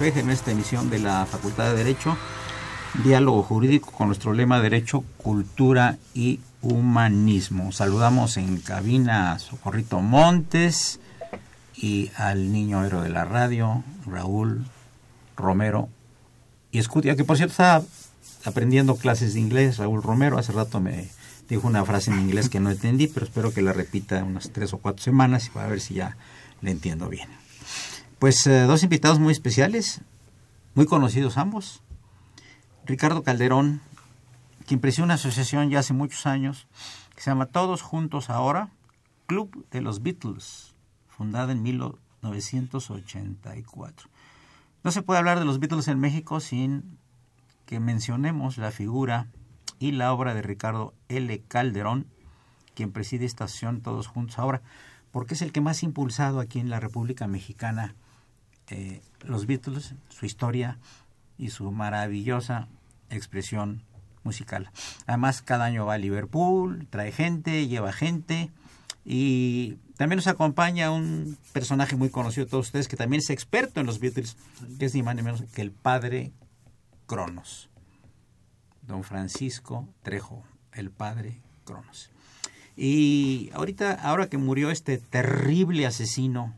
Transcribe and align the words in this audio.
En 0.00 0.30
esta 0.30 0.50
emisión 0.50 0.88
de 0.88 0.98
la 0.98 1.26
Facultad 1.26 1.70
de 1.70 1.76
Derecho, 1.76 2.16
diálogo 3.04 3.42
jurídico 3.42 3.90
con 3.90 4.06
nuestro 4.06 4.32
lema 4.32 4.58
Derecho, 4.58 5.04
Cultura 5.18 5.98
y 6.14 6.40
Humanismo. 6.62 7.70
Saludamos 7.70 8.38
en 8.38 8.56
cabina 8.60 9.32
a 9.32 9.38
Socorrito 9.38 10.00
Montes 10.00 11.00
y 11.76 12.10
al 12.16 12.50
niño 12.50 12.82
héroe 12.82 13.02
de 13.02 13.10
la 13.10 13.26
radio, 13.26 13.84
Raúl 14.06 14.64
Romero 15.36 15.90
y 16.72 16.78
Escutia, 16.78 17.14
que 17.14 17.24
por 17.24 17.36
cierto 17.36 17.52
está 17.52 17.82
aprendiendo 18.46 18.96
clases 18.96 19.34
de 19.34 19.40
inglés, 19.40 19.76
Raúl 19.76 20.02
Romero. 20.02 20.38
Hace 20.38 20.52
rato 20.52 20.80
me 20.80 21.10
dijo 21.46 21.66
una 21.66 21.84
frase 21.84 22.10
en 22.10 22.20
inglés 22.20 22.48
que 22.48 22.58
no 22.58 22.70
entendí, 22.70 23.06
pero 23.06 23.26
espero 23.26 23.52
que 23.52 23.60
la 23.60 23.74
repita 23.74 24.24
unas 24.24 24.50
tres 24.50 24.72
o 24.72 24.78
cuatro 24.78 25.02
semanas 25.02 25.48
y 25.48 25.50
para 25.50 25.68
ver 25.68 25.82
si 25.82 25.92
ya 25.92 26.16
le 26.62 26.70
entiendo 26.70 27.10
bien. 27.10 27.28
Pues 28.20 28.46
eh, 28.46 28.62
dos 28.64 28.82
invitados 28.82 29.18
muy 29.18 29.32
especiales, 29.32 30.02
muy 30.74 30.84
conocidos 30.84 31.38
ambos. 31.38 31.82
Ricardo 32.84 33.22
Calderón, 33.22 33.80
quien 34.66 34.78
presidió 34.78 35.06
una 35.06 35.14
asociación 35.14 35.70
ya 35.70 35.78
hace 35.78 35.94
muchos 35.94 36.26
años 36.26 36.66
que 37.14 37.22
se 37.22 37.30
llama 37.30 37.46
Todos 37.46 37.80
Juntos 37.80 38.28
Ahora, 38.28 38.68
Club 39.24 39.66
de 39.70 39.80
los 39.80 40.02
Beatles, 40.02 40.74
fundada 41.08 41.52
en 41.52 41.62
1984. 41.62 44.10
No 44.84 44.90
se 44.90 45.00
puede 45.00 45.18
hablar 45.18 45.38
de 45.38 45.46
los 45.46 45.58
Beatles 45.58 45.88
en 45.88 45.98
México 45.98 46.40
sin 46.40 46.98
que 47.64 47.80
mencionemos 47.80 48.58
la 48.58 48.70
figura 48.70 49.28
y 49.78 49.92
la 49.92 50.12
obra 50.12 50.34
de 50.34 50.42
Ricardo 50.42 50.92
L. 51.08 51.42
Calderón, 51.48 52.04
quien 52.74 52.92
preside 52.92 53.24
esta 53.24 53.44
asociación 53.44 53.80
Todos 53.80 54.08
Juntos 54.08 54.38
Ahora, 54.38 54.60
porque 55.10 55.32
es 55.32 55.40
el 55.40 55.52
que 55.52 55.62
más 55.62 55.82
impulsado 55.82 56.38
aquí 56.38 56.58
en 56.58 56.68
la 56.68 56.80
República 56.80 57.26
Mexicana 57.26 57.94
eh, 58.70 59.02
los 59.22 59.46
Beatles, 59.46 59.94
su 60.08 60.26
historia 60.26 60.78
y 61.38 61.50
su 61.50 61.70
maravillosa 61.70 62.68
expresión 63.10 63.82
musical. 64.22 64.70
Además, 65.06 65.42
cada 65.42 65.64
año 65.64 65.86
va 65.86 65.94
a 65.94 65.98
Liverpool, 65.98 66.86
trae 66.90 67.12
gente, 67.12 67.66
lleva 67.66 67.92
gente 67.92 68.50
y 69.04 69.76
también 69.96 70.16
nos 70.16 70.26
acompaña 70.26 70.90
un 70.90 71.36
personaje 71.52 71.96
muy 71.96 72.10
conocido 72.10 72.44
de 72.44 72.50
todos 72.50 72.66
ustedes 72.66 72.88
que 72.88 72.96
también 72.96 73.20
es 73.20 73.30
experto 73.30 73.80
en 73.80 73.86
los 73.86 73.98
Beatles, 73.98 74.36
que 74.78 74.84
es 74.84 74.94
ni 74.94 75.02
más 75.02 75.16
ni 75.16 75.22
menos 75.22 75.42
que 75.54 75.62
el 75.62 75.72
padre 75.72 76.32
Cronos, 77.06 77.68
don 78.82 79.02
Francisco 79.02 79.88
Trejo, 80.02 80.44
el 80.72 80.90
padre 80.90 81.40
Cronos. 81.64 82.10
Y 82.76 83.50
ahorita, 83.52 83.92
ahora 83.92 84.28
que 84.28 84.38
murió 84.38 84.70
este 84.70 84.98
terrible 84.98 85.86
asesino, 85.86 86.54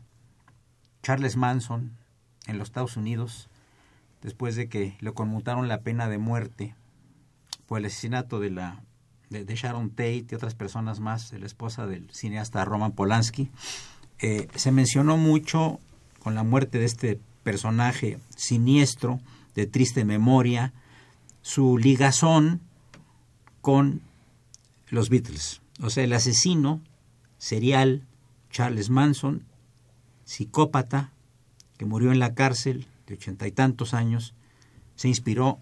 Charles 1.01 1.35
Manson, 1.35 1.97
en 2.47 2.57
los 2.57 2.69
Estados 2.69 2.97
Unidos, 2.97 3.49
después 4.21 4.55
de 4.55 4.69
que 4.69 4.97
le 4.99 5.13
conmutaron 5.13 5.67
la 5.67 5.81
pena 5.81 6.07
de 6.09 6.17
muerte 6.17 6.75
por 7.67 7.79
el 7.79 7.85
asesinato 7.85 8.39
de 8.39 8.51
la 8.51 8.83
de, 9.29 9.55
Sharon 9.55 9.89
Tate 9.89 10.27
y 10.29 10.35
otras 10.35 10.55
personas 10.55 10.99
más, 10.99 11.33
la 11.33 11.45
esposa 11.45 11.87
del 11.87 12.09
cineasta 12.11 12.63
Roman 12.65 12.91
Polanski, 12.91 13.49
eh, 14.19 14.47
se 14.55 14.71
mencionó 14.71 15.17
mucho 15.17 15.79
con 16.19 16.35
la 16.35 16.43
muerte 16.43 16.77
de 16.77 16.85
este 16.85 17.19
personaje 17.43 18.19
siniestro, 18.35 19.19
de 19.55 19.67
triste 19.67 20.05
memoria, 20.05 20.73
su 21.41 21.77
ligazón 21.77 22.61
con 23.61 24.01
los 24.87 25.09
Beatles. 25.09 25.61
O 25.81 25.89
sea, 25.89 26.03
el 26.03 26.13
asesino 26.13 26.81
serial 27.37 28.03
Charles 28.49 28.89
Manson, 28.89 29.43
psicópata, 30.23 31.11
que 31.77 31.85
murió 31.85 32.11
en 32.11 32.19
la 32.19 32.33
cárcel 32.33 32.87
de 33.07 33.15
ochenta 33.15 33.47
y 33.47 33.51
tantos 33.51 33.93
años, 33.93 34.33
se 34.95 35.07
inspiró 35.07 35.59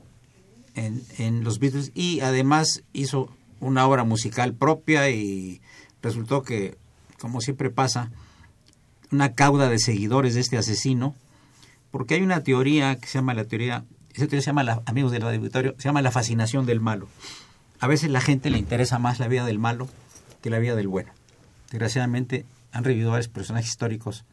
en, 0.75 1.01
en 1.17 1.43
los 1.43 1.59
Beatles 1.59 1.91
y 1.93 2.19
además 2.21 2.83
hizo 2.93 3.29
una 3.59 3.85
obra 3.87 4.03
musical 4.03 4.53
propia 4.53 5.09
y 5.09 5.61
resultó 6.01 6.43
que, 6.43 6.77
como 7.19 7.41
siempre 7.41 7.69
pasa, 7.69 8.11
una 9.11 9.33
cauda 9.33 9.69
de 9.69 9.79
seguidores 9.79 10.33
de 10.33 10.41
este 10.41 10.57
asesino, 10.57 11.15
porque 11.91 12.15
hay 12.15 12.21
una 12.21 12.43
teoría 12.43 12.95
que 12.95 13.07
se 13.07 13.19
llama 13.19 13.33
la 13.33 13.45
teoría, 13.45 13.85
esa 14.13 14.27
teoría 14.27 14.41
se 14.41 14.47
llama, 14.47 14.63
la, 14.63 14.81
amigos 14.85 15.11
del 15.11 15.23
auditorio, 15.23 15.75
se 15.77 15.83
llama 15.83 16.01
la 16.01 16.11
fascinación 16.11 16.65
del 16.65 16.79
malo. 16.79 17.07
A 17.79 17.87
veces 17.87 18.09
la 18.09 18.21
gente 18.21 18.49
le 18.49 18.57
interesa 18.57 18.99
más 18.99 19.19
la 19.19 19.27
vida 19.27 19.45
del 19.45 19.59
malo 19.59 19.87
que 20.41 20.49
la 20.49 20.59
vida 20.59 20.75
del 20.75 20.87
bueno. 20.87 21.11
Desgraciadamente 21.69 22.45
han 22.71 22.83
revivido 22.83 23.11
varios 23.11 23.27
personajes 23.27 23.69
históricos 23.69 24.23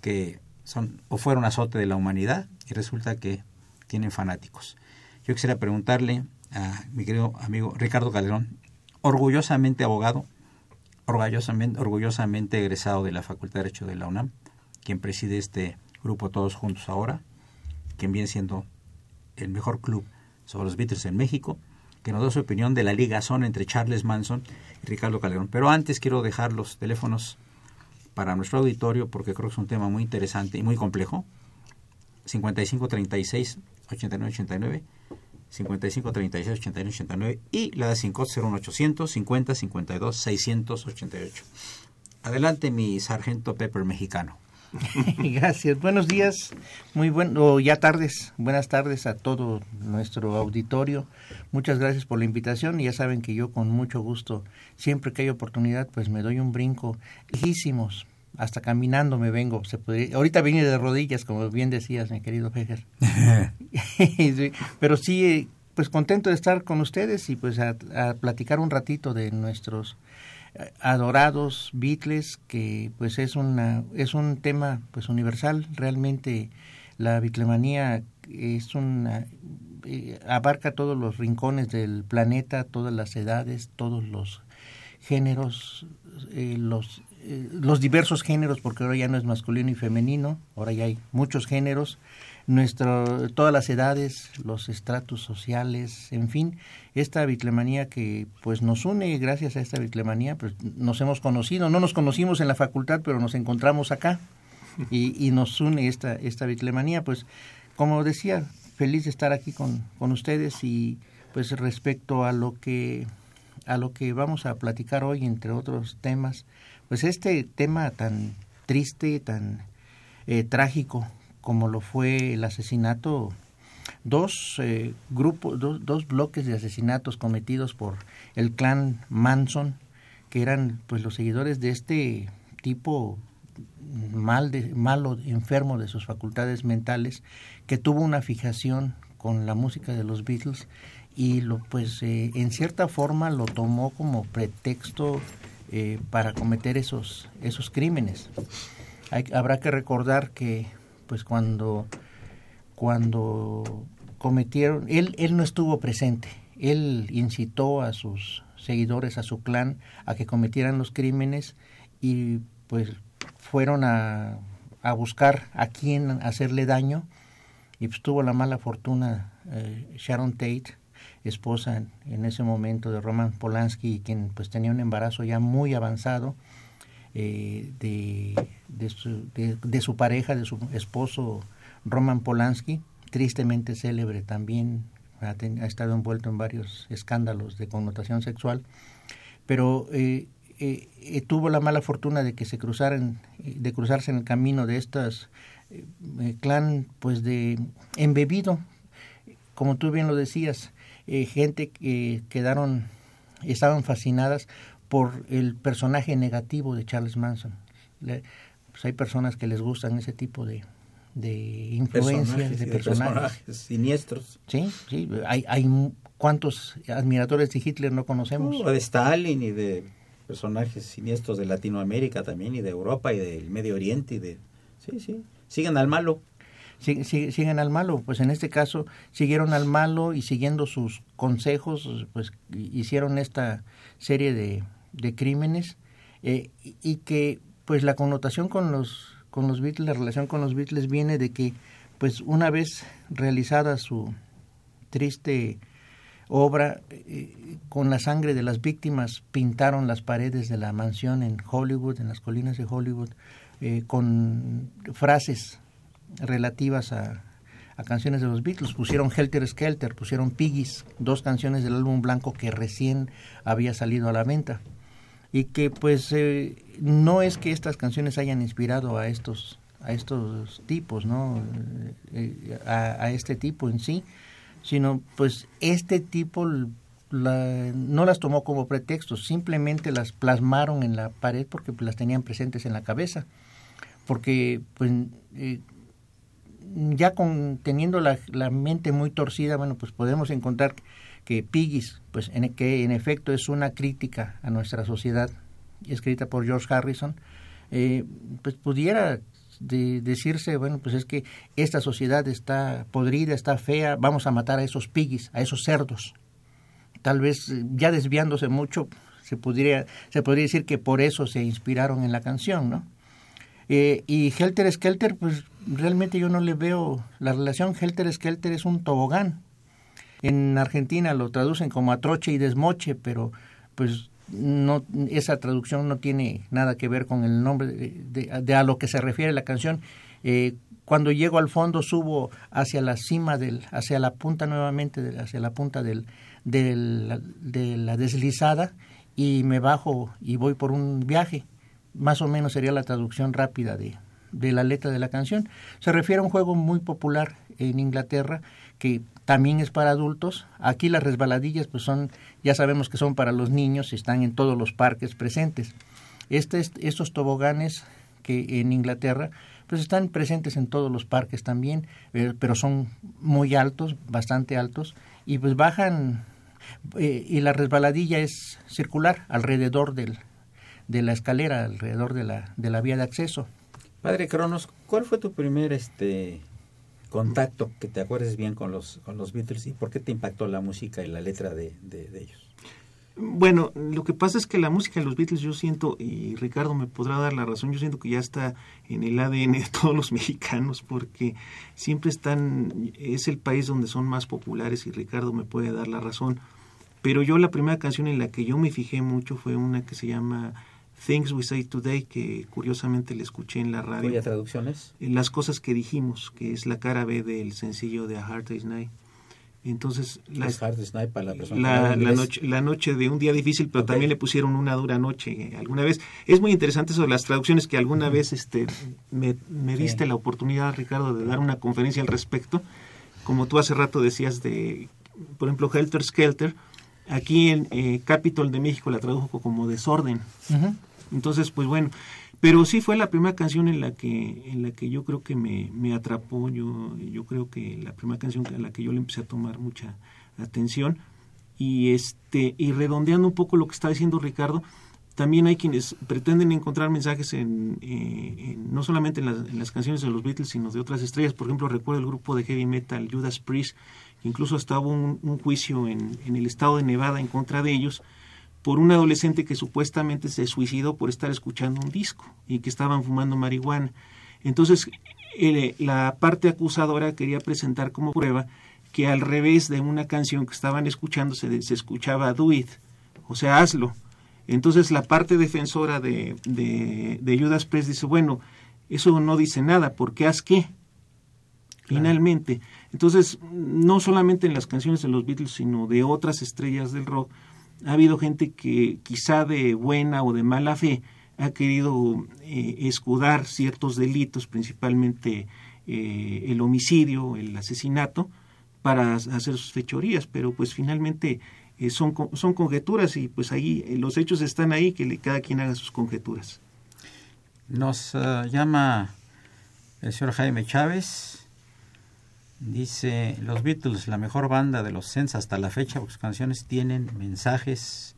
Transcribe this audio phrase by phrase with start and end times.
[0.00, 3.44] que son o fueron azote de la humanidad y resulta que
[3.86, 4.76] tienen fanáticos.
[5.24, 8.58] Yo quisiera preguntarle a mi querido amigo Ricardo Calderón,
[9.00, 10.24] orgullosamente abogado,
[11.06, 14.30] orgullosamente, orgullosamente egresado de la Facultad de Derecho de la UNAM,
[14.84, 17.22] quien preside este grupo Todos Juntos Ahora,
[17.96, 18.64] quien viene siendo
[19.36, 20.04] el mejor club
[20.44, 21.58] sobre los Beatles en México,
[22.02, 24.42] que nos da su opinión de la ligazón entre Charles Manson
[24.82, 25.48] y Ricardo Calderón.
[25.48, 27.38] Pero antes quiero dejar los teléfonos
[28.14, 31.24] para nuestro auditorio porque creo que es un tema muy interesante y muy complejo.
[32.24, 33.58] 5536
[33.90, 34.82] 8989
[35.50, 41.44] 5536 8989 y la de 501 50 52 688.
[42.22, 44.38] Adelante mi sargento Pepper mexicano.
[45.18, 45.78] Gracias.
[45.80, 46.54] Buenos días,
[46.94, 51.06] muy bueno, ya tardes, buenas tardes a todo nuestro auditorio.
[51.50, 54.44] Muchas gracias por la invitación y ya saben que yo con mucho gusto,
[54.76, 56.96] siempre que hay oportunidad, pues me doy un brinco
[57.30, 58.06] lejísimos,
[58.38, 59.62] hasta caminando me vengo.
[59.64, 59.78] Se
[60.14, 62.86] ahorita vine de rodillas, como bien decías, mi querido Fejer.
[64.80, 67.76] Pero sí, pues contento de estar con ustedes y pues a
[68.20, 69.96] platicar un ratito de nuestros
[70.80, 76.50] adorados Beatles, que pues es una es un tema pues universal, realmente
[76.98, 79.26] la bitlemanía es una
[79.84, 84.42] eh, abarca todos los rincones del planeta, todas las edades, todos los
[85.00, 85.86] géneros,
[86.32, 90.72] eh, los eh, los diversos géneros, porque ahora ya no es masculino y femenino, ahora
[90.72, 91.98] ya hay muchos géneros,
[92.46, 96.58] nuestro, todas las edades, los estratos sociales, en fin,
[96.94, 101.80] esta bitlemanía que pues nos une, gracias a esta bitlemanía, pues nos hemos conocido, no
[101.80, 104.20] nos conocimos en la facultad, pero nos encontramos acá.
[104.90, 107.26] Y, y nos une esta, esta bitlemanía, pues
[107.76, 110.96] como decía, feliz de estar aquí con, con ustedes y
[111.34, 113.06] pues respecto a lo que
[113.66, 116.46] a lo que vamos a platicar hoy, entre otros temas,
[116.88, 118.34] pues este tema tan
[118.66, 119.62] triste, tan
[120.26, 121.06] eh, trágico
[121.42, 123.30] como lo fue el asesinato,
[124.04, 127.96] dos eh, grupos, dos, bloques de asesinatos cometidos por
[128.34, 129.74] el clan Manson,
[130.30, 132.30] que eran pues los seguidores de este
[132.62, 133.18] tipo
[134.14, 137.22] mal de, malo, enfermo de sus facultades mentales,
[137.66, 140.68] que tuvo una fijación con la música de los Beatles
[141.14, 145.20] y lo pues eh, en cierta forma lo tomó como pretexto
[145.70, 148.30] eh, para cometer esos esos crímenes.
[149.34, 150.66] habrá que recordar que
[151.12, 151.86] pues cuando,
[152.74, 153.84] cuando
[154.16, 156.28] cometieron, él, él no estuvo presente,
[156.58, 159.76] él incitó a sus seguidores, a su clan,
[160.06, 161.54] a que cometieran los crímenes
[162.00, 162.92] y pues
[163.36, 164.38] fueron a,
[164.80, 167.02] a buscar a quién hacerle daño.
[167.78, 170.78] Y pues tuvo la mala fortuna eh, Sharon Tate,
[171.24, 175.74] esposa en, en, ese momento de Roman Polanski, quien pues tenía un embarazo ya muy
[175.74, 176.36] avanzado,
[177.14, 178.88] eh, de, de,
[179.80, 181.40] su, pareja, de su esposo
[181.84, 182.80] Roman Polanski,
[183.10, 184.84] tristemente célebre también,
[185.20, 185.32] ha,
[185.66, 188.62] estado envuelto en varios escándalos de connotación sexual,
[189.44, 190.26] pero eh,
[190.58, 194.78] eh, tuvo la mala fortuna de que se cruzaran, de cruzarse en el camino de
[194.78, 195.28] estas
[196.40, 197.58] clan, pues de
[197.96, 198.58] embebido,
[199.54, 200.70] como tú bien lo decías,
[201.06, 202.84] gente que quedaron,
[203.42, 204.48] estaban fascinadas
[204.92, 207.54] por el personaje negativo de Charles Manson.
[208.02, 210.64] pues hay personas que les gustan ese tipo de,
[211.14, 213.56] de influencias, de personajes.
[213.56, 214.38] siniestros.
[214.48, 215.66] Sí, sí, hay, hay
[216.18, 218.54] cuántos admiradores de Hitler no conocemos.
[218.54, 219.82] Uh, de Stalin y de
[220.26, 224.38] personajes siniestros de Latinoamérica también y de Europa y del Medio Oriente y de
[224.78, 226.20] sí, sí, siguen al malo.
[226.80, 231.88] Sí, siguen al malo, pues en este caso siguieron al malo y siguiendo sus consejos,
[232.12, 233.62] pues hicieron esta
[233.98, 235.76] serie de, de crímenes
[236.22, 240.54] eh, y que pues la connotación con los con los Beatles, la relación con los
[240.54, 241.54] Beatles viene de que
[241.96, 244.12] pues una vez realizada su
[244.90, 245.58] triste
[246.28, 251.38] obra eh, con la sangre de las víctimas pintaron las paredes de la mansión en
[251.50, 253.10] Hollywood, en las colinas de Hollywood,
[253.60, 255.60] eh, con frases
[256.18, 257.24] relativas a,
[257.76, 258.74] a canciones de los Beatles.
[258.74, 263.10] Pusieron Helter Skelter, pusieron Piggies, dos canciones del álbum blanco que recién
[263.44, 264.60] había salido a la venta
[265.32, 270.62] y que pues eh, no es que estas canciones hayan inspirado a estos a estos
[270.66, 271.42] tipos no
[272.12, 274.04] eh, a, este tipo en sí
[274.62, 276.46] sino pues este tipo
[277.12, 282.64] no las tomó como pretexto simplemente las plasmaron en la pared porque las tenían presentes
[282.64, 283.26] en la cabeza.
[284.06, 284.90] Porque pues
[285.36, 285.60] eh,
[286.74, 290.74] ya con teniendo la, la, mente muy torcida, bueno, pues podemos encontrar
[291.24, 295.30] que Piggies, pues en, que en efecto es una crítica a nuestra sociedad,
[295.86, 297.16] escrita por George Harrison,
[297.70, 298.04] eh,
[298.42, 299.20] pues pudiera
[299.60, 301.24] de decirse, bueno, pues es que
[301.56, 306.14] esta sociedad está podrida, está fea, vamos a matar a esos piggies, a esos cerdos.
[307.02, 308.88] Tal vez eh, ya desviándose mucho,
[309.22, 312.84] se podría, se podría decir que por eso se inspiraron en la canción, ¿no?
[313.68, 317.74] Eh, y Helter Skelter, pues realmente yo no le veo la relación.
[317.80, 319.40] Helter Skelter es un tobogán.
[320.22, 323.32] En Argentina lo traducen como atroche y desmoche, pero
[323.74, 328.78] pues no esa traducción no tiene nada que ver con el nombre de, a lo
[328.78, 329.80] que se refiere la canción.
[330.24, 335.40] Eh, cuando llego al fondo subo hacia la cima del, hacia la punta nuevamente, hacia
[335.40, 336.06] la punta del,
[336.44, 338.72] de la deslizada
[339.16, 341.44] y me bajo y voy por un viaje.
[341.94, 343.96] Más o menos sería la traducción rápida de,
[344.32, 345.48] de la letra de la canción.
[345.80, 348.42] Se refiere a un juego muy popular en Inglaterra
[348.78, 350.46] que también es para adultos.
[350.58, 352.10] Aquí las resbaladillas pues son,
[352.42, 355.74] ya sabemos que son para los niños, están en todos los parques presentes.
[356.30, 357.84] Este, estos toboganes
[358.22, 359.30] que en Inglaterra
[359.66, 362.88] pues están presentes en todos los parques también, eh, pero son
[363.20, 366.24] muy altos, bastante altos, y pues bajan,
[366.98, 370.18] eh, y la resbaladilla es circular alrededor del,
[370.88, 373.46] de la escalera, alrededor de la, de la vía de acceso.
[374.02, 376.40] Padre Cronos, ¿cuál fue tu primer este
[377.08, 380.48] contacto que te acuerdes bien con los, con los Beatles y por qué te impactó
[380.48, 382.48] la música y la letra de, de, ellos?
[383.14, 386.74] Bueno, lo que pasa es que la música de los Beatles yo siento, y Ricardo
[386.74, 388.54] me podrá dar la razón, yo siento que ya está
[388.88, 391.36] en el ADN de todos los mexicanos porque
[391.76, 396.00] siempre están, es el país donde son más populares y Ricardo me puede dar la
[396.00, 396.40] razón.
[397.02, 399.94] Pero yo la primera canción en la que yo me fijé mucho fue una que
[399.94, 400.54] se llama
[401.06, 404.08] Things We Say Today, que curiosamente le escuché en la radio.
[404.08, 404.94] ¿Cuya traducciones?
[405.00, 408.64] Las cosas que dijimos, que es la cara B del sencillo de A Hard Day's
[408.64, 408.90] Night.
[409.64, 410.48] Entonces, la,
[411.12, 414.56] para la, persona la, noche, la noche de un día difícil, pero también le pusieron
[414.56, 416.00] una dura noche alguna vez.
[416.26, 418.66] Es muy interesante eso de las traducciones que alguna vez este,
[419.12, 422.60] me, me diste la oportunidad, Ricardo, de dar una conferencia al respecto.
[423.22, 424.88] Como tú hace rato decías de,
[425.38, 426.56] por ejemplo, Helter Skelter,
[427.08, 430.20] aquí en eh, Capitol de México la tradujo como desorden.
[431.12, 431.90] Entonces, pues bueno,
[432.40, 435.36] pero sí fue la primera canción en la que en la que yo creo que
[435.36, 438.98] me, me atrapó, yo yo creo que la primera canción en la que yo le
[438.98, 439.96] empecé a tomar mucha
[440.38, 440.98] atención
[441.58, 444.62] y este y redondeando un poco lo que está diciendo Ricardo,
[445.14, 450.08] también hay quienes pretenden encontrar mensajes en, eh, no solamente en las, en canciones de
[450.08, 451.34] los Beatles, sino de otras estrellas.
[451.34, 453.76] Por ejemplo, recuerdo el grupo de heavy metal Judas Priest,
[454.24, 458.02] incluso estaba un, un juicio en, en, el estado de Nevada en contra de ellos,
[458.62, 463.02] por un adolescente que supuestamente se suicidó por estar escuchando un disco y que estaban
[463.02, 463.92] fumando marihuana.
[464.44, 464.88] Entonces,
[465.78, 468.46] la parte acusadora quería presentar como prueba
[468.92, 472.68] que al revés de una canción que estaban escuchando se, se escuchaba do it,
[473.28, 473.92] o sea, hazlo.
[474.46, 478.40] Entonces la parte defensora de, de, de Judas Priest dice, bueno,
[478.90, 480.68] eso no dice nada, porque haz qué?
[481.84, 482.60] Finalmente.
[482.92, 487.30] Entonces, no solamente en las canciones de los Beatles, sino de otras estrellas del rock,
[487.86, 491.02] ha habido gente que quizá de buena o de mala fe
[491.38, 495.46] ha querido eh, escudar ciertos delitos, principalmente
[495.86, 498.30] eh, el homicidio, el asesinato,
[498.82, 501.40] para hacer sus fechorías, pero pues finalmente
[501.78, 505.74] eh, son, son conjeturas y pues ahí los hechos están ahí, que cada quien haga
[505.74, 506.60] sus conjeturas.
[507.68, 508.12] Nos
[508.50, 509.14] llama
[510.02, 511.41] el señor Jaime Chávez,
[512.64, 516.66] Dice, los Beatles, la mejor banda de los Sens hasta la fecha, porque sus canciones
[516.66, 518.14] tienen mensajes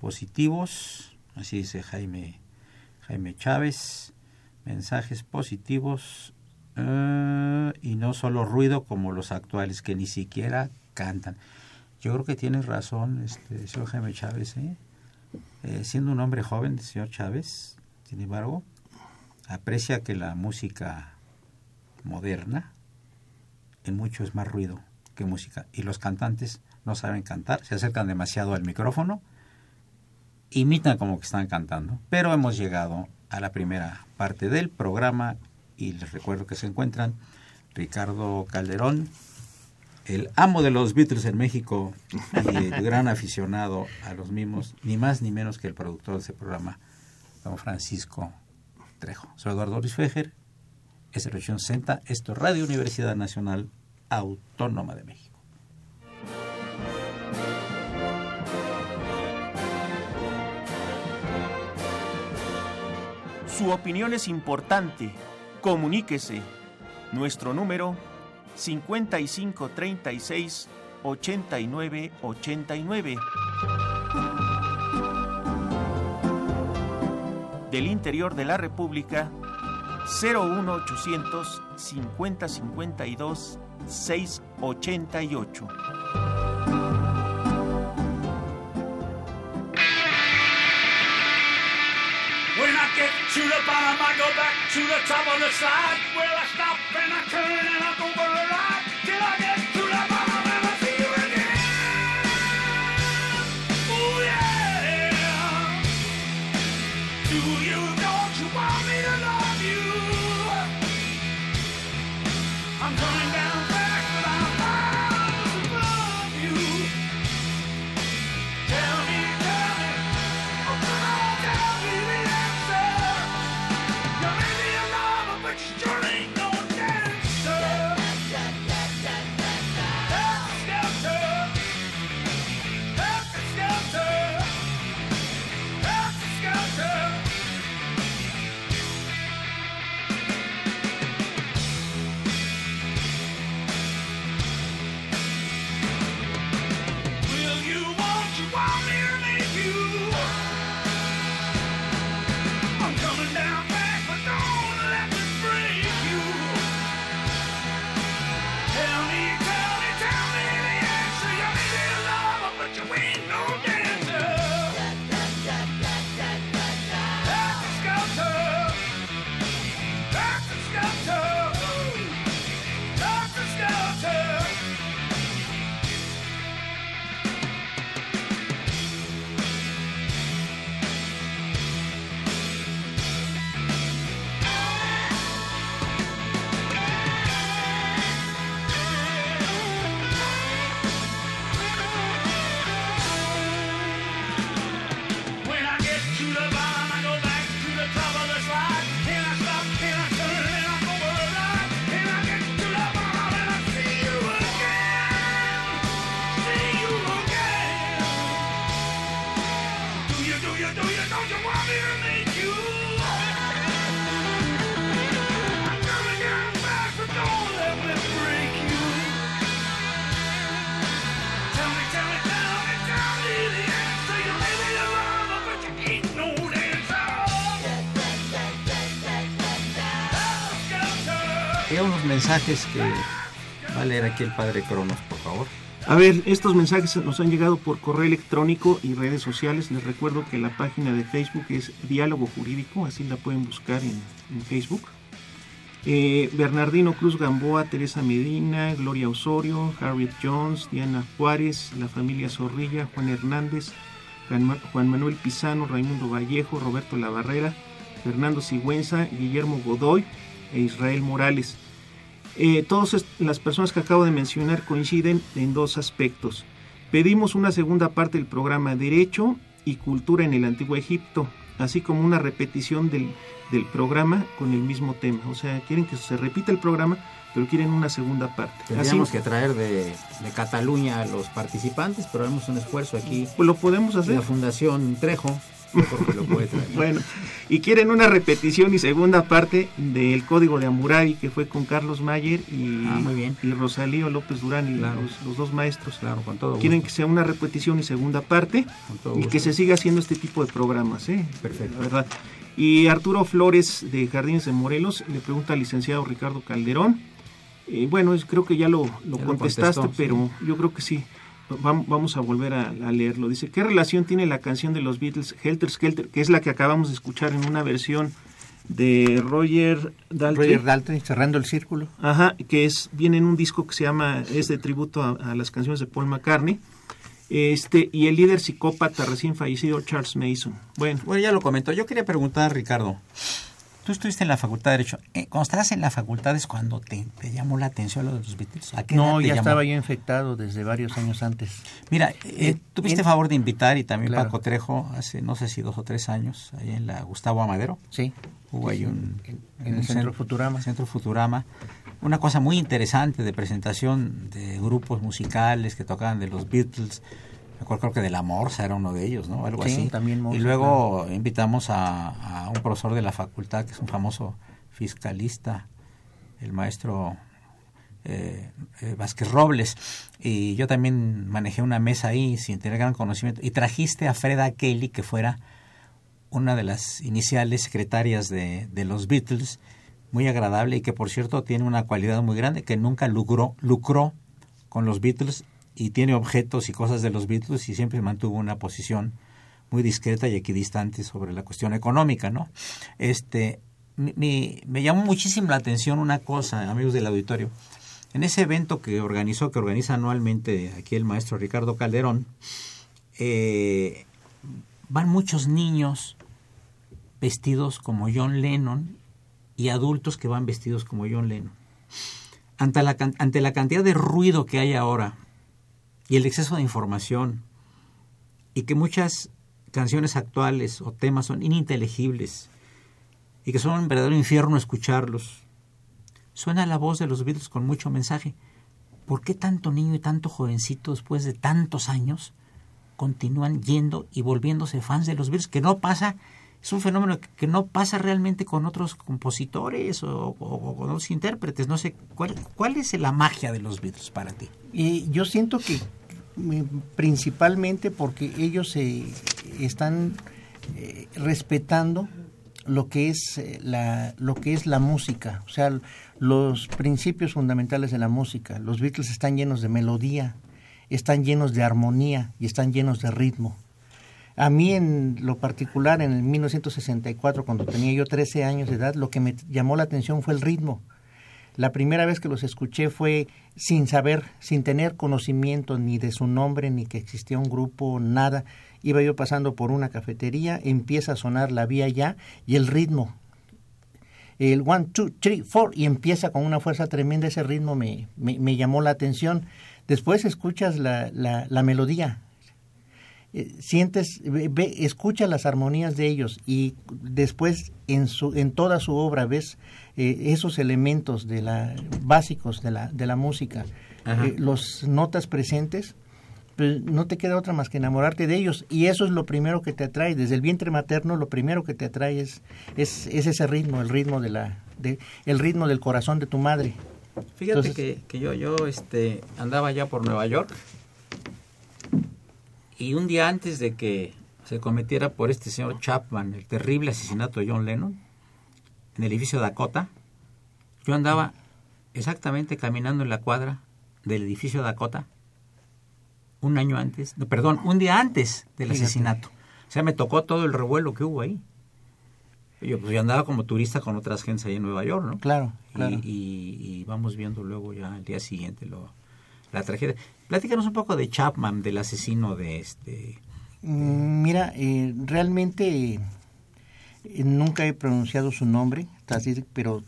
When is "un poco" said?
550.66-550.96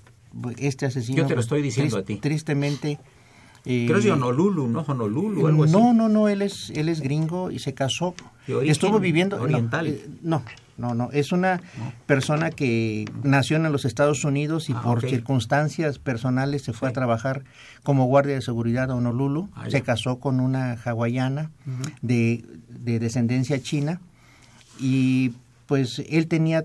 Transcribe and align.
este 0.59 0.87
asesino... 0.87 1.19
Yo 1.19 1.27
te 1.27 1.35
lo 1.35 1.41
estoy 1.41 1.63
diciendo 1.63 1.99
a 1.99 2.03
ti. 2.03 2.17
Tristemente... 2.17 2.99
eh, 3.65 3.85
Creo 3.89 4.01
que 4.01 4.07
es 4.09 4.13
Honolulu, 4.13 4.69
¿no? 4.69 4.81
Honolulu, 4.81 5.47
algo 5.47 5.65
así. 5.65 5.73
no, 5.73 5.93
no, 5.95 6.09
no, 6.09 6.29
él 6.29 6.43
es, 6.43 6.71
él 6.71 6.89
es 6.89 7.01
gringo 7.01 7.51
y 7.51 7.59
se 7.59 7.75
casó. 7.75 8.15
Origen 8.49 8.71
Estuvo 8.71 9.01
viviendo... 9.01 9.41
oriental. 9.41 9.87
eh, 9.87 10.07
No, 10.23 10.43
no, 10.79 10.95
no, 10.95 11.11
es 11.13 11.33
una 11.33 11.61
persona 12.07 12.51
que 12.51 13.05
nació 13.23 13.57
en 13.57 13.71
los 13.73 13.85
Estados 13.85 14.25
Unidos 14.25 14.69
y 14.71 14.73
Ah, 14.75 14.81
por 14.83 15.01
circunstancias 15.09 15.99
personales 15.99 16.63
se 16.63 16.73
fue 16.73 16.89
Sí. 16.89 16.91
a 16.91 16.95
trabajar 16.95 17.45
como 17.83 18.05
guardia 18.07 18.35
de 18.35 18.43
seguridad 18.43 18.91
a 18.91 18.95
Honolulu. 18.95 19.49
Ah, 19.55 19.67
se 19.71 19.83
casó 19.83 20.19
con 20.21 20.41
una 20.41 20.73
hawaiana 20.85 21.51
de, 22.03 22.45
de 22.69 22.99
descendencia 22.99 23.61
china 23.61 24.01
y 24.81 25.33
pues 25.67 26.03
él 26.09 26.29
tenía 26.29 26.65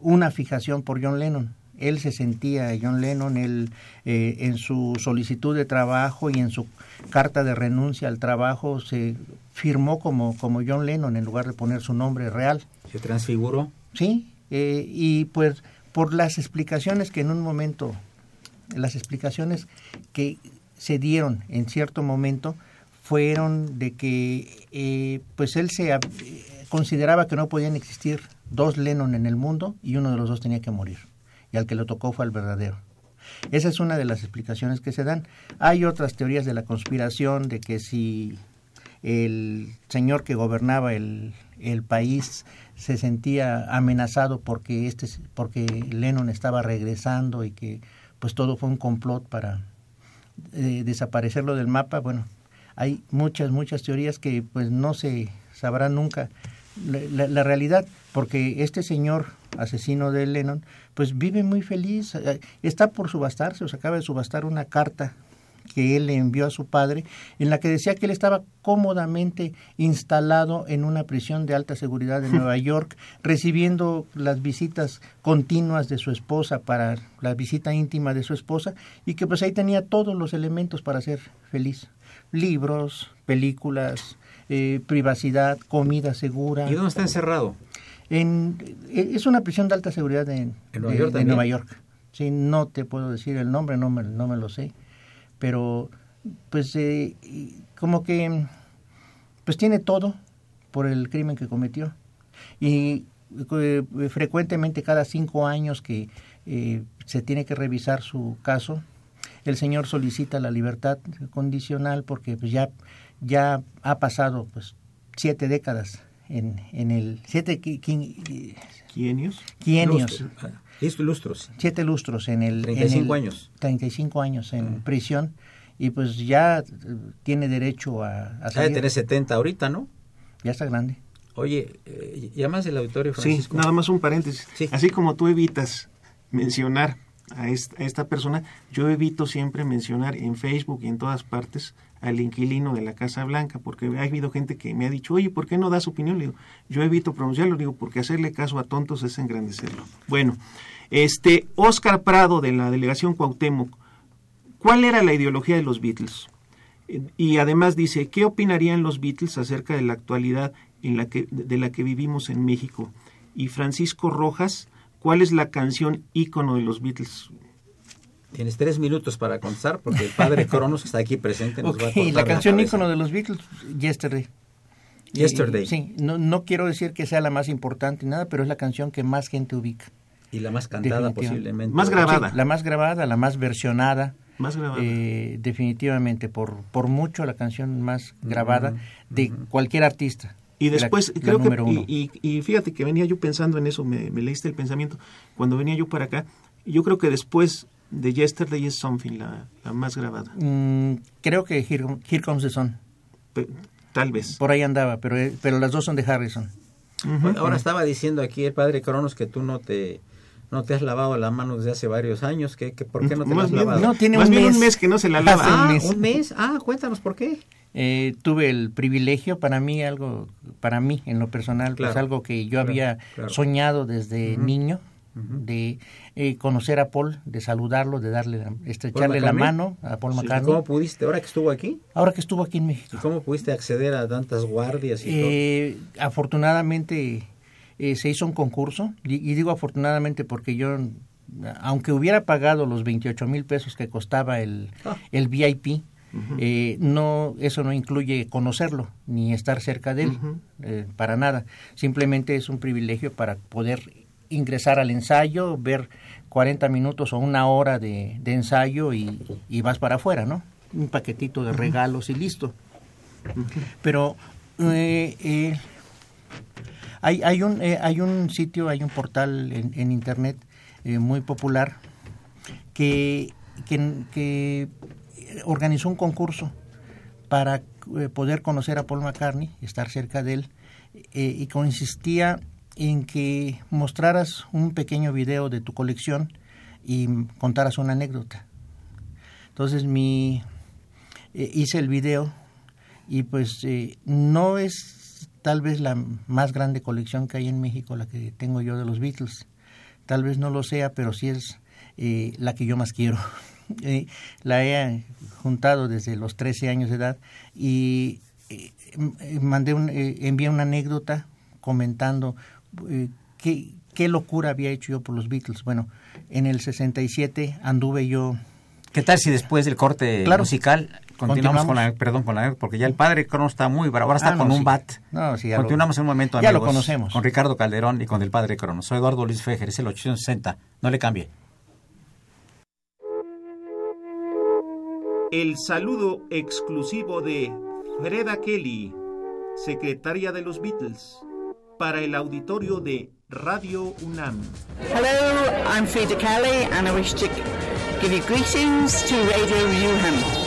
una 0.00 0.30
fijación 0.30 0.82
por 0.82 1.02
John 1.02 1.18
Lennon. 1.18 1.54
Él 1.78 1.98
se 1.98 2.12
sentía 2.12 2.70
John 2.80 3.00
Lennon, 3.00 3.36
él 3.36 3.70
eh, 4.04 4.36
en 4.40 4.56
su 4.56 4.94
solicitud 4.98 5.54
de 5.56 5.64
trabajo 5.64 6.30
y 6.30 6.34
en 6.38 6.50
su 6.50 6.66
carta 7.10 7.44
de 7.44 7.54
renuncia 7.54 8.08
al 8.08 8.18
trabajo 8.18 8.80
se 8.80 9.14
firmó 9.52 9.98
como, 9.98 10.36
como 10.38 10.60
John 10.66 10.86
Lennon 10.86 11.16
en 11.16 11.24
lugar 11.24 11.46
de 11.46 11.52
poner 11.52 11.80
su 11.82 11.94
nombre 11.94 12.30
real. 12.30 12.62
Se 12.92 12.98
transfiguró. 12.98 13.70
Sí, 13.94 14.32
eh, 14.50 14.84
y 14.88 15.26
pues 15.26 15.62
por 15.92 16.12
las 16.14 16.38
explicaciones 16.38 17.10
que 17.10 17.20
en 17.20 17.30
un 17.30 17.40
momento, 17.40 17.94
las 18.74 18.94
explicaciones 18.96 19.66
que 20.12 20.38
se 20.76 20.98
dieron 20.98 21.42
en 21.48 21.68
cierto 21.68 22.02
momento 22.02 22.54
fueron 23.02 23.78
de 23.78 23.92
que 23.92 24.66
eh, 24.72 25.20
pues 25.36 25.56
él 25.56 25.70
se 25.70 25.94
ab- 25.94 26.06
consideraba 26.68 27.26
que 27.28 27.36
no 27.36 27.48
podían 27.48 27.76
existir 27.76 28.20
dos 28.50 28.76
Lennon 28.76 29.14
en 29.14 29.26
el 29.26 29.36
mundo 29.36 29.74
y 29.82 29.96
uno 29.96 30.10
de 30.10 30.16
los 30.16 30.28
dos 30.28 30.40
tenía 30.40 30.60
que 30.60 30.70
morir 30.70 30.98
y 31.52 31.56
al 31.56 31.66
que 31.66 31.74
lo 31.74 31.86
tocó 31.86 32.12
fue 32.12 32.24
al 32.24 32.30
verdadero. 32.30 32.78
Esa 33.50 33.68
es 33.68 33.80
una 33.80 33.96
de 33.96 34.04
las 34.04 34.20
explicaciones 34.20 34.80
que 34.80 34.92
se 34.92 35.04
dan. 35.04 35.26
Hay 35.58 35.84
otras 35.84 36.14
teorías 36.14 36.44
de 36.44 36.54
la 36.54 36.64
conspiración 36.64 37.48
de 37.48 37.60
que 37.60 37.78
si 37.78 38.38
el 39.02 39.74
señor 39.88 40.24
que 40.24 40.34
gobernaba 40.34 40.94
el, 40.94 41.34
el 41.60 41.82
país 41.82 42.44
se 42.74 42.96
sentía 42.96 43.64
amenazado 43.74 44.40
porque 44.40 44.86
este 44.86 45.06
porque 45.34 45.64
Lennon 45.66 46.28
estaba 46.28 46.62
regresando 46.62 47.44
y 47.44 47.50
que 47.50 47.80
pues 48.18 48.34
todo 48.34 48.56
fue 48.56 48.68
un 48.68 48.76
complot 48.76 49.28
para 49.28 49.64
eh, 50.52 50.82
desaparecerlo 50.84 51.54
del 51.54 51.68
mapa 51.68 52.00
bueno 52.00 52.26
hay 52.74 53.02
muchas 53.10 53.50
muchas 53.50 53.82
teorías 53.82 54.18
que 54.18 54.42
pues 54.42 54.70
no 54.70 54.92
se 54.92 55.30
sabrá 55.52 55.88
nunca 55.88 56.28
la, 56.84 56.98
la- 57.10 57.28
la 57.28 57.42
realidad 57.42 57.86
porque 58.12 58.62
este 58.62 58.82
señor 58.82 59.26
asesino 59.58 60.10
de 60.12 60.26
Lennon 60.26 60.64
pues 60.94 61.16
vive 61.18 61.42
muy 61.42 61.62
feliz 61.62 62.14
eh, 62.14 62.40
está 62.62 62.90
por 62.90 63.08
subastarse 63.10 63.64
o 63.64 63.68
se 63.68 63.76
acaba 63.76 63.96
de 63.96 64.02
subastar 64.02 64.44
una 64.44 64.64
carta 64.64 65.14
que 65.74 65.96
él 65.96 66.06
le 66.06 66.14
envió 66.14 66.46
a 66.46 66.50
su 66.50 66.64
padre, 66.66 67.04
en 67.40 67.50
la 67.50 67.58
que 67.58 67.68
decía 67.68 67.96
que 67.96 68.06
él 68.06 68.12
estaba 68.12 68.42
cómodamente 68.62 69.52
instalado 69.78 70.64
en 70.68 70.84
una 70.84 71.02
prisión 71.04 71.44
de 71.44 71.56
alta 71.56 71.74
seguridad 71.74 72.22
de 72.22 72.28
Nueva 72.32 72.56
York, 72.56 72.96
recibiendo 73.24 74.06
las 74.14 74.42
visitas 74.42 75.02
continuas 75.22 75.88
de 75.88 75.98
su 75.98 76.12
esposa 76.12 76.60
para 76.60 76.96
la 77.20 77.34
visita 77.34 77.74
íntima 77.74 78.14
de 78.14 78.22
su 78.22 78.32
esposa, 78.32 78.74
y 79.06 79.14
que 79.14 79.26
pues 79.26 79.42
ahí 79.42 79.50
tenía 79.50 79.84
todos 79.84 80.14
los 80.14 80.34
elementos 80.34 80.82
para 80.82 81.00
ser 81.00 81.18
feliz. 81.50 81.88
Libros, 82.30 83.10
películas, 83.26 84.16
eh, 84.48 84.80
privacidad, 84.86 85.58
comida 85.68 86.14
segura. 86.14 86.70
¿Y 86.70 86.74
dónde 86.74 86.88
está 86.88 87.02
encerrado? 87.02 87.54
En, 88.10 88.56
eh, 88.88 89.10
es 89.14 89.26
una 89.26 89.40
prisión 89.40 89.68
de 89.68 89.74
alta 89.74 89.90
seguridad 89.90 90.28
¿En 90.28 90.54
Nueva 90.74 90.92
de- 90.92 90.98
York 90.98 91.08
de 91.08 91.12
también? 91.12 91.26
Nueva 91.28 91.46
York. 91.46 91.80
Sí, 92.12 92.30
no 92.30 92.66
te 92.68 92.84
puedo 92.84 93.10
decir 93.10 93.36
el 93.36 93.50
nombre, 93.50 93.76
no 93.76 93.90
me, 93.90 94.02
no 94.02 94.26
me 94.28 94.36
lo 94.36 94.48
sé, 94.48 94.72
pero 95.38 95.90
pues 96.50 96.74
eh, 96.76 97.14
como 97.78 98.02
que 98.02 98.46
pues 99.44 99.56
tiene 99.56 99.78
todo 99.78 100.14
por 100.70 100.86
el 100.86 101.08
crimen 101.10 101.36
que 101.36 101.46
cometió 101.46 101.94
y 102.58 103.04
eh, 103.52 103.82
frecuentemente 104.08 104.82
cada 104.82 105.04
cinco 105.04 105.46
años 105.46 105.82
que 105.82 106.08
eh, 106.46 106.82
se 107.04 107.22
tiene 107.22 107.44
que 107.44 107.54
revisar 107.54 108.02
su 108.02 108.36
caso 108.42 108.82
el 109.44 109.56
señor 109.56 109.86
solicita 109.86 110.40
la 110.40 110.50
libertad 110.50 110.98
condicional 111.30 112.02
porque 112.02 112.36
pues 112.36 112.50
ya 112.50 112.68
ya 113.20 113.62
ha 113.82 113.98
pasado 113.98 114.46
pues 114.52 114.74
siete 115.16 115.48
décadas 115.48 116.02
en, 116.28 116.60
en 116.72 116.90
el 116.90 117.20
siete 117.26 117.60
qui- 117.60 117.80
qui- 117.80 118.54
¿Quienios? 118.92 119.42
quienios 119.58 120.20
Lustros. 120.98 121.48
Ah, 121.50 121.54
siete 121.58 121.84
lustros 121.84 122.28
en 122.28 122.42
el 122.42 122.62
35 122.62 122.98
en 123.16 123.22
el- 123.22 123.28
años. 123.28 123.50
35 123.60 124.20
años 124.22 124.52
en 124.52 124.82
prisión 124.82 125.34
y 125.78 125.90
pues 125.90 126.16
ya 126.18 126.58
eh, 126.58 126.64
tiene 127.22 127.48
derecho 127.48 128.02
a, 128.02 128.38
a 128.40 128.44
de 128.48 128.50
salir. 128.50 128.74
tener 128.74 128.90
70 128.90 129.34
ahorita, 129.34 129.68
¿no? 129.68 129.88
ya 130.42 130.50
está 130.52 130.64
grande 130.66 130.96
Oye, 131.34 131.80
eh, 131.84 132.30
llamas 132.34 132.64
del 132.64 132.78
auditorio, 132.78 133.12
Sí, 133.14 133.42
nada 133.52 133.70
más 133.70 133.90
un 133.90 134.00
paréntesis. 134.00 134.46
Sí. 134.54 134.68
Así 134.72 134.88
como 134.88 135.16
tú 135.16 135.28
evitas 135.28 135.90
mencionar 136.30 136.96
a 137.34 137.48
esta, 137.48 138.08
persona, 138.08 138.44
yo 138.72 138.88
evito 138.88 139.26
siempre 139.26 139.64
mencionar 139.64 140.16
en 140.16 140.36
Facebook 140.36 140.80
y 140.82 140.86
en 140.86 140.98
todas 140.98 141.24
partes 141.24 141.74
al 142.00 142.20
inquilino 142.20 142.74
de 142.74 142.82
la 142.82 142.94
Casa 142.94 143.24
Blanca, 143.24 143.58
porque 143.58 143.86
ha 143.98 144.02
habido 144.02 144.30
gente 144.30 144.56
que 144.56 144.74
me 144.74 144.86
ha 144.86 144.90
dicho, 144.90 145.14
oye, 145.14 145.30
¿por 145.30 145.46
qué 145.46 145.58
no 145.58 145.70
das 145.70 145.88
opinión? 145.88 146.18
Le 146.18 146.26
digo, 146.26 146.38
yo 146.68 146.82
evito 146.82 147.14
pronunciarlo, 147.14 147.56
digo, 147.56 147.72
porque 147.74 148.00
hacerle 148.00 148.32
caso 148.32 148.58
a 148.58 148.64
tontos 148.64 149.02
es 149.02 149.18
engrandecerlo. 149.18 149.82
Bueno, 150.06 150.36
este, 150.90 151.48
Oscar 151.56 152.02
Prado 152.02 152.40
de 152.40 152.52
la 152.52 152.70
delegación 152.70 153.14
Cuauhtémoc, 153.14 153.76
¿cuál 154.58 154.84
era 154.84 155.02
la 155.02 155.14
ideología 155.14 155.56
de 155.56 155.62
los 155.62 155.80
Beatles? 155.80 156.28
Eh, 156.86 157.02
Y 157.16 157.38
además 157.38 157.74
dice, 157.74 158.08
¿qué 158.08 158.24
opinarían 158.24 158.82
los 158.82 159.00
Beatles 159.00 159.38
acerca 159.38 159.74
de 159.74 159.82
la 159.82 159.94
actualidad 159.94 160.52
en 160.82 160.96
la 160.96 161.06
que, 161.06 161.26
de 161.30 161.58
la 161.58 161.72
que 161.72 161.82
vivimos 161.82 162.30
en 162.30 162.44
México? 162.44 162.92
Y 163.34 163.48
Francisco 163.48 164.10
Rojas, 164.10 164.68
¿cuál 165.00 165.22
es 165.22 165.32
la 165.32 165.50
canción 165.50 166.04
ícono 166.12 166.54
de 166.56 166.62
los 166.62 166.80
Beatles? 166.80 167.30
Tienes 168.32 168.56
tres 168.56 168.78
minutos 168.78 169.16
para 169.16 169.38
contestar 169.40 169.78
porque 169.80 170.04
el 170.04 170.10
padre 170.10 170.46
Cronos, 170.48 170.82
que 170.82 170.88
está 170.88 170.98
aquí 170.98 171.16
presente, 171.16 171.62
nos 171.62 171.78
va 171.78 171.84
a 171.86 171.88
Ok, 171.88 171.94
cortar 171.94 172.12
la 172.14 172.24
canción 172.24 172.56
cabeza. 172.56 172.76
ícono 172.76 172.88
de 172.88 172.96
los 172.96 173.10
Beatles 173.10 173.38
Yesterday 173.78 174.28
Yesterday. 175.12 175.66
Sí 175.66 175.94
no, 175.98 176.18
no 176.18 176.44
quiero 176.44 176.66
decir 176.66 176.92
que 176.92 177.06
sea 177.06 177.20
la 177.20 177.30
más 177.30 177.48
importante 177.48 178.04
ni 178.04 178.10
nada 178.10 178.26
pero 178.26 178.42
es 178.42 178.48
la 178.48 178.56
canción 178.56 178.90
que 178.90 179.02
más 179.04 179.28
gente 179.28 179.56
ubica 179.56 179.86
Y 180.32 180.40
la 180.40 180.50
más 180.50 180.68
cantada 180.68 181.12
posiblemente. 181.14 181.74
Más 181.74 181.88
grabada. 181.88 182.30
Sí, 182.30 182.36
la 182.36 182.44
más 182.44 182.62
grabada 182.62 183.06
la 183.06 183.16
más 183.16 183.38
versionada 183.38 184.14
Más 184.38 184.56
grabada. 184.56 184.82
eh, 184.82 185.38
definitivamente 185.40 186.28
por 186.28 186.56
por 186.72 186.88
mucho 186.88 187.24
la 187.24 187.34
canción 187.34 187.80
más 187.80 188.14
grabada 188.22 188.74
de 189.08 189.30
cualquier 189.48 189.84
artista 189.84 190.34
Y 190.58 190.66
La- 190.70 190.78
después, 190.78 191.12
la 191.14 191.20
creo 191.20 191.38
que, 191.38 191.44
número 191.44 191.64
uno. 191.66 191.84
y, 191.86 192.10
y- 192.22 192.36
y 192.38 192.42
fíjate 192.42 192.72
que 192.72 192.84
venía 192.84 193.04
yo 193.04 193.18
pensando 193.18 193.58
en 193.58 193.66
eso, 193.66 193.84
me, 193.84 194.10
me 194.10 194.22
leíste 194.22 194.48
el 194.48 194.54
pensamiento, 194.54 194.98
cuando 195.36 195.56
venía 195.56 195.74
yo 195.74 195.86
para 195.86 196.06
acá, 196.06 196.24
yo 196.64 196.82
creo 196.82 196.96
que 196.98 197.10
después 197.10 197.66
de 197.90 198.12
Yesterday 198.14 198.64
is 198.66 198.74
Something, 198.76 199.18
la, 199.18 199.46
la 199.64 199.72
más 199.72 199.96
grabada, 199.96 200.32
Mm, 200.36 200.94
creo 201.20 201.44
que 201.44 201.58
Here, 201.58 201.84
Here 202.08 202.22
Comes 202.22 202.42
the 202.42 202.50
Sun 202.50 202.78
Pe- 203.34 203.48
tal 203.92 204.12
vez. 204.12 204.36
por 204.38 204.50
ahí 204.50 204.62
andaba 204.62 204.96
pero 204.96 205.16
eh, 205.18 205.32
pero 205.42 205.58
las 205.60 205.70
dos 205.72 205.84
son 205.84 205.94
de 205.96 206.02
Harrison 206.02 206.50
Ujú. 207.04 207.18
Bueno, 207.20 207.40
ahora 207.40 207.56
estaba 207.56 207.84
diciendo 207.84 208.22
aquí 208.22 208.44
el 208.46 208.54
padre 208.54 208.80
Cronos 208.80 209.14
que 209.14 209.26
tú 209.26 209.42
no 209.42 209.58
te 209.58 210.00
no 210.50 210.62
te 210.62 210.72
has 210.74 210.80
lavado 210.82 211.16
la 211.18 211.30
mano 211.30 211.56
desde 211.58 211.72
hace 211.72 211.86
varios 211.88 212.22
años. 212.22 212.56
¿Qué, 212.56 212.72
qué- 212.72 212.84
¿Por 212.86 213.06
qué 213.08 213.16
no 213.16 213.24
te 213.24 213.30
la 213.30 213.34
Más 213.34 213.44
has 213.46 213.50
bien- 213.50 213.66
lavado? 213.66 213.80
No, 213.86 213.94
tiene 213.94 214.16
Más 214.16 214.28
un 214.28 214.30
bien 214.30 214.46
mes. 214.46 214.54
un 214.54 214.60
mes 214.60 214.76
que 214.78 214.88
no 214.88 214.98
se 214.98 215.08
la 215.10 215.20
lava. 215.20 215.46
un 215.46 215.52
Ah, 215.52 215.68
mes. 215.72 215.84
un 215.84 216.00
mes. 216.00 216.34
Ah, 216.36 216.58
cuéntanos 216.64 217.00
por 217.00 217.14
qué. 217.14 217.40
Eh, 217.78 218.14
tuve 218.22 218.48
el 218.48 218.70
privilegio 218.70 219.38
para 219.38 219.60
mí 219.60 219.82
algo 219.82 220.28
para 220.60 220.80
mí 220.80 221.02
en 221.04 221.18
lo 221.18 221.28
personal 221.28 221.74
pues 221.76 221.90
Claro, 221.90 222.00
algo 222.00 222.22
que 222.22 222.44
yo 222.46 222.52
claro, 222.52 222.68
había 222.70 222.98
claro. 223.14 223.28
soñado 223.30 223.84
desde 223.84 224.38
niño 224.38 224.80
de 225.14 225.78
eh, 226.14 226.36
conocer 226.38 226.78
a 226.80 226.90
Paul 226.90 227.20
de 227.26 227.40
saludarlo 227.42 228.00
de 228.00 228.08
darle 228.10 228.44
estrecharle 228.66 229.20
la 229.20 229.32
McCartney? 229.32 229.40
mano 229.44 229.76
a 229.82 229.98
Paul. 229.98 230.14
McCartney 230.14 230.46
¿Cómo 230.52 230.64
pudiste, 230.64 231.04
ahora 231.04 231.20
que 231.20 231.26
estuvo 231.26 231.50
aquí, 231.50 231.80
ahora 231.94 232.12
que 232.12 232.20
estuvo 232.20 232.42
aquí 232.42 232.58
en 232.58 232.66
México 232.66 232.96
y 232.96 232.98
cómo 232.98 233.22
pudiste 233.22 233.52
acceder 233.52 233.92
a 233.94 234.08
tantas 234.08 234.44
guardias 234.46 235.04
y 235.04 235.10
Eh, 235.12 235.76
afortunadamente 235.98 237.22
eh, 237.78 237.96
se 237.96 238.08
hizo 238.08 238.24
un 238.26 238.32
concurso 238.32 238.92
y, 239.04 239.14
y 239.16 239.34
digo 239.34 239.50
afortunadamente 239.50 240.24
porque 240.24 240.56
yo 240.56 240.78
aunque 241.60 241.92
hubiera 241.92 242.24
pagado 242.24 242.66
los 242.66 242.84
28 242.84 243.26
mil 243.26 243.44
pesos 243.44 243.74
que 243.76 243.88
costaba 243.88 244.40
el, 244.40 244.68
Ah. 244.84 244.96
el 245.12 245.28
VIP 245.28 245.82
eh, 246.38 246.76
no 246.80 247.34
eso 247.40 247.62
no 247.64 247.72
incluye 247.72 248.26
conocerlo 248.28 248.88
ni 249.06 249.32
estar 249.32 249.60
cerca 249.60 249.94
de 249.94 250.04
él 250.04 250.18
eh, 250.62 250.86
para 250.96 251.16
nada. 251.16 251.44
Simplemente 251.74 252.36
es 252.36 252.48
un 252.48 252.58
privilegio 252.58 253.12
para 253.12 253.36
poder 253.36 254.06
ingresar 254.28 254.78
al 254.78 254.90
ensayo 254.90 255.56
ver 255.56 255.88
40 256.28 256.68
minutos 256.68 257.12
o 257.12 257.18
una 257.18 257.46
hora 257.46 257.78
de, 257.78 258.18
de 258.22 258.32
ensayo 258.34 258.92
y, 258.92 259.20
y 259.48 259.62
vas 259.62 259.78
para 259.78 259.96
afuera 259.96 260.26
no 260.26 260.42
un 260.72 260.88
paquetito 260.88 261.44
de 261.44 261.52
regalos 261.52 262.10
y 262.10 262.14
listo. 262.14 262.52
Pero 263.82 264.16
eh, 264.58 265.16
eh, 265.22 265.58
hay, 267.00 267.22
hay, 267.22 267.42
un, 267.42 267.60
hay 267.60 268.00
un 268.00 268.30
sitio, 268.30 268.68
hay 268.68 268.82
un 268.82 268.90
portal 268.90 269.52
en, 269.52 269.72
en 269.74 269.92
internet 269.92 270.36
muy 270.84 271.20
popular 271.20 271.76
que, 272.72 273.32
que, 273.66 274.04
que 274.12 274.68
organizó 275.44 275.88
un 275.88 275.96
concurso 275.96 276.52
para 277.28 277.62
eh, 277.98 278.08
poder 278.08 278.42
conocer 278.42 278.78
a 278.78 278.86
Paul 278.86 279.02
McCartney, 279.02 279.50
estar 279.60 279.88
cerca 279.88 280.22
de 280.22 280.34
él, 280.34 280.48
eh, 281.12 281.34
y 281.36 281.46
consistía 281.48 282.40
en 282.76 283.04
que 283.04 283.60
mostraras 283.70 284.46
un 284.52 284.72
pequeño 284.72 285.12
video 285.12 285.48
de 285.48 285.60
tu 285.60 285.72
colección 285.72 286.32
y 286.84 287.24
contaras 287.38 287.78
una 287.78 287.92
anécdota. 287.92 288.46
Entonces 289.48 289.84
mi 289.84 290.42
eh, 291.38 291.50
hice 291.52 291.78
el 291.78 291.88
video 291.88 292.32
y 293.08 293.22
pues 293.24 293.62
eh, 293.64 293.98
no 294.04 294.58
es 294.58 295.28
tal 295.42 295.60
vez 295.60 295.80
la 295.80 295.94
más 296.26 296.52
grande 296.52 296.82
colección 296.82 297.28
que 297.28 297.36
hay 297.36 297.48
en 297.48 297.60
México 297.60 297.96
la 297.96 298.06
que 298.06 298.32
tengo 298.32 298.62
yo 298.62 298.76
de 298.76 298.84
los 298.84 298.98
Beatles 299.00 299.46
tal 300.06 300.24
vez 300.24 300.38
no 300.38 300.50
lo 300.50 300.62
sea 300.62 300.92
pero 300.92 301.12
sí 301.12 301.28
es 301.28 301.58
eh, 301.98 302.32
la 302.38 302.54
que 302.54 302.66
yo 302.66 302.76
más 302.76 302.92
quiero 302.92 303.18
Eh, 303.82 304.06
la 304.42 304.64
he 304.64 305.04
juntado 305.42 305.88
desde 305.88 306.16
los 306.16 306.36
13 306.36 306.68
años 306.68 306.88
de 306.90 306.96
edad 306.96 307.16
y 307.54 308.20
eh, 308.48 308.72
eh, 309.20 309.38
mandé 309.40 309.74
un, 309.74 309.88
eh, 309.88 310.16
envié 310.22 310.48
una 310.48 310.62
anécdota 310.62 311.26
comentando 311.60 312.36
eh, 312.88 313.08
qué, 313.38 313.70
qué 313.94 314.08
locura 314.08 314.50
había 314.50 314.70
hecho 314.70 314.92
yo 314.92 315.00
por 315.00 315.14
los 315.16 315.28
Beatles 315.28 315.64
bueno 315.64 315.88
en 316.30 316.46
el 316.46 316.60
67 316.60 317.58
anduve 317.62 318.06
yo 318.06 318.36
¿Qué 318.92 319.02
tal 319.02 319.18
si 319.18 319.30
después 319.30 319.64
del 319.66 319.76
corte 319.76 320.22
Claro. 320.24 320.42
musical 320.44 320.88
continuamos, 321.18 321.64
Continuamos. 321.64 321.66
con 321.66 321.76
la, 321.76 321.92
perdón, 321.92 322.22
con 322.22 322.34
la, 322.34 322.54
porque 322.54 322.78
ya 322.78 322.86
el 322.86 322.94
padre 322.94 323.26
Cronos 323.26 323.52
está 323.52 323.68
muy 323.68 323.88
bravo, 323.90 324.10
ahora 324.12 324.16
está 324.18 324.34
Ah, 324.34 324.36
con 324.38 324.48
no, 324.48 324.54
un 324.54 324.60
sí. 324.60 324.64
bat. 324.64 324.92
No, 325.12 325.36
sí, 325.36 325.48
ya 325.48 325.56
lo- 325.56 325.62
continuamos 325.64 325.98
en 325.98 326.02
un 326.02 326.06
momento, 326.06 326.40
ya 326.40 326.50
lo 326.52 326.58
amigos, 326.58 326.68
conocemos. 326.68 327.12
Con 327.12 327.22
Ricardo 327.24 327.56
Calderón 327.58 328.00
y 328.00 328.06
con 328.06 328.22
el 328.22 328.30
padre 328.30 328.56
Cronos. 328.56 328.86
Soy 328.86 328.96
Eduardo 328.98 329.26
Luis 329.26 329.42
Fejer, 329.42 329.68
es 329.68 329.78
el 329.80 329.86
860. 329.88 330.56
No 330.80 330.90
le 330.90 330.98
cambie. 330.98 331.28
El 335.32 335.56
saludo 335.58 336.22
exclusivo 336.30 337.20
de 337.20 337.52
Freda 338.00 338.40
Kelly, 338.40 338.94
secretaria 339.56 340.30
de 340.30 340.42
los 340.42 340.60
Beatles, 340.60 341.18
para 341.80 342.00
el 342.00 342.14
auditorio 342.14 342.78
de 342.78 343.10
Radio 343.28 343.94
UNAM. 344.02 344.40
Hello, 344.94 345.50
I'm 345.74 345.84
Frida 345.84 346.16
Kelly, 346.16 346.68
and 346.70 346.86
I 346.86 346.92
wish 346.92 347.12
to 347.14 347.26
give 348.00 348.12
you 348.12 348.22
greetings 348.22 349.02
to 349.08 349.16
Radio 349.16 349.66
Newham. 349.72 350.45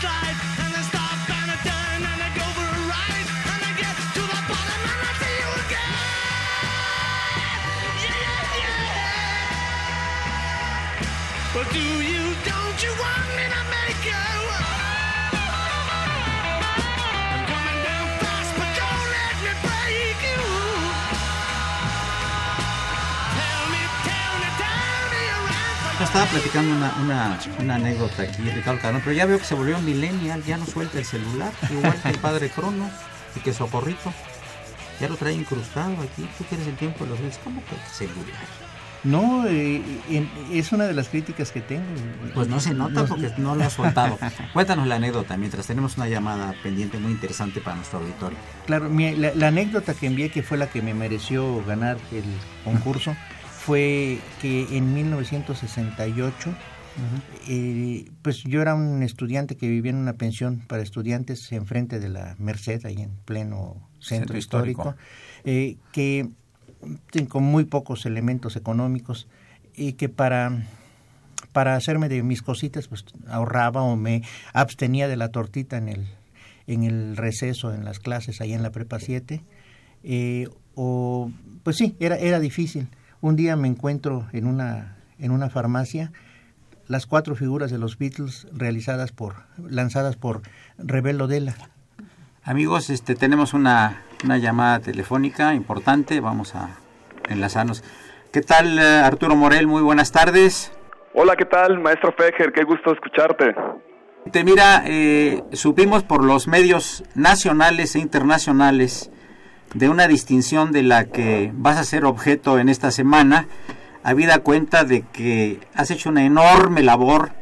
Slide, 0.00 0.39
estaba 26.10 26.26
platicando 26.26 26.74
una, 26.74 26.92
una, 27.02 27.38
una 27.60 27.74
anécdota 27.76 28.22
aquí, 28.22 28.42
Ricardo 28.42 28.80
Carón, 28.80 29.00
pero 29.04 29.14
ya 29.14 29.26
veo 29.26 29.38
que 29.38 29.44
se 29.44 29.54
volvió 29.54 29.78
millennial, 29.80 30.42
ya 30.44 30.56
no 30.56 30.66
suelta 30.66 30.98
el 30.98 31.04
celular, 31.04 31.52
igual 31.70 31.94
que 32.02 32.08
el 32.08 32.18
padre 32.18 32.50
Crono 32.50 32.90
y 33.36 33.40
que 33.40 33.52
Socorrito. 33.52 34.12
Ya 35.00 35.08
lo 35.08 35.16
trae 35.16 35.32
incrustado 35.32 35.94
aquí. 36.02 36.28
Tú 36.36 36.44
quieres 36.44 36.66
el 36.66 36.76
tiempo 36.76 37.04
de 37.04 37.10
los 37.10 37.20
días. 37.20 37.40
¿Cómo 37.42 37.62
que 37.64 37.74
el 37.74 37.80
celular? 37.90 38.38
No, 39.02 39.46
eh, 39.46 39.82
es 40.52 40.72
una 40.72 40.84
de 40.84 40.92
las 40.92 41.08
críticas 41.08 41.52
que 41.52 41.62
tengo. 41.62 41.84
Pues 42.34 42.48
no 42.48 42.60
se 42.60 42.74
nota 42.74 43.06
porque 43.06 43.32
no 43.38 43.54
lo 43.54 43.64
ha 43.64 43.70
soltado. 43.70 44.18
Cuéntanos 44.52 44.86
la 44.86 44.96
anécdota 44.96 45.38
mientras 45.38 45.66
tenemos 45.66 45.96
una 45.96 46.06
llamada 46.06 46.54
pendiente 46.62 46.98
muy 46.98 47.12
interesante 47.12 47.60
para 47.62 47.76
nuestro 47.76 48.00
auditorio. 48.00 48.36
Claro, 48.66 48.90
mi- 48.90 49.16
la, 49.16 49.32
la 49.34 49.48
anécdota 49.48 49.94
que 49.94 50.06
envié, 50.06 50.30
que 50.30 50.42
fue 50.42 50.58
la 50.58 50.66
que 50.68 50.82
me 50.82 50.92
mereció 50.92 51.64
ganar 51.64 51.96
el 52.12 52.24
concurso, 52.62 53.16
fue 53.64 54.18
que 54.40 54.76
en 54.76 54.94
1968, 54.94 56.54
eh, 57.48 58.10
pues 58.22 58.42
yo 58.44 58.62
era 58.62 58.74
un 58.74 59.02
estudiante 59.02 59.56
que 59.56 59.68
vivía 59.68 59.90
en 59.90 59.98
una 59.98 60.14
pensión 60.14 60.62
para 60.66 60.82
estudiantes 60.82 61.52
enfrente 61.52 62.00
de 62.00 62.08
la 62.08 62.36
Merced, 62.38 62.84
ahí 62.86 63.02
en 63.02 63.10
pleno 63.24 63.88
centro, 64.00 64.34
Centro 64.34 64.38
histórico, 64.38 64.80
histórico. 64.80 65.04
eh, 65.44 65.76
que 65.92 66.30
eh, 67.12 67.26
con 67.28 67.44
muy 67.44 67.64
pocos 67.64 68.06
elementos 68.06 68.56
económicos 68.56 69.28
y 69.74 69.92
que 69.92 70.08
para 70.08 70.66
para 71.52 71.74
hacerme 71.74 72.08
de 72.08 72.22
mis 72.22 72.42
cositas 72.42 72.88
pues 72.88 73.04
ahorraba 73.28 73.82
o 73.82 73.96
me 73.96 74.22
abstenía 74.54 75.08
de 75.08 75.16
la 75.16 75.28
tortita 75.28 75.76
en 75.76 75.88
el 75.88 76.06
en 76.66 76.84
el 76.84 77.16
receso 77.16 77.74
en 77.74 77.84
las 77.84 77.98
clases 77.98 78.40
ahí 78.40 78.52
en 78.52 78.62
la 78.62 78.70
prepa 78.70 79.00
7 79.00 79.42
eh, 80.04 80.48
o 80.74 81.30
pues 81.62 81.76
sí 81.76 81.96
era 82.00 82.16
era 82.16 82.40
difícil 82.40 82.88
un 83.20 83.36
día 83.36 83.56
me 83.56 83.68
encuentro 83.68 84.26
en 84.32 84.46
una 84.46 84.96
en 85.18 85.30
una 85.32 85.50
farmacia 85.50 86.12
las 86.88 87.06
cuatro 87.06 87.36
figuras 87.36 87.70
de 87.70 87.78
los 87.78 87.98
Beatles 87.98 88.48
realizadas 88.52 89.12
por 89.12 89.34
lanzadas 89.58 90.16
por 90.16 90.42
Rebel 90.78 91.20
Odela 91.20 91.54
Amigos, 92.42 92.88
este, 92.88 93.14
tenemos 93.14 93.52
una, 93.52 94.02
una 94.24 94.38
llamada 94.38 94.80
telefónica 94.80 95.52
importante. 95.52 96.20
Vamos 96.20 96.54
a 96.54 96.70
enlazarnos. 97.28 97.84
¿Qué 98.32 98.40
tal, 98.40 98.78
eh, 98.78 98.82
Arturo 98.82 99.36
Morel? 99.36 99.66
Muy 99.66 99.82
buenas 99.82 100.10
tardes. 100.10 100.72
Hola, 101.12 101.36
¿qué 101.36 101.44
tal, 101.44 101.78
maestro 101.80 102.12
Fejer? 102.12 102.52
Qué 102.52 102.64
gusto 102.64 102.92
escucharte. 102.92 103.54
Te 104.32 104.42
mira, 104.42 104.84
eh, 104.86 105.42
supimos 105.52 106.02
por 106.02 106.24
los 106.24 106.48
medios 106.48 107.04
nacionales 107.14 107.94
e 107.94 107.98
internacionales 107.98 109.10
de 109.74 109.88
una 109.88 110.08
distinción 110.08 110.72
de 110.72 110.82
la 110.82 111.04
que 111.06 111.52
vas 111.54 111.76
a 111.76 111.84
ser 111.84 112.04
objeto 112.04 112.58
en 112.58 112.68
esta 112.68 112.90
semana, 112.90 113.46
habida 114.02 114.38
cuenta 114.40 114.84
de 114.84 115.02
que 115.02 115.60
has 115.74 115.90
hecho 115.90 116.08
una 116.08 116.24
enorme 116.24 116.82
labor 116.82 117.32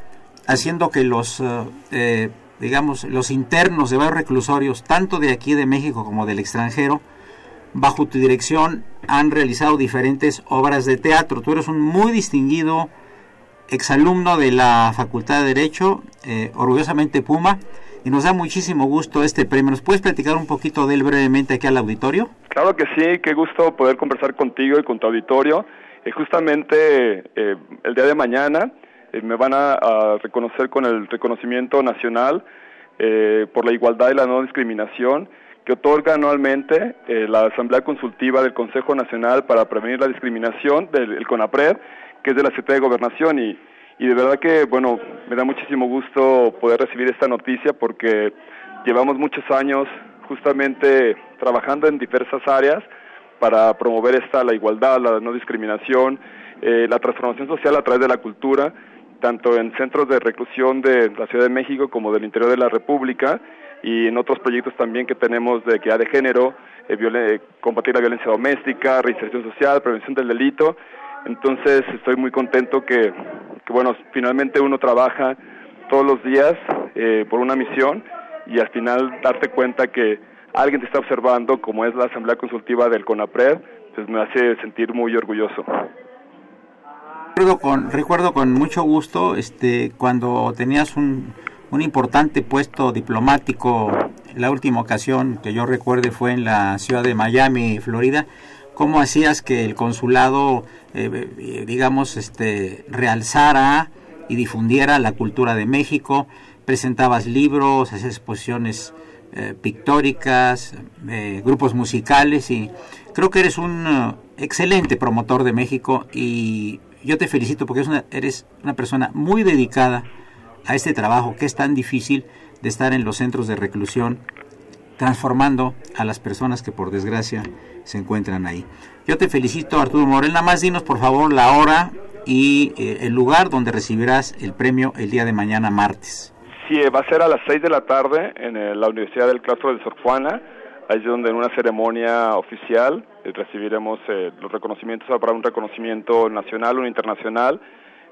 haciendo 0.47 0.91
que 0.91 1.05
los, 1.05 1.41
eh, 1.41 1.65
eh, 1.91 2.31
digamos, 2.61 3.05
los 3.05 3.31
internos 3.31 3.91
de 3.91 3.97
varios 3.97 4.17
reclusorios, 4.17 4.83
tanto 4.83 5.19
de 5.19 5.31
aquí 5.31 5.55
de 5.55 5.67
México 5.67 6.05
como 6.05 6.27
del 6.27 6.39
extranjero, 6.39 7.01
bajo 7.75 8.07
tu 8.07 8.19
dirección 8.19 8.85
han 9.07 9.31
realizado 9.31 9.77
diferentes 9.77 10.43
obras 10.49 10.85
de 10.85 10.97
teatro. 10.97 11.43
Tú 11.43 11.53
eres 11.53 11.69
un 11.69 11.81
muy 11.81 12.13
distinguido 12.13 12.89
exalumno 13.69 14.37
de 14.37 14.53
la 14.53 14.93
Facultad 14.95 15.41
de 15.41 15.55
Derecho, 15.55 16.03
eh, 16.25 16.51
orgullosamente 16.55 17.23
Puma, 17.23 17.59
y 18.05 18.11
nos 18.11 18.25
da 18.25 18.33
muchísimo 18.33 18.87
gusto 18.87 19.23
este 19.23 19.45
premio. 19.45 19.71
¿Nos 19.71 19.83
puedes 19.83 20.03
platicar 20.03 20.37
un 20.37 20.47
poquito 20.47 20.87
de 20.87 20.95
él 20.95 21.03
brevemente 21.03 21.55
aquí 21.55 21.67
al 21.67 21.77
auditorio? 21.77 22.31
Claro 22.49 22.75
que 22.77 22.85
sí, 22.97 23.19
qué 23.21 23.35
gusto 23.35 23.77
poder 23.77 23.97
conversar 23.97 24.35
contigo 24.35 24.79
y 24.79 24.83
con 24.83 24.99
tu 24.99 25.07
auditorio. 25.07 25.65
Eh, 26.05 26.11
justamente 26.13 27.25
eh, 27.37 27.57
el 27.85 27.95
día 27.95 28.05
de 28.05 28.15
mañana 28.15 28.73
eh, 29.13 29.21
me 29.23 29.37
van 29.37 29.55
a, 29.55 29.75
a 29.75 30.19
reconocer 30.19 30.71
con 30.71 30.85
el 30.85 31.07
reconocimiento 31.09 31.83
nacional 31.83 32.45
eh, 32.99 33.47
por 33.53 33.65
la 33.65 33.73
igualdad 33.73 34.11
y 34.11 34.15
la 34.15 34.27
no 34.27 34.43
discriminación 34.43 35.29
que 35.65 35.75
otorga 35.75 36.15
anualmente 36.15 36.95
la 37.07 37.43
Asamblea 37.43 37.83
Consultiva 37.83 38.41
del 38.41 38.55
Consejo 38.55 38.95
Nacional 38.95 39.45
para 39.45 39.69
Prevenir 39.69 40.01
la 40.01 40.09
Discriminación 40.09 40.89
del 40.91 41.13
el 41.13 41.27
CONAPRED, 41.27 41.77
que 42.23 42.31
es 42.31 42.37
de 42.37 42.43
la 42.43 42.49
Secretaría 42.49 42.81
de 42.81 42.87
Gobernación 42.87 43.39
y, 43.39 43.59
y 43.99 44.07
de 44.07 44.15
verdad 44.15 44.39
que, 44.39 44.65
bueno, 44.65 44.99
me 45.29 45.37
da 45.37 45.45
muchísimo 45.45 45.87
gusto 45.87 46.55
poder 46.61 46.81
recibir 46.81 47.11
esta 47.11 47.27
noticia 47.27 47.73
porque 47.73 48.33
llevamos 48.85 49.19
muchos 49.19 49.45
años 49.51 49.89
justamente 50.29 51.17
trabajando 51.39 51.89
en 51.89 51.99
diversas 51.99 52.47
áreas 52.47 52.83
para 53.39 53.77
promover 53.77 54.23
esta 54.23 54.45
la 54.45 54.55
igualdad, 54.55 55.01
la 55.01 55.21
no 55.21 55.33
discriminación, 55.33 56.19
eh, 56.61 56.87
la 56.89 56.99
transformación 56.99 57.49
social 57.49 57.77
a 57.77 57.83
través 57.83 58.01
de 58.01 58.09
la 58.09 58.19
cultura, 58.19 58.73
tanto 59.21 59.57
en 59.57 59.73
centros 59.77 60.09
de 60.09 60.19
reclusión 60.21 60.81
de 60.81 61.11
la 61.11 61.27
Ciudad 61.27 61.45
de 61.45 61.51
México 61.51 61.89
como 61.89 62.13
del 62.13 62.25
interior 62.25 62.51
de 62.51 62.57
la 62.57 62.69
República 62.69 63.41
y 63.83 64.09
en 64.09 64.19
otros 64.19 64.39
proyectos 64.41 64.75
también 64.77 65.07
que 65.07 65.15
tenemos 65.15 65.65
de 65.65 65.77
equidad 65.77 65.99
de 65.99 66.07
género, 66.07 66.55
eh, 66.89 66.97
eh, 67.01 67.41
combatir 67.61 67.95
la 67.95 68.01
violencia 68.01 68.31
doméstica, 68.31 69.03
reinserción 69.03 69.43
social, 69.43 69.83
prevención 69.83 70.15
del 70.15 70.29
delito. 70.29 70.77
Entonces 71.27 71.83
estoy 71.95 72.17
muy 72.17 72.31
contento 72.31 72.85
que, 72.85 73.13
que 73.69 73.75
bueno, 73.75 73.95
finalmente 74.15 74.63
uno 74.63 74.79
trabaja 74.79 75.37
todos 75.91 76.03
los 76.03 76.25
días 76.25 76.55
eh, 76.95 77.27
por 77.29 77.39
una 77.39 77.55
misión 77.55 78.03
y 78.47 78.59
al 78.59 78.71
final 78.71 79.21
darte 79.23 79.51
cuenta 79.51 79.89
que 79.89 80.19
alguien 80.55 80.81
te 80.81 80.87
está 80.87 81.01
observando, 81.01 81.61
como 81.61 81.85
es 81.85 81.95
la 81.95 82.07
Asamblea 82.07 82.37
Consultiva 82.37 82.89
del 82.89 83.05
CONAPRED, 83.05 83.59
pues 83.95 84.09
me 84.09 84.23
hace 84.23 84.57
sentir 84.63 84.95
muy 84.95 85.15
orgulloso. 85.15 85.67
Recuerdo 87.37 87.59
con, 87.59 87.91
recuerdo 87.91 88.33
con 88.33 88.55
mucho 88.55 88.83
gusto 88.85 89.37
este, 89.37 89.93
cuando 89.99 90.55
tenías 90.57 90.97
un, 90.97 91.35
un 91.71 91.83
importante 91.83 92.41
puesto 92.41 92.93
diplomático, 92.93 93.93
la 94.35 94.51
última 94.51 94.81
ocasión 94.81 95.41
que 95.43 95.53
yo 95.53 95.67
recuerde 95.67 96.11
fue 96.11 96.33
en 96.33 96.45
la 96.45 96.79
ciudad 96.79 97.03
de 97.03 97.15
Miami, 97.15 97.81
Florida, 97.81 98.25
cómo 98.79 99.01
hacías 99.01 99.43
que 99.43 99.65
el 99.65 99.75
consulado, 99.75 100.65
eh, 100.95 101.11
eh, 101.37 101.65
digamos, 101.67 102.17
este, 102.17 102.85
realzara 102.89 103.91
y 104.29 104.37
difundiera 104.37 105.01
la 105.01 105.11
cultura 105.11 105.57
de 105.57 105.67
México, 105.67 106.29
presentabas 106.65 107.27
libros, 107.27 107.93
hacías 107.93 108.17
exposiciones 108.17 108.95
eh, 109.33 109.55
pictóricas, 109.61 110.75
grupos 111.45 111.75
musicales 111.75 112.53
y 112.53 112.71
creo 113.15 113.31
que 113.31 113.41
eres 113.41 113.59
un 113.59 114.15
excelente 114.37 114.97
promotor 114.97 115.43
de 115.43 115.53
México 115.53 116.07
y 116.13 116.79
yo 117.03 117.19
te 117.19 117.27
felicito 117.27 117.67
porque 117.67 117.85
eres 118.13 118.47
una 118.63 118.75
persona 118.75 119.11
muy 119.13 119.43
dedicada 119.43 120.05
a 120.67 120.77
este 120.77 120.95
trabajo 120.95 121.35
que 121.35 121.47
es 121.47 121.57
tan 121.57 121.75
difícil 121.75 122.27
de 122.63 122.69
estar 122.69 122.93
en 122.93 123.05
los 123.05 123.17
centros 123.17 123.49
de 123.49 123.57
reclusión 123.57 124.21
transformando 124.99 125.75
a 125.97 126.05
las 126.05 126.21
personas 126.21 126.63
que 126.63 126.73
por 126.73 126.91
desgracia 126.91 127.43
se 127.85 127.99
encuentran 127.99 128.47
ahí. 128.47 128.65
Yo 129.07 129.17
te 129.17 129.29
felicito 129.29 129.81
Arturo 129.81 130.07
Morel, 130.07 130.33
nada 130.33 130.45
más 130.45 130.61
dinos 130.61 130.83
por 130.83 130.99
favor 130.99 131.33
la 131.33 131.53
hora 131.53 131.91
y 132.27 132.75
eh, 132.77 133.07
el 133.07 133.15
lugar 133.15 133.49
donde 133.49 133.73
recibirás 133.73 134.35
el 134.43 134.53
premio 134.53 134.93
el 134.99 135.11
día 135.11 135.25
de 135.25 135.33
mañana 135.33 135.71
martes. 135.71 136.35
Sí, 136.69 136.79
va 136.95 137.01
a 137.01 137.09
ser 137.09 137.23
a 137.23 137.29
las 137.29 137.41
6 137.47 137.63
de 137.63 137.71
la 137.71 137.81
tarde 137.87 138.35
en 138.37 138.57
eh, 138.57 138.75
la 138.75 138.89
Universidad 138.89 139.27
del 139.29 139.41
Claustro 139.41 139.73
de 139.75 139.83
Sor 139.83 139.97
Juana, 140.03 140.43
ahí 140.89 140.99
es 140.99 141.05
donde 141.05 141.31
en 141.31 141.37
una 141.37 141.55
ceremonia 141.55 142.37
oficial 142.37 143.05
eh, 143.25 143.33
recibiremos 143.33 144.01
eh, 144.09 144.33
los 144.41 144.51
reconocimientos, 144.51 145.09
habrá 145.11 145.33
un 145.33 145.43
reconocimiento 145.43 146.29
nacional, 146.29 146.79
uno 146.79 146.89
internacional, 146.89 147.61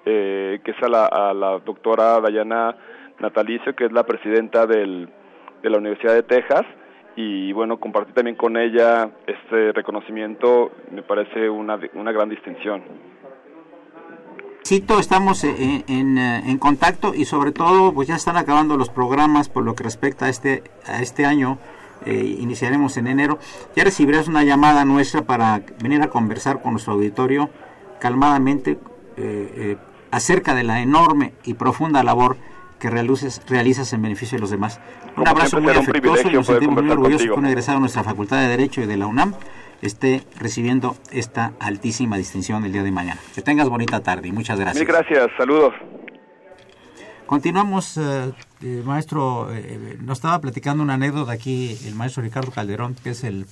eh, 0.05 0.61
que 0.65 0.71
es 0.71 0.83
a 0.83 0.89
la, 0.89 1.07
a 1.07 1.35
la 1.35 1.59
doctora 1.59 2.21
Dayana 2.21 2.77
Natalicio, 3.19 3.75
que 3.75 3.87
es 3.87 3.93
la 3.93 4.05
presidenta 4.05 4.67
del, 4.67 5.09
de 5.67 5.71
la 5.71 5.79
Universidad 5.79 6.15
de 6.15 6.23
Texas, 6.23 6.63
y 7.17 7.53
bueno, 7.53 7.79
compartir 7.79 8.15
también 8.15 8.37
con 8.37 8.57
ella 8.57 9.11
este 9.27 9.73
reconocimiento 9.73 10.71
me 10.93 11.03
parece 11.03 11.51
una, 11.51 11.77
una 11.95 12.13
gran 12.13 12.29
distinción. 12.29 12.85
Cito, 14.65 14.99
estamos 14.99 15.43
en, 15.45 15.85
en, 15.89 16.19
eh, 16.19 16.43
en 16.47 16.59
contacto 16.59 17.15
y 17.15 17.25
sobre 17.25 17.51
todo 17.53 17.93
pues 17.93 18.07
ya 18.07 18.15
están 18.17 18.37
acabando 18.37 18.77
los 18.77 18.91
programas 18.91 19.49
por 19.49 19.65
lo 19.65 19.75
que 19.75 19.83
respecta 19.85 20.27
a 20.27 20.29
este, 20.29 20.63
a 20.87 21.03
este 21.03 21.25
año. 21.25 21.59
eh, 22.05 22.37
iniciaremos 22.39 22.97
en 22.97 23.07
enero. 23.07 23.39
Ya 23.75 23.85
recibirás 23.85 24.29
una 24.29 24.45
llamada 24.45 24.85
nuestra 24.85 25.23
para 25.23 25.63
venir 25.83 26.03
a 26.03 26.09
conversar 26.09 26.61
con 26.61 26.73
nuestro 26.73 26.95
auditorio 26.95 27.49
calmadamente 28.01 28.73
eh, 28.73 29.53
eh, 29.57 29.77
acerca 30.11 30.55
de 30.55 30.63
la 30.63 30.81
enorme 30.81 31.33
y 31.45 31.55
profunda 31.55 32.03
labor 32.03 32.37
que 32.87 32.91
realizas, 32.91 33.43
realizas 33.49 33.93
en 33.93 34.03
beneficio 34.03 34.37
de 34.37 34.41
los 34.43 34.51
demás. 34.51 34.79
Un 35.09 35.25
Como 35.25 35.31
abrazo 35.31 35.61
muy 35.61 35.73
afectuoso 35.73 36.29
y 36.29 36.33
nos 36.35 36.47
sentimos 36.47 36.83
muy 36.85 36.93
orgullosos 36.93 37.27
que 37.27 37.33
un 37.33 37.47
egresado 37.47 37.79
de 37.79 37.81
nuestra 37.81 38.05
Facultad 38.05 38.41
de 38.43 38.49
Derecho 38.49 38.81
y 38.81 38.87
de 38.87 38.97
la 38.97 39.07
UNAM 39.09 39.35
esté 39.83 40.23
recibiendo 40.39 40.97
esta 41.11 41.53
altísima 41.59 42.17
distinción 42.17 42.65
el 42.65 42.73
día 42.73 42.85
de 42.85 42.93
mañana. 42.93 43.21
Que 43.35 43.43
tengas 43.43 43.69
bonita 43.69 44.01
tarde 44.05 44.29
y 44.29 44.33
muchas 44.33 44.61
gracias. 44.61 44.79
Mil 44.79 44.87
gracias, 44.87 45.29
saludos. 45.37 45.75
Continuamos, 47.27 47.97
eh, 47.97 48.33
eh, 48.63 48.83
maestro, 48.85 49.49
eh, 49.53 49.99
nos 50.01 50.19
estaba 50.19 50.41
platicando 50.41 50.85
una 50.85 50.95
anécdota 50.95 51.33
aquí 51.33 51.77
el 51.87 51.97
maestro 51.97 52.23
Ricardo 52.23 52.53
Calderón, 52.53 52.95
que 53.03 53.11
es 53.11 53.25
el, 53.25 53.47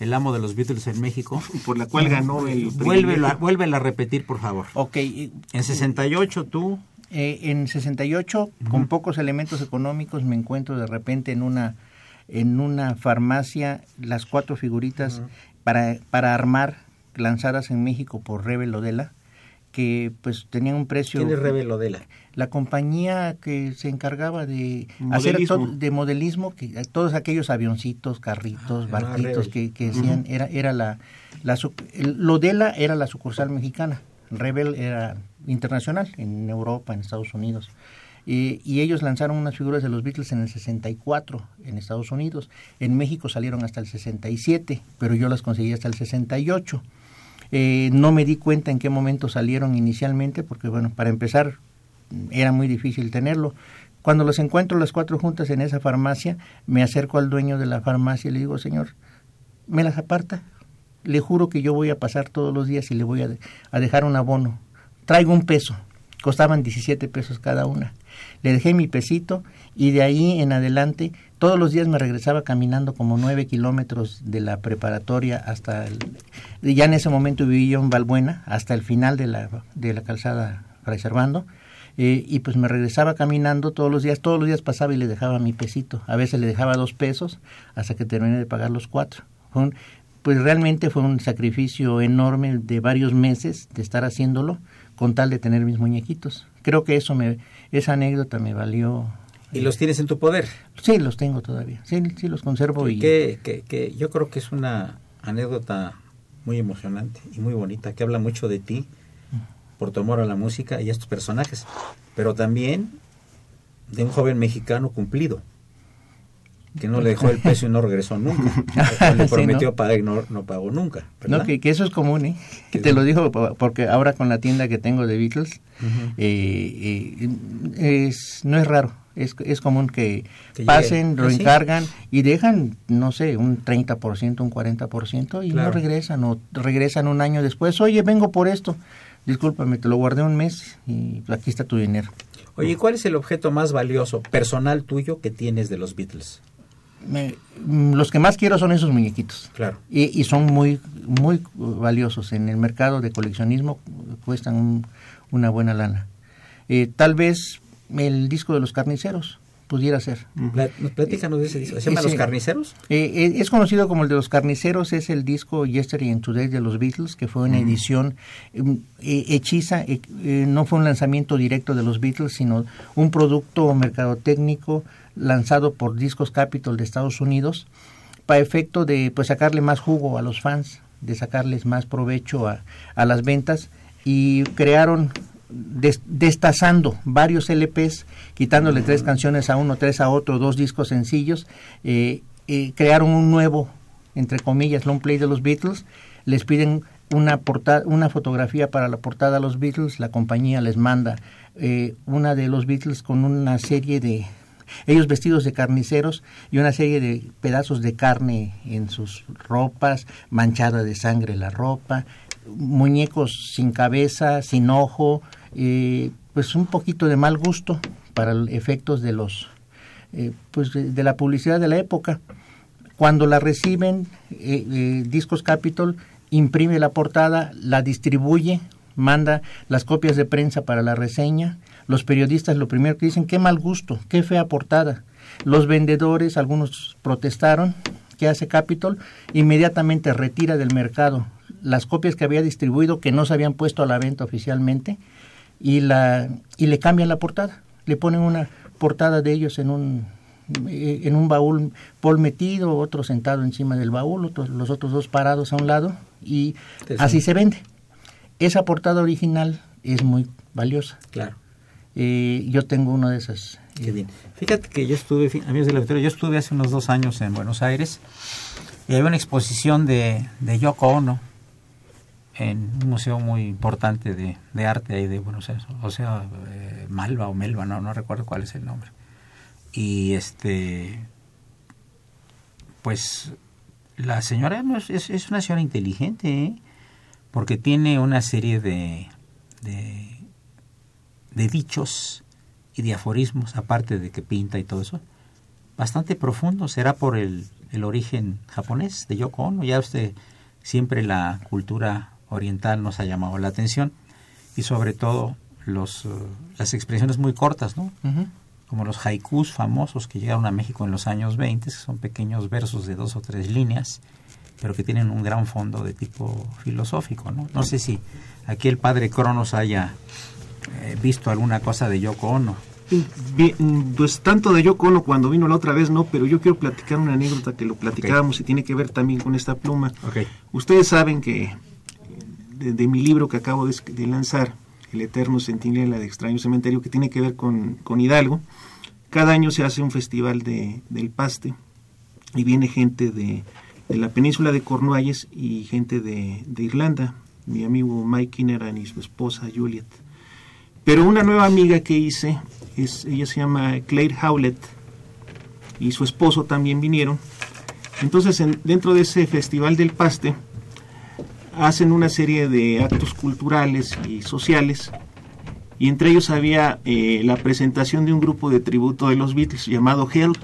el 0.00 0.12
amo 0.12 0.32
de 0.32 0.40
los 0.40 0.56
Beatles 0.56 0.88
en 0.88 1.00
México. 1.00 1.40
Por 1.64 1.78
la 1.78 1.86
cual 1.86 2.08
ganó 2.08 2.48
el 2.48 2.70
Vuélvela, 2.70 3.34
vuélvela 3.34 3.76
a 3.76 3.80
repetir, 3.80 4.26
por 4.26 4.40
favor. 4.40 4.66
Ok, 4.74 4.96
y- 4.96 5.32
En 5.52 5.62
68 5.62 6.46
tú... 6.46 6.80
Eh, 7.10 7.50
en 7.50 7.66
68, 7.66 8.50
con 8.70 8.86
pocos 8.86 9.18
elementos 9.18 9.60
económicos, 9.62 10.22
me 10.22 10.36
encuentro 10.36 10.78
de 10.78 10.86
repente 10.86 11.32
en 11.32 11.42
una 11.42 11.74
en 12.28 12.60
una 12.60 12.94
farmacia 12.94 13.80
las 14.00 14.24
cuatro 14.26 14.54
figuritas 14.54 15.20
para, 15.64 15.96
para 16.10 16.32
armar 16.32 16.76
lanzadas 17.16 17.72
en 17.72 17.82
México 17.82 18.20
por 18.20 18.44
Rebe 18.44 18.68
Lodela 18.68 19.12
que 19.72 20.12
pues 20.22 20.46
tenían 20.50 20.76
un 20.76 20.86
precio 20.86 21.20
¿Quién 21.20 21.32
es 21.32 21.38
Rebe 21.40 21.64
Lodela? 21.64 21.98
la 22.34 22.48
compañía 22.48 23.36
que 23.42 23.72
se 23.72 23.88
encargaba 23.88 24.46
de 24.46 24.86
hacer 25.10 25.32
Modelismo. 25.34 25.56
to- 25.66 25.72
de 25.76 25.90
modelismo 25.90 26.54
que 26.54 26.66
eh, 26.66 26.84
todos 26.90 27.14
aquellos 27.14 27.50
avioncitos 27.50 28.20
carritos 28.20 28.86
Ah, 28.86 28.92
barquitos 29.00 29.46
Rebel. 29.46 29.50
que, 29.50 29.72
que 29.72 29.86
decían 29.88 30.24
era 30.28 30.46
era 30.46 30.72
la, 30.72 30.98
la 31.42 31.56
el- 31.94 32.16
Lodela 32.18 32.70
era 32.70 32.94
la 32.94 33.08
sucursal 33.08 33.50
mexicana 33.50 34.00
Rebel 34.30 34.74
era 34.74 35.16
internacional 35.46 36.12
en 36.16 36.48
Europa 36.48 36.94
en 36.94 37.00
Estados 37.00 37.34
Unidos 37.34 37.70
y, 38.26 38.80
ellos 38.80 39.02
lanzaron 39.02 39.36
unas 39.38 39.56
figuras 39.56 39.82
de 39.82 39.88
los 39.88 40.02
Beatles 40.02 40.30
en 40.32 40.42
el 40.42 40.48
64 40.48 41.42
en 41.64 41.78
Estados 41.78 42.12
Unidos 42.12 42.50
en 42.78 42.96
México 42.96 43.28
salieron 43.28 43.64
hasta 43.64 43.80
el 43.80 43.86
67 43.86 44.82
pero 44.98 45.14
yo 45.14 45.28
las 45.28 45.42
conseguí 45.42 45.72
hasta 45.72 45.88
el 45.88 45.94
68 45.94 46.82
eh, 47.52 47.90
no 47.92 48.12
me 48.12 48.24
di 48.24 48.36
cuenta 48.36 48.70
en 48.70 48.78
qué 48.78 48.90
momento 48.90 49.28
salieron 49.28 49.74
inicialmente, 49.74 50.42
porque 50.42 50.68
bueno, 50.68 50.90
para 50.90 51.10
empezar 51.10 51.54
era 52.30 52.52
muy 52.52 52.68
difícil 52.68 53.10
tenerlo. 53.10 53.54
Cuando 54.02 54.24
los 54.24 54.38
encuentro 54.38 54.78
las 54.78 54.92
cuatro 54.92 55.18
juntas 55.18 55.50
en 55.50 55.60
esa 55.60 55.80
farmacia, 55.80 56.38
me 56.66 56.82
acerco 56.82 57.18
al 57.18 57.28
dueño 57.28 57.58
de 57.58 57.66
la 57.66 57.80
farmacia 57.80 58.30
y 58.30 58.32
le 58.32 58.38
digo, 58.38 58.58
señor, 58.58 58.94
¿me 59.66 59.84
las 59.84 59.98
aparta? 59.98 60.42
Le 61.04 61.20
juro 61.20 61.48
que 61.48 61.62
yo 61.62 61.72
voy 61.74 61.90
a 61.90 61.98
pasar 61.98 62.28
todos 62.28 62.52
los 62.54 62.66
días 62.66 62.90
y 62.90 62.94
le 62.94 63.04
voy 63.04 63.22
a, 63.22 63.28
de- 63.28 63.38
a 63.70 63.80
dejar 63.80 64.04
un 64.04 64.16
abono. 64.16 64.58
Traigo 65.06 65.32
un 65.32 65.42
peso. 65.46 65.76
Costaban 66.22 66.62
17 66.62 67.08
pesos 67.08 67.38
cada 67.38 67.64
una. 67.66 67.94
Le 68.42 68.52
dejé 68.52 68.74
mi 68.74 68.86
pesito 68.86 69.42
y 69.74 69.92
de 69.92 70.02
ahí 70.02 70.40
en 70.42 70.52
adelante 70.52 71.12
todos 71.38 71.58
los 71.58 71.72
días 71.72 71.88
me 71.88 71.98
regresaba 71.98 72.42
caminando 72.42 72.92
como 72.92 73.16
nueve 73.16 73.46
kilómetros 73.46 74.20
de 74.24 74.40
la 74.40 74.58
preparatoria 74.58 75.38
hasta 75.38 75.86
el, 75.86 75.98
ya 76.60 76.84
en 76.84 76.92
ese 76.92 77.08
momento 77.08 77.46
vivía 77.46 77.78
en 77.78 77.88
Valbuena 77.88 78.42
hasta 78.44 78.74
el 78.74 78.82
final 78.82 79.16
de 79.16 79.26
la, 79.28 79.48
de 79.74 79.94
la 79.94 80.02
calzada 80.02 80.64
Fray 80.84 81.00
eh, 81.96 82.24
y 82.26 82.40
pues 82.40 82.56
me 82.56 82.68
regresaba 82.68 83.14
caminando 83.14 83.70
todos 83.72 83.90
los 83.90 84.02
días, 84.02 84.20
todos 84.20 84.38
los 84.38 84.46
días 84.48 84.60
pasaba 84.62 84.92
y 84.92 84.96
le 84.98 85.06
dejaba 85.06 85.38
mi 85.38 85.52
pesito, 85.54 86.02
a 86.06 86.16
veces 86.16 86.40
le 86.40 86.46
dejaba 86.46 86.74
dos 86.74 86.92
pesos 86.92 87.38
hasta 87.74 87.94
que 87.94 88.04
terminé 88.04 88.36
de 88.38 88.46
pagar 88.46 88.70
los 88.70 88.86
cuatro. 88.86 89.24
Fue 89.50 89.62
un- 89.62 89.74
pues 90.22 90.40
realmente 90.40 90.90
fue 90.90 91.02
un 91.02 91.20
sacrificio 91.20 92.00
enorme 92.00 92.58
de 92.58 92.80
varios 92.80 93.12
meses 93.14 93.68
de 93.74 93.82
estar 93.82 94.04
haciéndolo 94.04 94.58
con 94.96 95.14
tal 95.14 95.30
de 95.30 95.38
tener 95.38 95.64
mis 95.64 95.78
muñequitos. 95.78 96.46
Creo 96.62 96.84
que 96.84 96.96
eso 96.96 97.14
me, 97.14 97.38
esa 97.72 97.94
anécdota 97.94 98.38
me 98.38 98.54
valió. 98.54 99.06
¿Y 99.52 99.60
los 99.60 99.76
tienes 99.78 99.98
en 99.98 100.06
tu 100.06 100.18
poder? 100.18 100.46
Sí, 100.82 100.98
los 100.98 101.16
tengo 101.16 101.40
todavía. 101.42 101.80
Sí, 101.84 102.02
sí 102.16 102.28
los 102.28 102.42
conservo 102.42 102.88
y 102.88 102.98
Que, 102.98 103.40
que, 103.42 103.62
que 103.62 103.94
yo 103.94 104.10
creo 104.10 104.30
que 104.30 104.38
es 104.38 104.52
una 104.52 104.98
anécdota 105.22 105.94
muy 106.44 106.58
emocionante 106.58 107.20
y 107.32 107.40
muy 107.40 107.54
bonita, 107.54 107.94
que 107.94 108.02
habla 108.02 108.18
mucho 108.18 108.48
de 108.48 108.58
ti, 108.58 108.86
por 109.78 109.90
tu 109.90 110.00
amor 110.00 110.20
a 110.20 110.26
la 110.26 110.36
música 110.36 110.80
y 110.82 110.90
a 110.90 110.92
estos 110.92 111.06
personajes, 111.06 111.66
pero 112.14 112.34
también 112.34 112.90
de 113.90 114.04
un 114.04 114.10
joven 114.10 114.38
mexicano 114.38 114.90
cumplido, 114.90 115.42
que 116.78 116.86
no 116.88 117.00
le 117.00 117.10
dejó 117.10 117.30
el 117.30 117.38
peso 117.38 117.66
y 117.66 117.68
no 117.68 117.80
regresó 117.80 118.18
nunca. 118.18 118.52
Le 119.16 119.26
Sí, 119.26 119.34
prometió 119.34 119.70
¿no? 119.70 119.74
pagar 119.76 119.98
y 119.98 120.02
no, 120.02 120.22
no 120.30 120.44
pagó 120.44 120.70
nunca. 120.70 121.04
¿verdad? 121.20 121.38
No, 121.38 121.44
que, 121.44 121.58
que 121.60 121.70
eso 121.70 121.84
es 121.84 121.90
común, 121.90 122.24
¿eh? 122.26 122.36
Que 122.70 122.78
te 122.78 122.92
lo 122.92 123.02
digo 123.02 123.32
po- 123.32 123.54
porque 123.54 123.88
ahora 123.88 124.12
con 124.12 124.28
la 124.28 124.38
tienda 124.38 124.68
que 124.68 124.78
tengo 124.78 125.06
de 125.06 125.18
Beatles, 125.18 125.60
eh, 126.16 127.28
eh, 127.78 128.06
es, 128.08 128.40
no 128.44 128.58
es 128.58 128.66
raro. 128.66 128.92
Es, 129.16 129.34
es 129.44 129.60
común 129.60 129.88
que, 129.88 130.24
Que 130.54 130.62
pasen, 130.64 131.10
llegue. 131.16 131.22
lo 131.22 131.26
Ah, 131.26 131.30
sí. 131.30 131.40
encargan 131.40 131.84
y 132.12 132.22
dejan, 132.22 132.76
no 132.88 133.10
sé, 133.10 133.36
un 133.36 133.62
30%, 133.64 134.40
un 134.40 134.50
40% 134.50 135.44
y 135.44 135.50
Claro. 135.50 135.68
no 135.68 135.74
regresan 135.74 136.22
o 136.24 136.38
regresan 136.52 137.08
un 137.08 137.20
año 137.20 137.42
después. 137.42 137.80
Oye, 137.80 138.02
vengo 138.02 138.30
por 138.30 138.46
esto. 138.48 138.76
Discúlpame, 139.26 139.76
te 139.78 139.88
lo 139.88 139.96
guardé 139.96 140.22
un 140.22 140.36
mes 140.36 140.78
y 140.86 141.22
aquí 141.28 141.50
está 141.50 141.64
tu 141.64 141.76
dinero. 141.76 142.10
Oye, 142.54 142.70
¿y 142.72 142.76
¿cuál 142.76 142.94
es 142.94 143.04
el 143.04 143.16
objeto 143.16 143.50
más 143.50 143.72
valioso, 143.72 144.22
personal 144.22 144.84
tuyo, 144.84 145.20
que 145.20 145.30
tienes 145.30 145.68
de 145.68 145.76
los 145.78 145.94
Beatles? 145.96 146.40
Me- 147.06 147.34
mm, 147.64 147.94
los 147.94 148.10
que 148.10 148.18
más 148.18 148.36
quiero 148.36 148.58
son 148.58 148.72
esos 148.72 148.90
muñequitos. 148.90 149.50
Claro. 149.54 149.78
Y, 149.90 150.18
y 150.20 150.24
son 150.24 150.46
muy 150.46 150.80
muy 151.06 151.42
valiosos 151.54 152.32
en 152.32 152.48
el 152.48 152.56
mercado 152.56 153.00
de 153.00 153.10
coleccionismo 153.10 153.78
cuestan 154.24 154.54
un- 154.54 154.86
una 155.30 155.50
buena 155.50 155.74
lana 155.74 156.06
Eh, 156.68 156.88
tal 156.94 157.14
vez 157.14 157.60
el 157.96 158.28
disco 158.28 158.54
de 158.54 158.60
los 158.60 158.72
carniceros 158.72 159.38
pudiera 159.66 159.98
ser 160.00 160.26
Pla- 160.52 160.68
Platícanos 160.94 161.38
de 161.40 161.46
ese 161.46 161.60
disco. 161.60 161.76
¿Se 161.80 161.90
llama 161.90 162.00
Ese- 162.00 162.08
Los 162.10 162.18
Carniceros? 162.18 162.74
Eh, 162.88 163.12
eh, 163.14 163.32
es 163.36 163.50
conocido 163.50 163.86
como 163.88 164.02
el 164.02 164.08
de 164.08 164.16
los 164.16 164.28
carniceros, 164.28 164.92
es 164.92 165.10
el 165.10 165.24
disco 165.24 165.64
Yesterday 165.64 166.10
and 166.10 166.22
Today 166.22 166.48
de 166.48 166.60
los 166.60 166.78
Beatles, 166.80 167.14
que 167.16 167.28
fue 167.28 167.42
una 167.44 167.58
edición 167.60 168.14
mm, 168.54 168.72
eh, 169.00 169.24
hechiza, 169.28 169.82
eh, 169.82 170.00
eh, 170.24 170.44
no 170.48 170.64
fue 170.66 170.78
un 170.80 170.84
lanzamiento 170.84 171.36
directo 171.36 171.74
de 171.76 171.82
los 171.84 172.00
Beatles, 172.00 172.32
sino 172.34 172.64
un 172.96 173.10
producto 173.12 173.72
mercadotécnico 173.74 174.84
lanzado 175.16 175.74
por 175.74 175.96
Discos 175.96 176.30
Capitol 176.30 176.76
de 176.76 176.84
Estados 176.84 177.20
Unidos, 177.20 177.66
para 178.26 178.40
efecto 178.40 178.84
de 178.84 179.10
pues 179.14 179.28
sacarle 179.28 179.60
más 179.60 179.80
jugo 179.80 180.18
a 180.18 180.22
los 180.22 180.40
fans, 180.40 180.80
de 181.00 181.14
sacarles 181.14 181.66
más 181.66 181.86
provecho 181.86 182.46
a, 182.48 182.62
a 182.94 183.04
las 183.06 183.22
ventas, 183.22 183.70
y 184.04 184.44
crearon 184.54 185.10
des- 185.48 186.00
destazando 186.06 186.96
varios 187.04 187.50
LPs, 187.50 188.06
quitándole 188.34 188.82
tres 188.82 189.02
canciones 189.02 189.50
a 189.50 189.56
uno, 189.56 189.76
tres 189.76 190.00
a 190.00 190.08
otro, 190.08 190.38
dos 190.38 190.56
discos 190.56 190.88
sencillos, 190.88 191.46
eh, 191.84 192.22
eh, 192.48 192.72
crearon 192.74 193.10
un 193.10 193.30
nuevo, 193.30 193.68
entre 194.14 194.38
comillas, 194.38 194.86
long 194.86 195.00
play 195.00 195.18
de 195.18 195.26
los 195.26 195.42
Beatles, 195.42 195.84
les 196.24 196.44
piden 196.44 196.82
una, 197.12 197.38
porta- 197.38 197.82
una 197.84 198.08
fotografía 198.10 198.70
para 198.70 198.88
la 198.88 198.98
portada 198.98 199.38
a 199.38 199.40
los 199.40 199.58
Beatles, 199.58 199.98
la 199.98 200.10
compañía 200.10 200.60
les 200.60 200.76
manda 200.76 201.16
eh, 201.56 201.94
una 202.06 202.34
de 202.36 202.46
los 202.48 202.66
Beatles 202.66 203.02
con 203.02 203.24
una 203.24 203.58
serie 203.58 203.98
de, 204.00 204.26
ellos 204.86 205.06
vestidos 205.06 205.44
de 205.44 205.52
carniceros 205.52 206.22
y 206.50 206.58
una 206.58 206.72
serie 206.72 207.00
de 207.00 207.30
pedazos 207.40 207.82
de 207.82 207.94
carne 207.94 208.54
en 208.64 208.88
sus 208.88 209.24
ropas, 209.48 210.06
manchada 210.30 210.82
de 210.82 210.94
sangre 210.94 211.36
la 211.36 211.50
ropa, 211.50 212.04
muñecos 212.46 213.52
sin 213.54 213.72
cabeza, 213.72 214.42
sin 214.42 214.70
ojo, 214.70 215.22
eh, 215.54 216.10
pues 216.34 216.54
un 216.54 216.66
poquito 216.66 217.06
de 217.06 217.16
mal 217.16 217.36
gusto 217.36 217.80
para 218.14 218.34
efectos 218.48 219.02
de 219.02 219.12
los 219.12 219.48
eh, 220.12 220.32
pues 220.50 220.72
de 220.72 221.02
la 221.04 221.16
publicidad 221.16 221.60
de 221.60 221.68
la 221.68 221.78
época. 221.78 222.20
Cuando 222.96 223.26
la 223.26 223.38
reciben, 223.38 224.06
eh, 224.30 224.66
eh, 224.70 225.04
Discos 225.06 225.42
Capitol 225.42 225.96
imprime 226.28 226.78
la 226.78 226.90
portada, 226.90 227.52
la 227.54 227.80
distribuye, 227.80 228.60
manda 228.96 229.40
las 229.68 229.84
copias 229.84 230.16
de 230.16 230.24
prensa 230.24 230.62
para 230.62 230.82
la 230.82 230.94
reseña. 230.94 231.58
Los 231.86 232.04
periodistas 232.04 232.56
lo 232.56 232.68
primero 232.68 232.96
que 232.96 233.06
dicen, 233.06 233.26
qué 233.26 233.38
mal 233.38 233.58
gusto, 233.58 233.98
qué 234.08 234.22
fea 234.22 234.46
portada. 234.46 235.04
Los 235.44 235.66
vendedores, 235.66 236.36
algunos 236.36 236.96
protestaron, 237.02 237.74
¿qué 238.18 238.28
hace 238.28 238.48
Capitol? 238.48 238.98
Inmediatamente 239.32 240.12
retira 240.12 240.56
del 240.56 240.74
mercado 240.74 241.26
las 241.62 241.86
copias 241.86 242.16
que 242.16 242.24
había 242.24 242.42
distribuido 242.42 243.00
que 243.00 243.12
no 243.12 243.26
se 243.26 243.34
habían 243.34 243.54
puesto 243.54 243.82
a 243.82 243.86
la 243.86 243.98
venta 243.98 244.24
oficialmente 244.24 244.98
y, 245.60 245.80
la, 245.80 246.28
y 246.56 246.66
le 246.66 246.78
cambian 246.78 247.08
la 247.08 247.16
portada. 247.16 247.62
Le 247.86 247.96
ponen 247.96 248.20
una 248.20 248.48
portada 248.78 249.22
de 249.22 249.32
ellos 249.32 249.58
en 249.58 249.70
un, 249.70 250.06
eh, 250.68 251.02
en 251.04 251.16
un 251.16 251.28
baúl, 251.28 251.72
Paul 252.00 252.18
metido, 252.18 252.76
otro 252.76 253.02
sentado 253.02 253.42
encima 253.42 253.76
del 253.76 253.90
baúl, 253.90 254.24
otros, 254.24 254.48
los 254.48 254.70
otros 254.70 254.92
dos 254.92 255.08
parados 255.08 255.52
a 255.52 255.56
un 255.56 255.66
lado 255.66 255.96
y 256.22 256.54
así 256.98 257.20
se 257.20 257.34
vende. 257.34 257.58
Esa 258.38 258.64
portada 258.64 259.02
original 259.02 259.60
es 259.82 260.02
muy 260.02 260.26
valiosa. 260.54 260.98
Claro. 261.10 261.36
Yo 262.50 262.66
tengo 262.66 262.92
una 262.92 263.10
de 263.10 263.18
esas. 263.18 263.58
Qué 263.74 263.92
bien. 263.92 264.08
Fíjate 264.36 264.68
que 264.68 264.86
yo 264.86 264.94
estuve, 264.94 265.30
amigos 265.46 265.66
de 265.66 265.72
la 265.72 265.78
auditorio, 265.80 266.02
yo 266.02 266.08
estuve 266.08 266.38
hace 266.38 266.54
unos 266.54 266.70
dos 266.70 266.88
años 266.88 267.20
en 267.20 267.34
Buenos 267.34 267.62
Aires 267.62 268.00
y 268.88 268.94
había 268.94 269.06
una 269.06 269.16
exposición 269.16 269.86
de, 269.86 270.28
de 270.40 270.58
Yoko 270.58 270.88
Ono 270.88 271.20
en 272.34 272.70
un 272.82 272.88
museo 272.88 273.20
muy 273.20 273.42
importante 273.42 274.14
de, 274.14 274.38
de 274.54 274.66
arte 274.66 274.94
ahí 274.94 275.06
de 275.06 275.18
Buenos 275.18 275.50
Aires, 275.50 275.66
o 275.82 275.90
sea, 275.90 276.26
eh, 276.48 276.86
Malva 276.88 277.28
o 277.28 277.34
Melva, 277.34 277.66
no, 277.66 277.82
no 277.82 277.92
recuerdo 277.92 278.24
cuál 278.24 278.44
es 278.44 278.54
el 278.54 278.64
nombre. 278.64 278.90
Y 279.72 280.14
este, 280.14 281.00
pues 282.82 283.32
la 283.98 284.22
señora 284.22 284.64
es, 284.88 285.10
es, 285.10 285.30
una 285.30 285.42
señora 285.42 285.60
inteligente, 285.60 286.44
¿eh? 286.44 286.56
porque 287.30 287.58
tiene 287.58 287.98
una 287.98 288.22
serie 288.22 288.58
de, 288.58 289.08
de 291.34 291.48
dichos 291.48 292.24
y 292.74 292.82
de 292.82 292.94
aforismos, 292.94 293.56
aparte 293.56 293.98
de 293.98 294.10
que 294.10 294.22
pinta 294.22 294.58
y 294.58 294.64
todo 294.64 294.82
eso, 294.82 295.00
bastante 295.76 296.14
profundo. 296.16 296.68
Será 296.68 296.94
por 296.94 297.16
el, 297.16 297.46
el 297.72 297.84
origen 297.84 298.38
japonés 298.48 299.06
de 299.08 299.16
Yoko 299.16 299.44
Ono. 299.44 299.64
Ya 299.64 299.78
usted 299.78 300.14
siempre 300.62 301.02
la 301.02 301.40
cultura 301.48 302.12
oriental 302.28 302.82
nos 302.82 303.00
ha 303.00 303.04
llamado 303.04 303.38
la 303.38 303.48
atención 303.48 303.92
y 304.56 304.62
sobre 304.62 304.92
todo 304.92 305.36
los, 305.66 306.04
eh, 306.04 306.08
las 306.58 306.74
expresiones 306.74 307.18
muy 307.18 307.34
cortas, 307.34 307.76
¿no? 307.76 307.92
Como 308.66 308.84
los 308.84 309.04
haikus 309.04 309.52
famosos 309.52 310.06
que 310.06 310.20
llegaron 310.20 310.46
a 310.46 310.50
México 310.50 310.84
en 310.84 310.92
los 310.92 311.06
años 311.06 311.36
20, 311.36 311.64
que 311.64 311.70
son 311.70 311.98
pequeños 311.98 312.50
versos 312.50 312.86
de 312.86 312.94
dos 312.94 313.16
o 313.16 313.20
tres 313.20 313.50
líneas, 313.50 314.00
pero 314.60 314.74
que 314.74 314.84
tienen 314.84 315.10
un 315.10 315.22
gran 315.22 315.46
fondo 315.46 315.82
de 315.82 315.92
tipo 315.92 316.46
filosófico, 316.62 317.32
¿no? 317.32 317.48
No 317.52 317.62
sé 317.62 317.78
si 317.78 317.98
aquí 318.46 318.68
el 318.68 318.78
padre 318.78 319.10
Cronos 319.10 319.54
haya 319.54 319.94
eh, 320.82 320.96
visto 321.02 321.30
alguna 321.30 321.60
cosa 321.60 321.88
de 321.88 322.00
Yoko 322.00 322.28
Ono. 322.28 322.56
Bien, 323.36 323.94
pues 323.96 324.20
tanto 324.20 324.52
de 324.52 324.62
Yoko 324.62 324.88
Ono 324.88 325.02
cuando 325.02 325.30
vino 325.30 325.46
la 325.46 325.54
otra 325.54 325.72
vez 325.72 325.90
no, 325.90 326.04
pero 326.04 326.26
yo 326.26 326.40
quiero 326.40 326.58
platicar 326.58 326.98
una 326.98 327.14
anécdota 327.14 327.56
que 327.56 327.64
lo 327.64 327.76
platicábamos 327.76 328.40
y 328.40 328.44
tiene 328.44 328.64
que 328.64 328.74
ver 328.74 328.90
también 328.90 329.20
con 329.20 329.34
esta 329.34 329.54
pluma. 329.54 329.92
Okay. 330.08 330.26
Ustedes 330.52 330.88
saben 330.88 331.20
que 331.20 331.56
de, 332.56 332.72
de 332.72 332.88
mi 332.88 333.02
libro 333.02 333.28
que 333.28 333.36
acabo 333.36 333.66
de, 333.66 333.74
de, 333.92 334.06
lanzar, 334.06 334.54
El 334.92 335.02
Eterno 335.02 335.38
Centinela 335.38 335.98
de 335.98 336.04
Extraño 336.04 336.38
Cementerio, 336.38 336.80
que 336.80 336.90
tiene 336.90 337.10
que 337.10 337.20
ver 337.20 337.36
con, 337.36 337.76
con 337.76 338.00
Hidalgo, 338.00 338.40
cada 339.08 339.32
año 339.32 339.50
se 339.50 339.64
hace 339.64 339.82
un 339.82 339.90
festival 339.90 340.42
de, 340.42 340.82
del 340.88 341.10
paste 341.10 341.54
y 342.34 342.44
viene 342.44 342.68
gente 342.68 343.10
de, 343.10 343.44
de 343.88 343.96
la 343.96 344.10
península 344.10 344.52
de 344.52 344.62
Cornualles 344.62 345.28
y 345.32 345.64
gente 345.64 346.00
de, 346.00 346.44
de 346.46 346.62
Irlanda, 346.62 347.14
mi 347.46 347.64
amigo 347.64 348.04
Mike 348.04 348.30
Kinneran 348.30 348.78
y 348.78 348.86
su 348.86 349.00
esposa 349.00 349.48
Juliet. 349.54 349.86
Pero 350.90 351.04
una 351.04 351.22
nueva 351.22 351.44
amiga 351.44 351.78
que 351.78 351.96
hice, 351.96 352.40
ella 352.76 353.24
se 353.24 353.36
llama 353.36 353.78
Claire 353.86 354.16
Howlett 354.20 354.56
y 355.78 355.92
su 355.92 356.02
esposo 356.02 356.46
también 356.46 356.80
vinieron. 356.80 357.20
Entonces, 358.02 358.40
en, 358.40 358.58
dentro 358.64 358.92
de 358.92 359.02
ese 359.02 359.24
festival 359.28 359.76
del 359.76 359.92
paste, 359.92 360.34
hacen 361.56 361.92
una 361.92 362.08
serie 362.08 362.48
de 362.48 362.82
actos 362.82 363.14
culturales 363.14 363.96
y 364.08 364.22
sociales 364.22 364.90
y 365.78 365.88
entre 365.88 366.10
ellos 366.10 366.28
había 366.28 366.80
eh, 366.84 367.20
la 367.22 367.36
presentación 367.36 368.04
de 368.04 368.12
un 368.12 368.18
grupo 368.18 368.50
de 368.50 368.58
tributo 368.58 369.10
de 369.10 369.14
los 369.14 369.36
Beatles 369.36 369.66
llamado 369.66 370.08
Help 370.12 370.42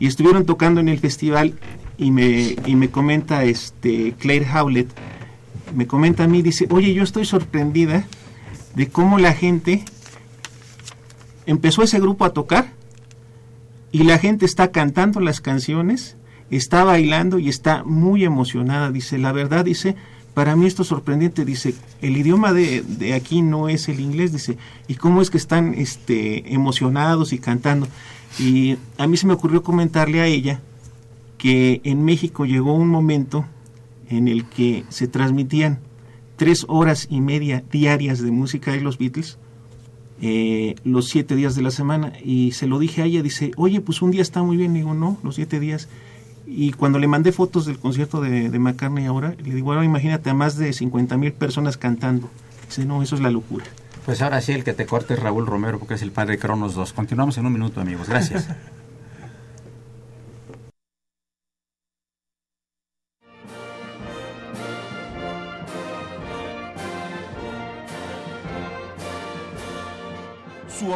y 0.00 0.08
estuvieron 0.08 0.46
tocando 0.46 0.80
en 0.80 0.88
el 0.88 0.98
festival 0.98 1.54
y 1.96 2.10
me, 2.10 2.56
y 2.66 2.74
me 2.74 2.90
comenta 2.90 3.44
este 3.44 4.14
Claire 4.18 4.48
Howlett 4.52 4.90
me 5.76 5.86
comenta 5.86 6.24
a 6.24 6.26
mí 6.26 6.42
dice 6.42 6.66
oye 6.70 6.92
yo 6.92 7.04
estoy 7.04 7.24
sorprendida 7.24 8.04
de 8.76 8.88
cómo 8.88 9.18
la 9.18 9.32
gente 9.32 9.84
empezó 11.46 11.82
ese 11.82 11.98
grupo 11.98 12.24
a 12.24 12.32
tocar 12.32 12.72
y 13.90 14.04
la 14.04 14.18
gente 14.18 14.46
está 14.46 14.70
cantando 14.70 15.18
las 15.18 15.40
canciones 15.40 16.16
está 16.50 16.84
bailando 16.84 17.38
y 17.38 17.48
está 17.48 17.82
muy 17.84 18.24
emocionada. 18.24 18.90
Dice, 18.90 19.18
la 19.18 19.32
verdad, 19.32 19.64
dice, 19.64 19.96
para 20.34 20.56
mí 20.56 20.66
esto 20.66 20.82
es 20.82 20.88
sorprendente. 20.88 21.44
Dice, 21.44 21.74
el 22.00 22.16
idioma 22.16 22.52
de, 22.52 22.82
de, 22.82 23.14
aquí 23.14 23.42
no 23.42 23.68
es 23.68 23.88
el 23.88 24.00
inglés. 24.00 24.32
Dice, 24.32 24.56
¿y 24.88 24.94
cómo 24.94 25.22
es 25.22 25.30
que 25.30 25.38
están 25.38 25.74
este, 25.74 26.52
emocionados 26.52 27.32
y 27.32 27.38
cantando? 27.38 27.88
Y 28.38 28.76
a 28.98 29.06
mí 29.06 29.16
se 29.16 29.26
me 29.26 29.32
ocurrió 29.32 29.62
comentarle 29.62 30.20
a 30.20 30.26
ella 30.26 30.60
que 31.38 31.80
en 31.84 32.04
México 32.04 32.44
llegó 32.44 32.74
un 32.74 32.88
momento 32.88 33.44
en 34.08 34.28
el 34.28 34.44
que 34.44 34.84
se 34.88 35.08
transmitían 35.08 35.80
tres 36.36 36.64
horas 36.68 37.06
y 37.10 37.20
media 37.20 37.62
diarias 37.70 38.20
de 38.20 38.30
música 38.30 38.72
de 38.72 38.80
los 38.80 38.98
Beatles. 38.98 39.38
Eh, 40.22 40.76
los 40.84 41.08
siete 41.08 41.36
días 41.36 41.54
de 41.56 41.62
la 41.62 41.70
semana 41.70 42.14
y 42.24 42.52
se 42.52 42.66
lo 42.66 42.78
dije 42.78 43.02
a 43.02 43.04
ella, 43.04 43.22
dice, 43.22 43.50
oye, 43.56 43.82
pues 43.82 44.00
un 44.00 44.10
día 44.10 44.22
está 44.22 44.42
muy 44.42 44.56
bien, 44.56 44.72
digo, 44.72 44.94
no, 44.94 45.18
los 45.22 45.34
siete 45.34 45.60
días 45.60 45.88
y 46.46 46.72
cuando 46.72 46.98
le 46.98 47.08
mandé 47.08 47.32
fotos 47.32 47.66
del 47.66 47.78
concierto 47.78 48.20
de, 48.20 48.48
de 48.48 48.58
McCartney 48.58 49.04
ahora, 49.06 49.34
le 49.42 49.54
digo, 49.54 49.72
ahora 49.72 49.84
imagínate 49.84 50.30
a 50.30 50.34
más 50.34 50.56
de 50.56 50.72
50 50.72 51.16
mil 51.16 51.32
personas 51.32 51.76
cantando. 51.76 52.30
Dice, 52.66 52.84
no, 52.84 53.02
eso 53.02 53.16
es 53.16 53.20
la 53.20 53.30
locura. 53.30 53.64
Pues 54.04 54.22
ahora 54.22 54.40
sí, 54.40 54.52
el 54.52 54.62
que 54.62 54.72
te 54.72 54.86
corte 54.86 55.14
es 55.14 55.20
Raúl 55.20 55.46
Romero, 55.46 55.80
porque 55.80 55.94
es 55.94 56.02
el 56.02 56.12
padre 56.12 56.38
Cronos 56.38 56.74
2. 56.74 56.92
Continuamos 56.92 57.36
en 57.38 57.46
un 57.46 57.52
minuto, 57.52 57.80
amigos. 57.80 58.08
Gracias. 58.08 58.48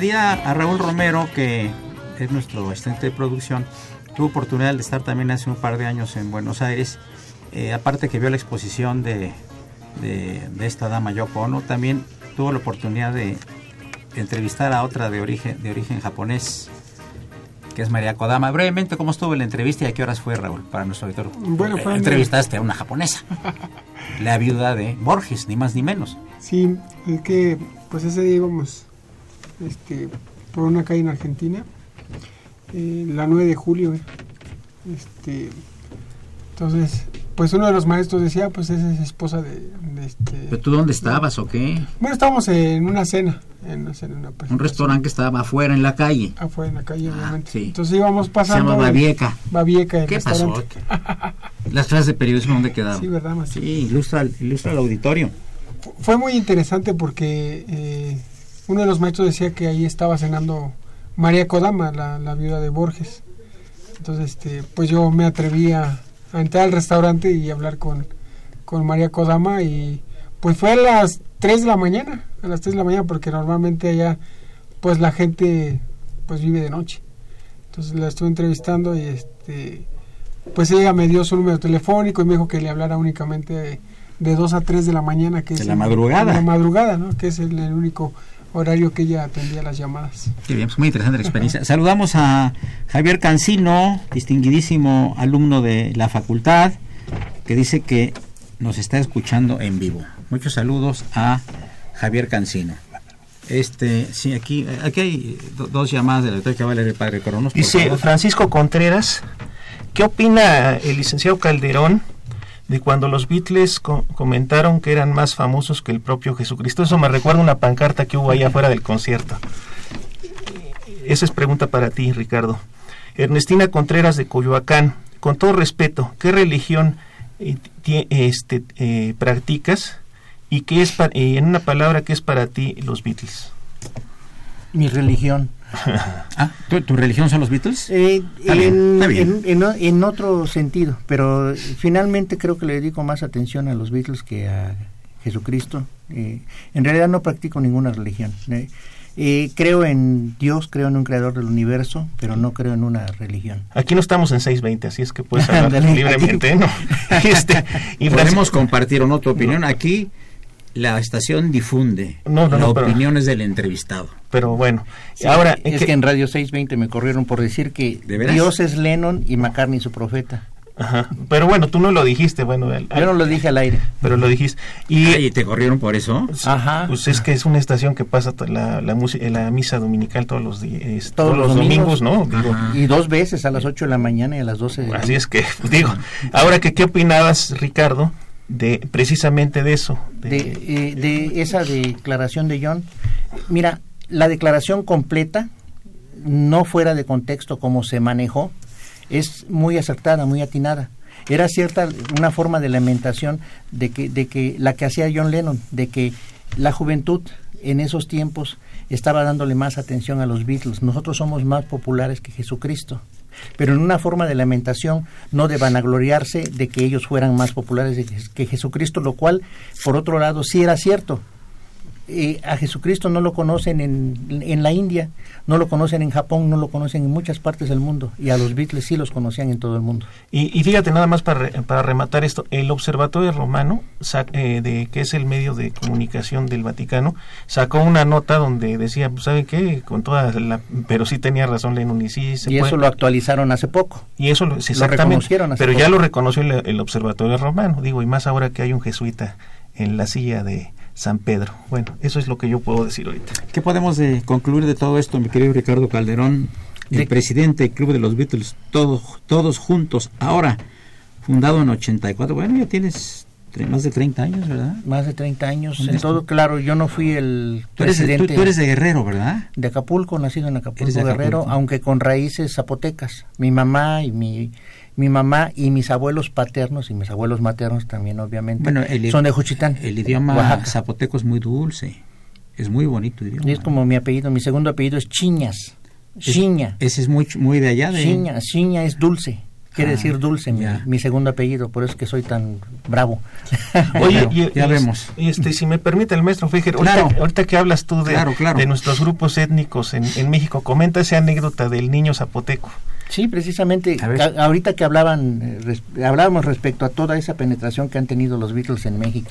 Le 0.00 0.06
pedía 0.06 0.32
a 0.32 0.54
Raúl 0.54 0.78
Romero, 0.78 1.28
que 1.34 1.70
es 2.18 2.30
nuestro 2.30 2.70
asistente 2.70 3.06
de 3.06 3.12
producción, 3.12 3.66
tuvo 4.16 4.28
oportunidad 4.28 4.74
de 4.74 4.80
estar 4.80 5.02
también 5.02 5.30
hace 5.30 5.50
un 5.50 5.56
par 5.56 5.76
de 5.76 5.84
años 5.84 6.16
en 6.16 6.30
Buenos 6.30 6.62
Aires, 6.62 6.98
eh, 7.52 7.74
aparte 7.74 8.08
que 8.08 8.18
vio 8.18 8.30
la 8.30 8.36
exposición 8.36 9.02
de, 9.02 9.32
de, 10.00 10.48
de, 10.54 10.66
esta 10.66 10.88
dama 10.88 11.12
Yoko 11.12 11.40
Ono, 11.40 11.60
también 11.60 12.02
tuvo 12.34 12.50
la 12.50 12.58
oportunidad 12.58 13.12
de 13.12 13.36
entrevistar 14.16 14.72
a 14.72 14.84
otra 14.84 15.10
de 15.10 15.20
origen, 15.20 15.62
de 15.62 15.70
origen 15.70 16.00
japonés, 16.00 16.70
que 17.74 17.82
es 17.82 17.90
María 17.90 18.14
Kodama. 18.14 18.50
Brevemente, 18.52 18.96
¿cómo 18.96 19.10
estuvo 19.10 19.34
la 19.34 19.44
entrevista 19.44 19.84
y 19.84 19.88
a 19.88 19.92
qué 19.92 20.02
horas 20.02 20.18
fue, 20.18 20.34
Raúl, 20.34 20.62
para 20.62 20.86
nuestro 20.86 21.08
auditorio? 21.08 21.30
Bueno, 21.36 21.76
fue 21.76 21.92
eh, 21.92 21.96
Entrevistaste 21.96 22.56
a 22.56 22.62
una 22.62 22.72
japonesa, 22.72 23.20
la 24.22 24.38
viuda 24.38 24.74
de 24.74 24.96
Borges, 24.98 25.46
ni 25.46 25.56
más 25.56 25.74
ni 25.74 25.82
menos. 25.82 26.16
Sí, 26.38 26.74
es 27.06 27.20
que 27.20 27.58
pues 27.90 28.04
ese 28.04 28.22
día 28.22 28.36
íbamos 28.36 28.86
este, 29.66 30.08
por 30.54 30.64
una 30.64 30.84
calle 30.84 31.00
en 31.00 31.08
Argentina, 31.08 31.64
eh, 32.72 33.04
la 33.08 33.26
9 33.26 33.46
de 33.46 33.54
julio. 33.54 33.94
Eh. 33.94 34.00
Este, 34.96 35.50
entonces, 36.52 37.04
pues 37.34 37.52
uno 37.52 37.66
de 37.66 37.72
los 37.72 37.86
maestros 37.86 38.22
decía, 38.22 38.50
pues 38.50 38.70
esa 38.70 38.92
es 38.92 39.00
esposa 39.00 39.40
de, 39.42 39.50
de 39.94 40.06
este... 40.06 40.32
¿Pero 40.50 40.58
tú 40.60 40.70
dónde 40.70 40.92
estabas 40.92 41.38
o 41.38 41.46
qué? 41.46 41.80
Bueno, 42.00 42.12
estábamos 42.14 42.48
en 42.48 42.86
una 42.86 43.04
cena, 43.04 43.40
en 43.66 43.82
una 43.82 43.94
cena, 43.94 44.16
una 44.16 44.32
Un 44.50 44.58
restaurante 44.58 45.02
que 45.02 45.08
estaba 45.08 45.40
afuera 45.40 45.72
en 45.74 45.82
la 45.82 45.94
calle. 45.94 46.32
Afuera 46.36 46.68
en 46.68 46.74
la 46.76 46.82
calle, 46.82 47.08
Ah, 47.08 47.14
obviamente. 47.14 47.50
sí. 47.50 47.64
Entonces 47.66 47.96
íbamos 47.96 48.28
pasando... 48.28 48.72
Se 48.72 48.76
llama 48.76 48.88
el- 48.88 48.92
Babieca. 48.94 49.36
Babieca, 49.50 49.98
el 50.02 50.06
¿Qué 50.08 50.20
pasó? 50.20 50.52
Las 51.72 51.86
clases 51.86 52.06
de 52.06 52.14
periodismo, 52.14 52.54
¿dónde 52.54 52.72
quedaron? 52.72 53.00
Sí, 53.00 53.06
¿verdad? 53.08 53.36
Sí, 53.46 53.60
ilustra, 53.60 54.26
ilustra 54.40 54.72
el 54.72 54.78
auditorio. 54.78 55.30
Fue 56.00 56.16
muy 56.18 56.32
interesante 56.32 56.92
porque 56.94 57.64
eh, 57.68 58.18
uno 58.70 58.80
de 58.82 58.86
los 58.86 59.00
maestros 59.00 59.26
decía 59.28 59.50
que 59.52 59.66
ahí 59.66 59.84
estaba 59.84 60.16
cenando 60.18 60.72
María 61.16 61.46
Kodama, 61.48 61.92
la, 61.92 62.18
la 62.18 62.34
viuda 62.34 62.60
de 62.60 62.68
Borges. 62.68 63.22
Entonces, 63.98 64.30
este, 64.30 64.62
pues 64.74 64.88
yo 64.88 65.10
me 65.10 65.24
atreví 65.24 65.72
a, 65.72 66.00
a 66.32 66.40
entrar 66.40 66.64
al 66.64 66.72
restaurante 66.72 67.32
y 67.32 67.50
hablar 67.50 67.78
con, 67.78 68.06
con 68.64 68.86
María 68.86 69.10
Kodama 69.10 69.62
y 69.62 70.02
pues 70.40 70.56
fue 70.56 70.72
a 70.72 70.76
las 70.76 71.20
3 71.40 71.62
de 71.62 71.66
la 71.66 71.76
mañana, 71.76 72.24
a 72.42 72.48
las 72.48 72.60
3 72.60 72.74
de 72.74 72.78
la 72.78 72.84
mañana 72.84 73.04
porque 73.04 73.30
normalmente 73.30 73.88
allá 73.90 74.18
pues 74.80 74.98
la 75.00 75.12
gente 75.12 75.80
pues 76.26 76.40
vive 76.40 76.60
de 76.60 76.70
noche. 76.70 77.02
Entonces 77.66 77.94
la 77.94 78.08
estuve 78.08 78.28
entrevistando 78.28 78.96
y 78.96 79.00
este 79.02 79.86
pues 80.54 80.70
ella 80.70 80.92
me 80.94 81.06
dio 81.06 81.22
su 81.24 81.36
número 81.36 81.58
telefónico 81.58 82.22
y 82.22 82.24
me 82.24 82.32
dijo 82.32 82.48
que 82.48 82.60
le 82.60 82.70
hablara 82.70 82.96
únicamente 82.96 83.52
de, 83.52 83.80
de 84.18 84.34
2 84.36 84.54
a 84.54 84.60
3 84.62 84.86
de 84.86 84.92
la 84.94 85.02
mañana 85.02 85.42
que 85.42 85.54
De 85.54 85.60
es 85.60 85.66
la 85.66 85.74
el- 85.74 85.78
madrugada. 85.78 86.24
de 86.24 86.32
la 86.32 86.40
madrugada, 86.42 86.96
¿no? 86.96 87.10
Que 87.16 87.26
es 87.28 87.38
el, 87.38 87.58
el 87.58 87.72
único 87.74 88.12
horario 88.52 88.92
que 88.92 89.02
ella 89.02 89.24
atendía 89.24 89.62
las 89.62 89.78
llamadas. 89.78 90.30
Qué 90.46 90.54
bien, 90.54 90.68
pues 90.68 90.78
muy 90.78 90.88
interesante 90.88 91.18
la 91.18 91.22
experiencia. 91.22 91.64
Saludamos 91.64 92.14
a 92.14 92.52
Javier 92.88 93.18
Cancino, 93.18 94.00
distinguidísimo 94.12 95.14
alumno 95.18 95.62
de 95.62 95.92
la 95.94 96.08
facultad, 96.08 96.72
que 97.46 97.54
dice 97.54 97.80
que 97.80 98.12
nos 98.58 98.78
está 98.78 98.98
escuchando 98.98 99.60
en 99.60 99.78
vivo. 99.78 100.02
Muchos 100.30 100.54
saludos 100.54 101.04
a 101.14 101.40
Javier 101.94 102.28
Cancino. 102.28 102.74
Este, 103.48 104.06
sí, 104.12 104.32
aquí, 104.34 104.66
aquí 104.84 105.00
hay 105.00 105.38
do- 105.56 105.66
dos 105.66 105.90
llamadas 105.90 106.24
del 106.24 106.34
doctor 106.36 106.54
que 106.54 106.62
va 106.64 106.72
a 106.72 106.74
leer 106.74 106.88
el 106.88 106.94
padre 106.94 107.20
Coronos. 107.20 107.52
Dice 107.52 107.84
favor. 107.84 107.98
Francisco 107.98 108.48
Contreras, 108.48 109.22
¿qué 109.92 110.04
opina 110.04 110.76
el 110.76 110.96
licenciado 110.96 111.38
Calderón 111.38 112.00
de 112.70 112.78
cuando 112.78 113.08
los 113.08 113.26
Beatles 113.26 113.80
co- 113.80 114.04
comentaron 114.14 114.80
que 114.80 114.92
eran 114.92 115.12
más 115.12 115.34
famosos 115.34 115.82
que 115.82 115.90
el 115.90 116.00
propio 116.00 116.36
Jesucristo? 116.36 116.84
Eso 116.84 116.98
me 116.98 117.08
recuerda 117.08 117.40
una 117.40 117.58
pancarta 117.58 118.06
que 118.06 118.16
hubo 118.16 118.30
allá 118.30 118.46
afuera 118.46 118.68
del 118.68 118.80
concierto. 118.80 119.36
Esa 121.04 121.24
es 121.24 121.32
pregunta 121.32 121.66
para 121.66 121.90
ti, 121.90 122.12
Ricardo. 122.12 122.60
Ernestina 123.16 123.66
Contreras 123.68 124.16
de 124.16 124.26
Coyoacán, 124.28 124.94
con 125.18 125.36
todo 125.36 125.52
respeto, 125.52 126.14
¿qué 126.20 126.30
religión 126.30 126.96
eh, 127.40 127.56
este, 128.10 128.62
eh, 128.76 129.14
practicas? 129.18 129.96
¿Y 130.48 130.60
qué 130.62 130.82
es, 130.82 130.94
eh, 131.00 131.08
en 131.38 131.46
una 131.46 131.58
palabra, 131.60 132.02
qué 132.02 132.12
es 132.12 132.20
para 132.20 132.46
ti 132.46 132.74
los 132.82 133.02
Beatles? 133.02 133.50
Mi 134.72 134.86
religión. 134.88 135.50
Ah, 135.72 136.50
¿tu, 136.68 136.80
tu 136.82 136.96
religión 136.96 137.28
son 137.30 137.40
los 137.40 137.50
Beatles? 137.50 137.90
Eh, 137.90 138.22
Está 138.40 138.54
bien, 138.54 138.74
en, 138.74 138.94
está 138.94 139.06
bien. 139.06 139.40
en- 139.44 139.62
en- 139.62 139.84
en 139.84 140.04
otro 140.04 140.46
sentido, 140.46 140.96
pero 141.06 141.54
finalmente 141.78 142.38
creo 142.38 142.58
que 142.58 142.66
le 142.66 142.74
dedico 142.74 143.02
más 143.04 143.22
atención 143.22 143.68
a 143.68 143.74
los 143.74 143.90
Beatles 143.90 144.22
que 144.22 144.48
a 144.48 144.74
Jesucristo. 145.24 145.86
Eh, 146.10 146.40
en 146.74 146.84
realidad 146.84 147.08
no 147.08 147.22
practico 147.22 147.60
ninguna 147.60 147.92
religión. 147.92 148.32
Eh, 148.50 148.68
eh, 149.16 149.50
creo 149.54 149.84
en 149.84 150.36
Dios, 150.38 150.68
creo 150.70 150.88
en 150.88 150.96
un 150.96 151.04
creador 151.04 151.34
del 151.34 151.44
universo, 151.44 152.08
pero 152.18 152.36
no 152.36 152.52
creo 152.52 152.72
en 152.74 152.84
una 152.84 153.06
religión. 153.06 153.62
Aquí 153.74 153.94
no 153.94 154.00
estamos 154.00 154.32
en 154.32 154.40
620, 154.40 154.86
así 154.88 155.02
es 155.02 155.12
que 155.12 155.22
puedes 155.24 155.48
hablar 155.50 155.84
libremente, 155.84 156.54
¿no? 156.56 156.66
Este, 157.24 157.64
y 157.98 158.08
Podemos 158.10 158.50
compartir 158.50 159.02
o 159.02 159.06
no 159.06 159.18
tu 159.18 159.30
opinión. 159.30 159.64
Aquí 159.64 160.08
la 160.74 160.98
estación 160.98 161.50
difunde. 161.50 162.18
No, 162.24 162.48
no, 162.48 162.56
la 162.56 162.58
no, 162.58 162.74
pero- 162.74 162.86
opinión 162.86 163.16
es 163.16 163.26
del 163.26 163.40
entrevistado. 163.40 164.08
Pero 164.30 164.56
bueno, 164.56 164.84
Sí, 165.14 165.26
ahora 165.26 165.58
es 165.64 165.84
que, 165.84 165.92
en 165.92 166.02
Radio 166.02 166.26
620 166.26 166.76
me 166.76 166.88
corrieron 166.88 167.24
por 167.24 167.40
decir 167.40 167.72
que. 167.72 168.00
Dios 168.32 168.60
es 168.60 168.76
Lennon 168.76 169.24
y 169.26 169.36
McCartney 169.36 169.80
su 169.80 169.90
profeta. 169.90 170.44
Ajá, 170.76 171.10
pero 171.28 171.46
bueno, 171.46 171.68
tú 171.68 171.78
no 171.78 171.92
lo 171.92 172.04
dijiste, 172.04 172.42
bueno, 172.42 172.70
al- 172.70 172.88
Yo 172.88 173.04
no 173.04 173.12
lo 173.12 173.26
dije 173.26 173.48
al 173.48 173.58
aire. 173.58 173.78
pero 174.00 174.16
lo 174.16 174.28
dijiste. 174.28 174.58
Y 174.88 175.08
Ay, 175.08 175.30
¿te 175.30 175.44
corrieron 175.44 175.78
por 175.78 175.94
eso? 175.94 176.26
Ajá. 176.46 176.86
pues 176.88 177.06
es 177.06 177.20
que 177.20 177.32
es 177.32 177.44
una 177.44 177.58
estación 177.58 177.94
que 177.94 178.06
pasa 178.06 178.32
la, 178.48 178.80
la, 178.80 178.94
música, 178.94 179.28
la 179.28 179.50
misa 179.50 179.78
dominical 179.78 180.24
todos 180.24 180.40
los 180.42 180.62
días, 180.62 181.12
Todos 181.12 181.32
todos, 181.32 181.36
los 181.36 181.48
los 181.48 181.56
domingos, 181.56 182.00
domingos. 182.00 182.28
¿no? 182.32 182.42
Digo. 182.42 182.56
Y 182.72 182.86
dos 182.86 183.08
veces 183.08 183.44
a 183.44 183.50
las 183.50 183.66
8 183.66 183.84
de 183.84 183.90
la 183.90 183.98
mañana 183.98 184.38
y 184.38 184.40
a 184.40 184.44
las 184.44 184.56
12 184.56 184.82
de 184.82 184.88
la 184.88 184.98
así 185.00 185.14
es 185.14 185.26
que 185.26 185.44
pues, 185.60 185.70
digo, 185.70 185.92
ahora 186.32 186.60
que 186.60 186.72
qué 186.72 186.84
opinabas, 186.84 187.60
Ricardo, 187.60 188.12
de 188.48 188.80
precisamente 188.90 189.62
de 189.62 189.74
eso, 189.74 189.98
de, 190.14 190.30
de, 190.30 190.38
eh, 190.38 190.94
de 190.94 191.42
esa 191.42 191.62
declaración 191.62 192.48
de 192.48 192.58
John. 192.64 192.84
Mira, 193.50 193.80
la 194.10 194.28
declaración 194.28 194.82
completa, 194.82 195.48
no 196.24 196.64
fuera 196.64 196.94
de 196.94 197.04
contexto 197.04 197.58
como 197.58 197.82
se 197.82 198.00
manejó, 198.00 198.50
es 199.08 199.48
muy 199.48 199.78
acertada, 199.78 200.26
muy 200.26 200.42
atinada. 200.42 200.90
Era 201.28 201.48
cierta 201.48 201.88
una 202.18 202.30
forma 202.30 202.60
de 202.60 202.68
lamentación 202.68 203.40
de 203.70 203.90
que, 203.90 204.08
de 204.08 204.26
que 204.26 204.56
la 204.58 204.74
que 204.74 204.84
hacía 204.84 205.10
John 205.14 205.30
Lennon, 205.30 205.60
de 205.70 205.88
que 205.88 206.12
la 206.56 206.72
juventud 206.72 207.22
en 207.62 207.80
esos 207.80 208.08
tiempos 208.08 208.58
estaba 208.88 209.22
dándole 209.22 209.54
más 209.54 209.78
atención 209.78 210.20
a 210.20 210.26
los 210.26 210.46
Beatles. 210.46 210.82
Nosotros 210.82 211.18
somos 211.18 211.44
más 211.44 211.64
populares 211.64 212.20
que 212.20 212.32
Jesucristo. 212.32 213.00
Pero 213.56 213.74
en 213.74 213.80
una 213.80 213.98
forma 213.98 214.26
de 214.26 214.34
lamentación, 214.34 215.06
no 215.30 215.46
de 215.46 215.56
vanagloriarse 215.56 216.42
de 216.42 216.68
que 216.68 216.84
ellos 216.84 217.06
fueran 217.06 217.36
más 217.36 217.52
populares 217.52 218.28
que 218.34 218.46
Jesucristo, 218.46 219.00
lo 219.00 219.12
cual, 219.12 219.42
por 219.84 219.96
otro 219.96 220.18
lado, 220.18 220.42
sí 220.42 220.62
era 220.62 220.76
cierto. 220.76 221.20
Eh, 222.12 222.40
a 222.44 222.56
Jesucristo 222.56 223.08
no 223.08 223.20
lo 223.20 223.32
conocen 223.32 223.80
en, 223.80 224.16
en 224.42 224.62
la 224.64 224.72
India, 224.72 225.10
no 225.46 225.58
lo 225.58 225.68
conocen 225.68 226.02
en 226.02 226.10
Japón, 226.10 226.50
no 226.50 226.56
lo 226.56 226.66
conocen 226.66 227.04
en 227.04 227.10
muchas 227.10 227.38
partes 227.38 227.68
del 227.68 227.78
mundo, 227.78 228.10
y 228.18 228.30
a 228.30 228.36
los 228.36 228.54
Beatles 228.56 228.84
sí 228.84 228.96
los 228.96 229.12
conocían 229.12 229.50
en 229.50 229.60
todo 229.60 229.76
el 229.76 229.82
mundo. 229.82 230.06
Y, 230.32 230.50
y 230.58 230.64
fíjate 230.64 230.90
nada 230.90 231.06
más 231.06 231.22
para, 231.22 231.38
re- 231.40 231.62
para 231.62 231.82
rematar 231.82 232.24
esto, 232.24 232.44
el 232.50 232.70
Observatorio 232.72 233.30
Romano, 233.30 233.82
eh, 234.32 234.60
de, 234.60 234.88
que 234.90 235.02
es 235.02 235.14
el 235.14 235.24
medio 235.24 235.54
de 235.54 235.70
comunicación 235.70 236.46
del 236.46 236.64
Vaticano, 236.64 237.14
sacó 237.46 237.80
una 237.80 238.04
nota 238.04 238.38
donde 238.38 238.76
decía, 238.76 239.08
pues, 239.08 239.22
¿saben 239.24 239.46
qué? 239.46 239.82
Con 239.82 240.02
toda 240.02 240.32
la, 240.32 240.60
pero 240.88 241.06
sí 241.06 241.18
tenía 241.20 241.46
razón 241.46 241.76
Lennon 241.76 242.02
y 242.02 242.08
sí 242.08 242.36
se 242.36 242.50
y 242.52 242.58
puede- 242.58 242.70
eso 242.70 242.76
lo 242.76 242.86
actualizaron 242.88 243.52
hace 243.52 243.68
poco. 243.68 244.04
y 244.18 244.30
eso 244.30 244.46
lo, 244.46 244.60
sí, 244.60 244.72
lo 244.72 244.78
exactamente, 244.84 244.96
reconocieron 245.14 245.52
hace 245.52 245.64
pero 245.64 245.78
ya 245.78 245.88
lo 245.88 245.98
reconoció 245.98 246.42
el, 246.42 246.66
el 246.66 246.80
Observatorio 246.80 247.36
Romano, 247.36 247.82
digo, 247.82 248.02
y 248.02 248.06
más 248.06 248.26
ahora 248.26 248.50
que 248.50 248.62
hay 248.62 248.72
un 248.72 248.80
jesuita 248.80 249.36
en 249.76 249.96
la 249.96 250.06
silla 250.08 250.42
de 250.42 250.72
San 250.94 251.18
Pedro. 251.18 251.52
Bueno, 251.70 251.96
eso 252.00 252.18
es 252.18 252.28
lo 252.28 252.36
que 252.38 252.48
yo 252.48 252.60
puedo 252.60 252.84
decir 252.84 253.06
ahorita. 253.06 253.32
¿Qué 253.52 253.62
podemos 253.62 253.98
eh, 253.98 254.22
concluir 254.24 254.66
de 254.66 254.74
todo 254.74 254.98
esto, 254.98 255.18
mi 255.20 255.28
querido 255.28 255.52
Ricardo 255.52 255.88
Calderón, 255.88 256.48
el 256.90 256.98
De- 256.98 257.06
presidente 257.06 257.64
del 257.64 257.72
Club 257.72 257.92
de 257.92 257.98
los 258.00 258.16
Beatles, 258.16 258.56
todos, 258.70 259.22
todos 259.26 259.58
juntos, 259.58 260.10
ahora 260.18 260.58
fundado 261.22 261.62
en 261.62 261.68
84? 261.70 262.34
Bueno, 262.34 262.58
ya 262.58 262.66
tienes 262.66 263.26
más 263.68 263.82
de 263.82 263.90
30 263.90 264.22
años, 264.22 264.48
¿verdad? 264.48 264.76
Más 264.84 265.06
de 265.06 265.12
30 265.14 265.48
años. 265.48 265.78
¿Dónde 265.78 265.94
En 265.94 266.00
todo, 266.00 266.24
claro, 266.24 266.58
yo 266.60 266.74
no 266.76 266.86
fui 266.86 267.10
el 267.12 267.66
Tú 267.74 267.82
eres, 267.82 267.96
tú- 267.96 268.02
presidente 268.04 268.34
tú 268.34 268.42
eres 268.42 268.56
de 268.56 268.66
Guerrero, 268.66 269.04
¿verdad? 269.04 269.48
de 269.56 269.68
Acapulco, 269.68 270.18
nacido 270.18 270.48
en 270.48 270.56
Acapulco, 270.58 270.84
Eres 270.84 270.94
de 270.94 271.02
Guerrero, 271.02 271.38
Acapulco. 271.38 271.50
aunque 271.52 271.80
con 271.80 271.98
raíces 272.00 272.54
zapotecas. 272.54 273.26
Mi 273.38 273.50
mamá 273.50 274.04
y 274.04 274.12
mi 274.12 274.52
mi 274.96 275.08
mamá 275.08 275.50
y 275.54 275.70
mis 275.70 275.90
abuelos 275.90 276.30
paternos 276.30 276.90
y 276.90 276.94
mis 276.94 277.10
abuelos 277.10 277.40
maternos 277.40 277.86
también 277.86 278.20
obviamente 278.20 278.64
Bueno, 278.64 278.82
el- 278.82 279.10
son 279.10 279.24
de 279.24 279.30
Juchitán. 279.30 279.78
El 279.82 279.98
idioma 279.98 280.36
Oaxaca. 280.36 280.66
zapoteco 280.66 281.16
es 281.16 281.24
muy 281.24 281.38
dulce, 281.40 282.02
es 282.56 282.68
muy 282.68 282.86
bonito 282.86 283.24
idioma. 283.24 283.48
Y 283.48 283.52
es 283.52 283.60
como 283.60 283.84
mi 283.86 283.94
apellido, 283.96 284.30
mi 284.30 284.40
segundo 284.40 284.70
apellido 284.70 284.98
es 284.98 285.08
Chiñas. 285.08 285.76
Es- 286.18 286.24
Chiña. 286.24 286.76
Ese 286.80 287.00
es 287.02 287.08
muy, 287.08 287.26
muy 287.38 287.60
de 287.60 287.68
allá. 287.68 287.92
De... 287.92 288.02
Chiña, 288.02 288.38
Chiña 288.40 288.84
es 288.84 288.98
dulce. 288.98 289.40
Quiere 289.80 289.92
Ah, 289.92 289.96
decir 289.96 290.18
dulce 290.18 290.52
mi, 290.52 290.98
segundo 290.98 291.30
apellido, 291.30 291.68
por 291.68 291.82
eso 291.84 291.92
es 291.92 291.96
que 291.96 292.06
soy 292.06 292.22
tan 292.22 292.56
bravo. 292.88 293.20
Oye, 294.00 294.28
y, 294.30 294.50
ya 294.54 294.66
y- 294.66 294.68
vemos. 294.70 295.08
y 295.16 295.28
este, 295.28 295.52
si 295.52 295.66
me 295.66 295.78
permite 295.78 296.14
el 296.14 296.22
maestro 296.22 296.48
Fijer, 296.48 296.74
Claro. 296.76 297.02
ahorita, 297.02 297.20
ahorita 297.20 297.44
que 297.44 297.56
hablas 297.56 297.84
tú 297.86 298.02
de, 298.04 298.12
Claro, 298.12 298.34
claro. 298.34 298.58
de 298.58 298.66
nuestros 298.66 299.00
grupos 299.00 299.36
étnicos 299.38 299.94
en, 299.94 300.04
en 300.16 300.30
México, 300.30 300.62
comenta 300.62 301.00
esa 301.00 301.18
anécdota 301.18 301.68
del 301.68 301.90
niño 301.90 302.14
zapoteco. 302.14 302.70
Sí, 303.08 303.26
precisamente, 303.26 303.96
A 304.00 304.44
ahorita 304.44 304.74
que 304.74 304.84
hablaban, 304.84 305.40
eh, 305.42 305.58
res- 305.62 305.82
hablábamos 306.04 306.44
respecto 306.44 306.84
a 306.84 306.90
toda 306.90 307.18
esa 307.18 307.34
penetración 307.34 307.88
que 307.88 307.98
han 307.98 308.06
tenido 308.06 308.36
los 308.38 308.52
Beatles 308.52 308.86
en 308.86 308.98
México. 308.98 309.30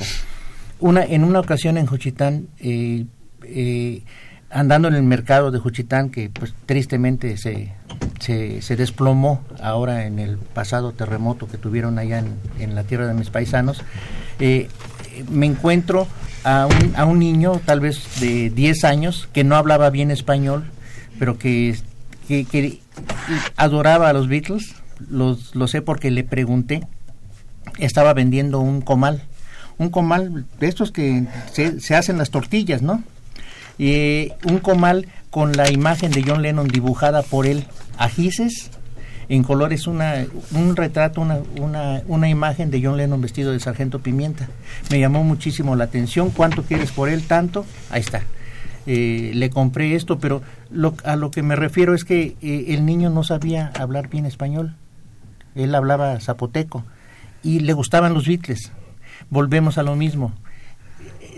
Una, 0.80 1.04
en 1.04 1.24
una 1.24 1.40
ocasión 1.40 1.78
en 1.78 1.86
Juchitán, 1.86 2.48
eh, 2.60 3.06
eh, 3.44 4.02
andando 4.50 4.88
en 4.88 4.96
el 4.96 5.04
mercado 5.04 5.52
de 5.52 5.60
Juchitán, 5.60 6.10
que 6.10 6.30
pues 6.30 6.54
tristemente 6.66 7.38
se, 7.38 7.74
se, 8.20 8.76
desplomó 8.76 9.44
ahora 9.62 10.06
en 10.06 10.20
el 10.20 10.38
pasado 10.38 10.92
terremoto 10.92 11.48
que 11.48 11.58
tuvieron 11.58 12.00
allá 12.00 12.20
en, 12.20 12.36
en 12.60 12.76
la 12.76 12.84
tierra 12.84 13.08
de 13.08 13.14
mis 13.14 13.30
paisanos, 13.30 13.82
eh, 14.40 14.70
me 15.30 15.46
encuentro 15.46 16.08
a 16.44 16.68
un, 16.68 16.96
a 16.96 17.06
un 17.06 17.20
niño, 17.20 17.60
tal 17.66 17.80
vez 17.80 18.20
de 18.20 18.50
10 18.50 18.84
años, 18.86 19.30
que 19.34 19.44
no 19.44 19.56
hablaba 19.56 19.90
bien 19.90 20.12
español, 20.12 20.66
pero 21.20 21.38
que, 21.38 21.76
que, 22.28 22.46
que 22.46 22.80
adoraba 23.58 24.10
a 24.10 24.14
los 24.14 24.28
Beatles, 24.28 24.76
los, 25.10 25.56
lo 25.56 25.68
sé 25.68 25.82
porque 25.82 26.12
le 26.12 26.24
pregunté, 26.24 26.88
estaba 27.78 28.14
vendiendo 28.14 28.60
un 28.60 28.82
comal, 28.82 29.24
un 29.78 29.90
comal 29.90 30.46
de 30.60 30.68
estos 30.68 30.92
que 30.92 31.26
se, 31.52 31.80
se 31.80 31.96
hacen 31.96 32.18
las 32.18 32.32
tortillas, 32.32 32.82
¿no? 32.82 33.04
Y 33.80 34.34
un 34.44 34.60
comal 34.60 35.08
con 35.32 35.54
la 35.54 35.72
imagen 35.72 36.12
de 36.12 36.24
John 36.24 36.44
Lennon 36.44 36.68
dibujada 36.68 37.24
por 37.24 37.48
él, 37.48 37.66
ajices, 37.98 38.70
en 39.30 39.44
color 39.44 39.74
es 39.74 39.88
una, 39.88 40.26
un 40.54 40.76
retrato, 40.76 41.22
una, 41.22 41.40
una, 41.60 42.02
una 42.08 42.30
imagen 42.30 42.72
de 42.72 42.82
John 42.84 42.98
Lennon 42.98 43.22
vestido 43.22 43.52
de 43.52 43.60
sargento 43.60 44.00
pimienta. 44.00 44.50
Me 44.90 45.00
llamó 45.00 45.24
muchísimo 45.24 45.76
la 45.76 45.84
atención. 45.84 46.32
¿Cuánto 46.32 46.64
quieres 46.64 46.92
por 46.92 47.10
él? 47.10 47.24
Tanto. 47.24 47.66
Ahí 47.92 48.02
está. 48.02 48.24
Eh, 48.88 49.32
le 49.36 49.52
compré 49.52 49.96
esto, 49.96 50.18
pero 50.18 50.42
lo, 50.72 50.96
a 51.04 51.16
lo 51.16 51.30
que 51.30 51.44
me 51.44 51.56
refiero 51.56 51.94
es 51.94 52.04
que 52.04 52.36
eh, 52.42 52.66
el 52.70 52.88
niño 52.88 53.12
no 53.12 53.24
sabía 53.24 53.72
hablar 53.80 54.10
bien 54.10 54.26
español. 54.26 54.76
Él 55.54 55.76
hablaba 55.76 56.20
zapoteco 56.20 56.84
y 57.44 57.60
le 57.60 57.74
gustaban 57.74 58.16
los 58.16 58.26
Beatles. 58.28 58.72
Volvemos 59.30 59.78
a 59.78 59.84
lo 59.84 59.96
mismo. 59.96 60.34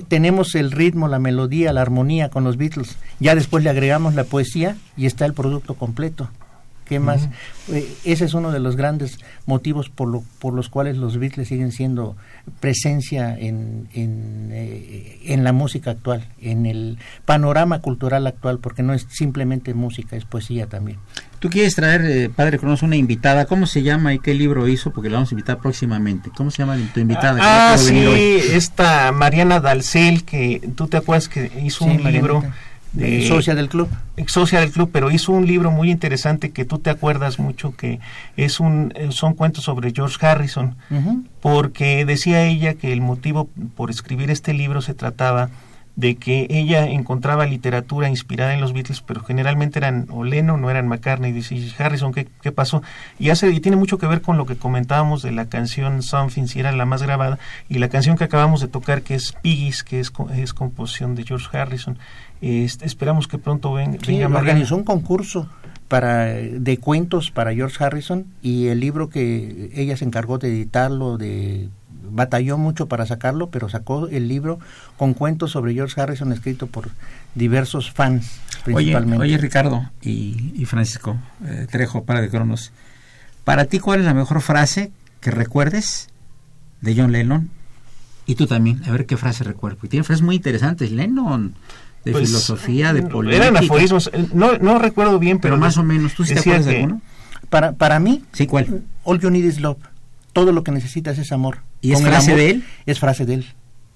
Tenemos 0.08 0.56
el 0.56 0.72
ritmo, 0.72 1.08
la 1.08 1.20
melodía, 1.20 1.74
la 1.74 1.82
armonía 1.82 2.30
con 2.30 2.43
los 2.43 2.58
Beatles. 2.58 2.97
Ya 3.20 3.36
después 3.36 3.64
le 3.64 3.70
agregamos 3.70 4.16
la 4.16 4.24
poesía 4.24 4.76
y 4.97 5.06
está 5.06 5.26
el 5.26 5.34
producto 5.34 5.76
completo. 5.76 6.30
¿Qué 6.86 6.99
más? 6.99 7.30
Eh, 7.70 7.89
ese 8.04 8.26
es 8.26 8.34
uno 8.34 8.52
de 8.52 8.60
los 8.60 8.76
grandes 8.76 9.18
motivos 9.45 9.89
por, 9.89 10.10
lo, 10.10 10.26
por 10.39 10.54
los 10.54 10.68
cuales 10.68 10.97
los 10.97 11.18
Beatles 11.18 11.47
siguen 11.47 11.72
siendo 11.72 12.18
presencia 12.60 13.34
en, 13.34 13.88
en, 13.93 14.49
eh, 14.52 15.20
en 15.24 15.45
la 15.45 15.54
música 15.54 15.91
actual, 15.91 16.28
en 16.41 16.66
el 16.66 16.97
panorama 17.24 17.80
cultural 17.80 18.28
actual, 18.28 18.60
porque 18.60 18.84
no 18.84 18.93
es 18.93 19.08
simplemente 19.10 19.74
música, 19.74 20.18
es 20.18 20.26
poesía 20.26 20.68
también. 20.68 20.97
Tú 21.42 21.50
quieres 21.50 21.74
traer, 21.74 22.02
eh, 22.06 22.30
Padre 22.30 22.60
Cronos, 22.60 22.84
una 22.84 22.96
invitada. 22.96 23.46
¿Cómo 23.46 23.66
se 23.66 23.82
llama 23.82 24.14
y 24.14 24.20
qué 24.20 24.36
libro 24.36 24.68
hizo? 24.68 24.92
Porque 24.92 25.10
la 25.10 25.16
vamos 25.16 25.32
a 25.32 25.34
invitar 25.34 25.58
próximamente. 25.58 26.30
¿Cómo 26.38 26.52
se 26.52 26.60
llama 26.60 26.78
tu 26.94 27.00
invitada? 27.00 27.39
Ah, 27.42 27.78
sí, 27.80 28.06
hoy? 28.06 28.42
esta 28.54 29.12
Mariana 29.12 29.60
Dalcel, 29.60 30.24
que 30.24 30.62
tú 30.76 30.88
te 30.88 30.98
acuerdas 30.98 31.28
que 31.28 31.52
hizo 31.66 31.86
Sí, 31.86 31.89
un 31.92 32.12
libro. 32.12 32.44
Eh, 33.00 33.26
socia 33.28 33.56
del 33.56 33.70
club. 33.70 33.88
socia 34.28 34.60
del 34.60 34.70
club, 34.72 34.89
pero 34.94 35.10
hizo 35.10 35.32
un 35.32 35.48
libro 35.48 35.72
muy 35.72 35.89
interesante 35.89 36.52
que 36.52 36.64
tú 36.66 36.78
te 36.78 36.89
acuerdas 36.89 37.39
mucho 37.39 37.74
que 37.76 38.00
es 38.36 38.60
un 38.60 38.92
eh, 38.96 39.08
son 39.12 39.34
cuentos 39.34 39.64
sobre 39.64 39.94
George 39.96 40.18
Harrison, 40.24 40.76
porque 41.42 42.06
decía 42.06 42.44
ella 42.46 42.74
que 42.74 42.92
el 42.94 43.02
motivo 43.02 43.50
por 43.76 43.89
escribir 43.89 44.30
este 44.30 44.54
libro 44.54 44.82
se 44.82 44.94
trataba 44.94 45.50
de 45.96 46.16
que 46.16 46.48
ella 46.50 46.88
encontraba 46.88 47.46
literatura 47.46 48.08
inspirada 48.10 48.54
en 48.54 48.62
los 48.62 48.72
Beatles, 48.74 49.02
pero 49.02 49.22
generalmente 49.24 49.78
eran 49.80 50.08
o 50.10 50.24
Lennon, 50.24 50.62
no 50.62 50.70
eran 50.70 50.88
McCartney, 50.88 51.32
dice 51.34 51.56
"¿Y 51.56 51.74
Harrison, 51.78 52.14
¿qué, 52.14 52.28
qué 52.42 52.52
pasó? 52.52 52.82
Y 53.20 53.30
hace 53.30 53.50
y 53.52 53.60
tiene 53.60 53.76
mucho 53.78 53.98
que 53.98 54.08
ver 54.08 54.22
con 54.22 54.38
lo 54.38 54.46
que 54.46 54.56
comentábamos 54.56 55.22
de 55.22 55.32
la 55.32 55.46
canción 55.48 56.02
Something, 56.02 56.46
si 56.48 56.60
era 56.60 56.72
la 56.72 56.86
más 56.86 57.04
grabada, 57.04 57.39
y 57.70 57.80
la 57.80 57.89
canción 57.89 58.18
que 58.18 58.24
acabamos 58.24 58.62
de 58.62 58.68
tocar, 58.70 59.02
que 59.02 59.16
es 59.16 59.34
Piggies, 59.42 59.84
que 59.84 60.00
es, 60.00 60.12
es 60.34 60.54
composición 60.54 61.16
de 61.16 61.24
George 61.24 61.56
Harrison. 61.58 61.98
Este, 62.42 62.86
esperamos 62.86 63.28
que 63.28 63.38
pronto 63.38 63.74
ven- 63.74 64.00
Sí, 64.02 64.14
venga 64.14 64.30
Mariana. 64.30 64.39
organizó 64.52 64.76
un 64.78 64.84
concurso 64.84 65.48
para 65.88 66.26
de 66.26 66.78
cuentos 66.78 67.32
para 67.32 67.54
George 67.54 67.84
Harrison 67.84 68.26
y 68.42 68.68
el 68.68 68.80
libro 68.80 69.10
que 69.10 69.70
ella 69.76 69.98
se 69.98 70.06
encargó 70.06 70.38
de 70.38 70.48
editarlo, 70.48 71.18
de 71.18 71.68
batalló 72.12 72.57
mucho 72.57 72.88
para 72.88 73.05
sacarlo, 73.05 73.49
pero 73.49 73.70
sacó 73.70 74.07
el 74.07 74.28
libro 74.28 74.59
con 74.97 75.14
cuentos 75.14 75.51
sobre 75.51 75.74
George 75.74 75.99
Harrison 75.99 76.32
escrito 76.32 76.68
por 76.68 76.89
diversos 77.36 77.91
fans 77.91 78.39
Oye, 78.66 78.76
principalmente. 78.76 79.24
oye, 79.24 79.38
Ricardo 79.38 79.89
y, 80.01 80.53
y 80.55 80.66
Francisco 80.66 81.18
eh, 81.45 81.68
Trejo, 81.70 82.03
para 82.03 82.22
de 82.22 82.30
Cronos. 82.30 82.72
Para 83.43 83.66
ti, 83.66 83.80
¿cuál 83.80 83.99
es 84.01 84.05
la 84.05 84.14
mejor 84.14 84.41
frase 84.41 84.91
que 85.20 85.32
recuerdes 85.32 86.09
de 86.82 86.95
John 86.95 87.12
Lennon? 87.12 87.49
Y 88.28 88.36
tú 88.36 88.45
también, 88.47 88.82
a 88.86 88.91
ver 88.91 89.05
qué 89.07 89.18
frase 89.18 89.43
recuerdas. 89.43 89.78
Porque 89.78 89.89
tiene 89.89 90.03
frases 90.03 90.22
muy 90.22 90.36
interesantes. 90.36 90.91
Lennon, 90.91 91.55
de 92.05 92.12
Pues, 92.12 92.28
filosofía, 92.30 92.93
de 92.93 93.01
política. 93.03 93.47
Eran 93.47 93.57
aforismos, 93.64 94.09
eh, 94.14 94.28
no, 94.34 94.57
no 94.59 94.78
recuerdo 94.80 95.18
bien, 95.20 95.39
pero, 95.39 95.55
Pero 95.55 95.62
más 95.62 95.78
o 95.78 95.84
menos, 95.84 96.14
¿tú 96.14 96.24
sí 96.24 96.34
te 96.36 96.39
acuerdas 96.41 96.66
de 96.66 96.76
alguno? 96.78 97.01
Para 97.49 97.74
para 97.74 97.99
mí, 97.99 98.24
Sí, 98.32 98.45
¿cuál? 98.47 98.84
All 99.03 99.20
You 99.20 99.30
Need 99.32 99.43
Is 99.43 99.59
Love. 99.59 99.80
Todo 100.34 100.51
lo 100.53 100.64
que 100.64 100.72
necesitas 100.72 101.18
es 101.18 101.32
amor. 101.32 101.59
¿Y 101.82 101.92
es 101.94 102.02
frase 102.02 102.32
amor- 102.32 102.40
de 102.42 102.50
él? 102.52 102.64
Es 102.86 103.00
frase 103.00 103.26
de 103.26 103.34
él. 103.36 103.46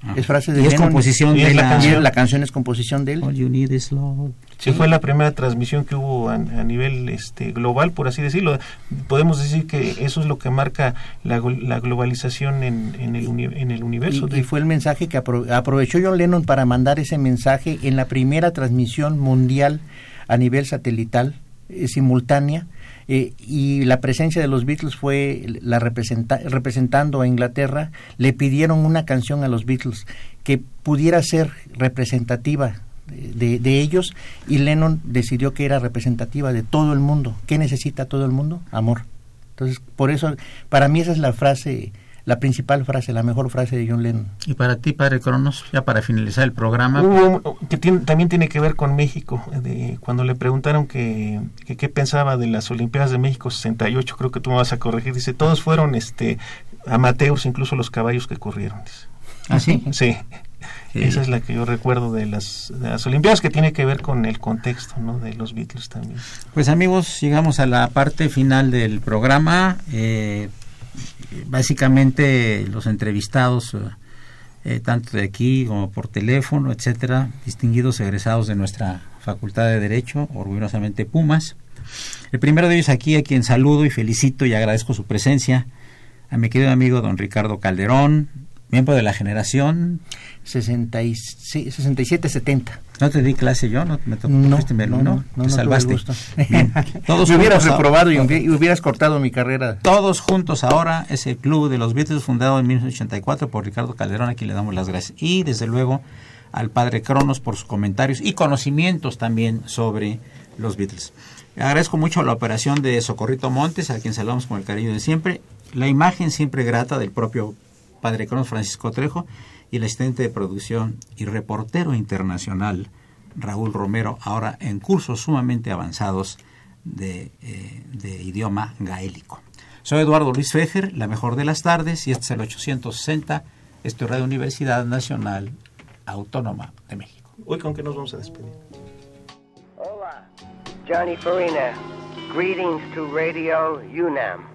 Ah. 0.01 0.13
Es 0.17 0.25
frase 0.27 0.51
de 0.51 0.61
Y 0.61 0.65
es 0.65 0.73
Lennon. 0.73 0.87
composición 0.89 1.35
Y 1.35 1.41
de 1.41 1.47
es 1.49 1.55
la 1.55 1.63
la... 1.63 1.69
canción. 1.69 2.03
La 2.03 2.11
canción 2.11 2.43
es 2.43 2.51
composición 2.51 3.05
de 3.05 3.13
él. 3.13 3.23
All 3.23 3.33
you 3.33 3.49
need 3.49 3.71
is 3.71 3.91
love. 3.91 4.31
Sí, 4.59 4.71
fue 4.71 4.87
la 4.87 4.99
primera 4.99 5.31
transmisión 5.31 5.83
que 5.83 5.95
hubo 5.95 6.29
a, 6.29 6.35
a 6.35 6.63
nivel 6.63 7.09
este, 7.09 7.51
global, 7.51 7.91
por 7.91 8.07
así 8.07 8.21
decirlo. 8.21 8.59
Podemos 9.07 9.41
decir 9.41 9.65
que 9.67 10.05
eso 10.05 10.21
es 10.21 10.27
lo 10.27 10.37
que 10.37 10.49
marca 10.49 10.93
la, 11.23 11.41
la 11.61 11.79
globalización 11.79 12.63
en, 12.63 12.95
en, 12.99 13.15
el, 13.15 13.27
uni- 13.27 13.49
en 13.55 13.71
el 13.71 13.83
universo. 13.83 14.27
Y, 14.31 14.39
y 14.39 14.43
fue 14.43 14.59
el 14.59 14.65
mensaje 14.65 15.07
que 15.07 15.21
apro- 15.21 15.49
aprovechó 15.51 15.97
John 16.01 16.17
Lennon 16.17 16.43
para 16.43 16.65
mandar 16.65 16.99
ese 16.99 17.17
mensaje 17.17 17.79
en 17.83 17.95
la 17.95 18.05
primera 18.05 18.51
transmisión 18.51 19.17
mundial 19.19 19.79
a 20.27 20.37
nivel 20.37 20.65
satelital 20.67 21.35
eh, 21.69 21.87
simultánea 21.87 22.67
eh, 23.07 23.33
y 23.39 23.85
la 23.85 24.01
presencia 24.01 24.41
de 24.41 24.47
los 24.47 24.65
Beatles 24.65 24.95
fue 24.95 25.45
la 25.61 25.79
representa- 25.79 26.39
representando 26.43 27.21
a 27.21 27.27
Inglaterra 27.27 27.91
le 28.17 28.33
pidieron 28.33 28.79
una 28.79 29.05
canción 29.05 29.43
a 29.43 29.47
los 29.47 29.65
Beatles 29.65 30.07
que 30.43 30.57
pudiera 30.83 31.21
ser 31.21 31.51
representativa 31.73 32.81
de, 33.07 33.59
de 33.59 33.79
ellos 33.81 34.15
y 34.47 34.57
Lennon 34.57 35.01
decidió 35.03 35.53
que 35.53 35.65
era 35.65 35.79
representativa 35.79 36.51
de 36.53 36.63
todo 36.63 36.93
el 36.93 36.99
mundo. 36.99 37.35
¿Qué 37.45 37.57
necesita 37.57 38.05
todo 38.05 38.25
el 38.25 38.31
mundo? 38.31 38.61
Amor. 38.71 39.03
Entonces, 39.51 39.79
por 39.95 40.11
eso, 40.11 40.35
para 40.69 40.87
mí 40.87 40.99
esa 40.99 41.11
es 41.11 41.17
la 41.17 41.31
frase, 41.31 41.93
la 42.25 42.39
principal 42.39 42.83
frase, 42.85 43.13
la 43.13 43.21
mejor 43.23 43.49
frase 43.51 43.77
de 43.77 43.87
John 43.87 44.01
Lennon. 44.03 44.27
Y 44.47 44.55
para 44.55 44.77
ti, 44.77 44.93
Padre 44.93 45.19
Cronos, 45.19 45.63
ya 45.71 45.83
para 45.85 46.01
finalizar 46.01 46.43
el 46.43 46.53
programa, 46.53 47.01
Hubo 47.03 47.57
que 47.69 47.77
tiene- 47.77 47.99
también 47.99 48.29
tiene 48.29 48.49
que 48.49 48.59
ver 48.59 48.75
con 48.75 48.95
México. 48.95 49.43
De, 49.61 49.97
cuando 49.99 50.23
le 50.23 50.33
preguntaron 50.35 50.87
que, 50.87 51.39
que 51.65 51.77
qué 51.77 51.87
pensaba 51.89 52.35
de 52.37 52.47
las 52.47 52.71
Olimpiadas 52.71 53.11
de 53.11 53.19
México 53.19 53.51
68, 53.51 54.15
creo 54.17 54.31
que 54.31 54.39
tú 54.39 54.49
me 54.49 54.55
vas 54.55 54.73
a 54.73 54.77
corregir, 54.79 55.13
dice, 55.13 55.33
todos 55.33 55.61
fueron 55.61 55.93
este 55.95 56.39
amateurs, 56.87 57.45
incluso 57.45 57.75
los 57.75 57.91
caballos 57.91 58.27
que 58.27 58.37
corrieron. 58.37 58.79
dice. 58.83 59.07
¿Ah, 59.49 59.59
sí? 59.59 59.83
Sí. 59.91 60.17
Sí. 60.93 61.03
Esa 61.03 61.21
es 61.21 61.27
la 61.27 61.41
que 61.41 61.53
yo 61.53 61.65
recuerdo 61.65 62.11
de 62.13 62.25
las, 62.25 62.71
de 62.73 62.89
las 62.89 63.05
Olimpiadas, 63.05 63.41
que 63.41 63.49
tiene 63.51 63.71
que 63.73 63.85
ver 63.85 64.01
con 64.01 64.25
el 64.25 64.39
contexto 64.39 64.95
¿no? 64.99 65.19
de 65.19 65.33
los 65.33 65.53
Beatles 65.53 65.89
también. 65.89 66.15
Pues 66.53 66.69
amigos, 66.69 67.19
llegamos 67.21 67.59
a 67.59 67.65
la 67.67 67.89
parte 67.89 68.29
final 68.29 68.71
del 68.71 69.01
programa. 69.01 69.77
Eh, 69.91 70.49
básicamente 71.47 72.65
los 72.69 72.87
entrevistados, 72.87 73.73
eh, 73.73 73.79
eh, 74.65 74.79
tanto 74.79 75.17
de 75.17 75.23
aquí 75.23 75.65
como 75.65 75.91
por 75.91 76.07
teléfono, 76.07 76.71
etcétera, 76.71 77.29
distinguidos 77.45 77.99
egresados 77.99 78.47
de 78.47 78.55
nuestra 78.55 79.01
Facultad 79.19 79.67
de 79.67 79.79
Derecho, 79.79 80.27
orgullosamente 80.33 81.05
Pumas. 81.05 81.55
El 82.31 82.39
primero 82.39 82.67
de 82.67 82.75
ellos 82.75 82.89
aquí, 82.89 83.15
a 83.15 83.23
quien 83.23 83.43
saludo 83.43 83.85
y 83.85 83.89
felicito 83.89 84.45
y 84.45 84.53
agradezco 84.53 84.93
su 84.93 85.03
presencia, 85.03 85.67
a 86.29 86.37
mi 86.37 86.49
querido 86.49 86.71
amigo 86.71 87.01
don 87.01 87.17
Ricardo 87.17 87.59
Calderón, 87.59 88.29
miembro 88.75 88.93
de 88.93 89.01
la 89.03 89.13
generación. 89.13 90.01
67-70. 90.45 92.63
No 92.99 93.09
te 93.09 93.21
di 93.21 93.33
clase 93.33 93.69
yo, 93.69 93.85
no 93.85 94.01
me 94.05 94.17
tocó. 94.17 94.33
No, 94.33 94.49
no, 94.49 94.57
no, 95.01 95.23
no, 95.35 95.43
te 95.43 95.49
salvaste. 95.49 95.95
Bien. 96.49 96.73
Todos 97.07 97.29
Me 97.29 97.37
hubieras 97.37 97.63
reprobado 97.63 98.11
y 98.11 98.19
hubieras 98.19 98.81
cortado 98.81 99.21
mi 99.21 99.31
carrera. 99.31 99.79
Todos 99.81 100.19
juntos 100.19 100.65
ahora 100.65 101.05
es 101.09 101.25
el 101.25 101.37
Club 101.37 101.69
de 101.69 101.77
los 101.77 101.93
Beatles 101.93 102.23
fundado 102.23 102.59
en 102.59 102.67
1984 102.67 103.49
por 103.49 103.63
Ricardo 103.63 103.95
Calderón, 103.95 104.27
a 104.27 104.35
quien 104.35 104.49
le 104.49 104.53
damos 104.53 104.75
las 104.75 104.89
gracias. 104.89 105.13
Y 105.17 105.43
desde 105.43 105.67
luego 105.67 106.01
al 106.51 106.69
padre 106.69 107.01
Cronos 107.01 107.39
por 107.39 107.55
sus 107.55 107.63
comentarios 107.63 108.19
y 108.21 108.33
conocimientos 108.33 109.17
también 109.17 109.61
sobre 109.67 110.19
los 110.57 110.75
Beatles. 110.75 111.13
Agradezco 111.55 111.95
mucho 111.95 112.23
la 112.23 112.33
operación 112.33 112.81
de 112.81 112.99
Socorrito 112.99 113.49
Montes, 113.49 113.89
a 113.89 113.99
quien 113.99 114.13
saludamos 114.13 114.47
con 114.47 114.59
el 114.59 114.65
cariño 114.65 114.91
de 114.91 114.99
siempre. 114.99 115.39
La 115.73 115.87
imagen 115.87 116.29
siempre 116.29 116.65
grata 116.65 116.99
del 116.99 117.11
propio 117.11 117.55
padre 118.05 118.27
Cronos 118.27 118.49
Francisco 118.49 118.91
Trejo 118.91 119.25
y 119.71 119.77
el 119.77 119.83
asistente 119.83 120.21
de 120.21 120.29
producción 120.29 120.99
y 121.17 121.25
reportero 121.25 121.95
internacional 121.95 122.91
Raúl 123.35 123.73
Romero, 123.73 124.19
ahora 124.21 124.59
en 124.61 124.79
cursos 124.79 125.21
sumamente 125.21 125.71
avanzados 125.71 126.37
de, 126.83 127.31
eh, 127.41 127.83
de 127.93 128.21
idioma 128.21 128.75
gaélico. 128.77 129.41
Soy 129.81 130.01
Eduardo 130.01 130.31
Luis 130.33 130.51
Fejer, 130.51 130.95
la 130.95 131.07
mejor 131.07 131.35
de 131.35 131.45
las 131.45 131.63
tardes, 131.63 132.07
y 132.07 132.11
este 132.11 132.25
es 132.25 132.31
el 132.31 132.41
860, 132.41 133.43
esto 133.83 134.05
es 134.05 134.11
Radio 134.11 134.25
Universidad 134.25 134.85
Nacional 134.85 135.51
Autónoma 136.05 136.73
de 136.87 136.97
México. 136.97 137.31
Hoy 137.43 137.57
con 137.57 137.73
qué 137.73 137.81
nos 137.81 137.95
vamos 137.95 138.13
a 138.13 138.17
despedir. 138.17 138.53
Hola, 139.77 140.29
Johnny 140.87 141.17
Farina. 141.17 141.73
Greetings 142.35 142.83
to 142.93 143.07
Radio 143.07 143.81
UNAM. 143.91 144.54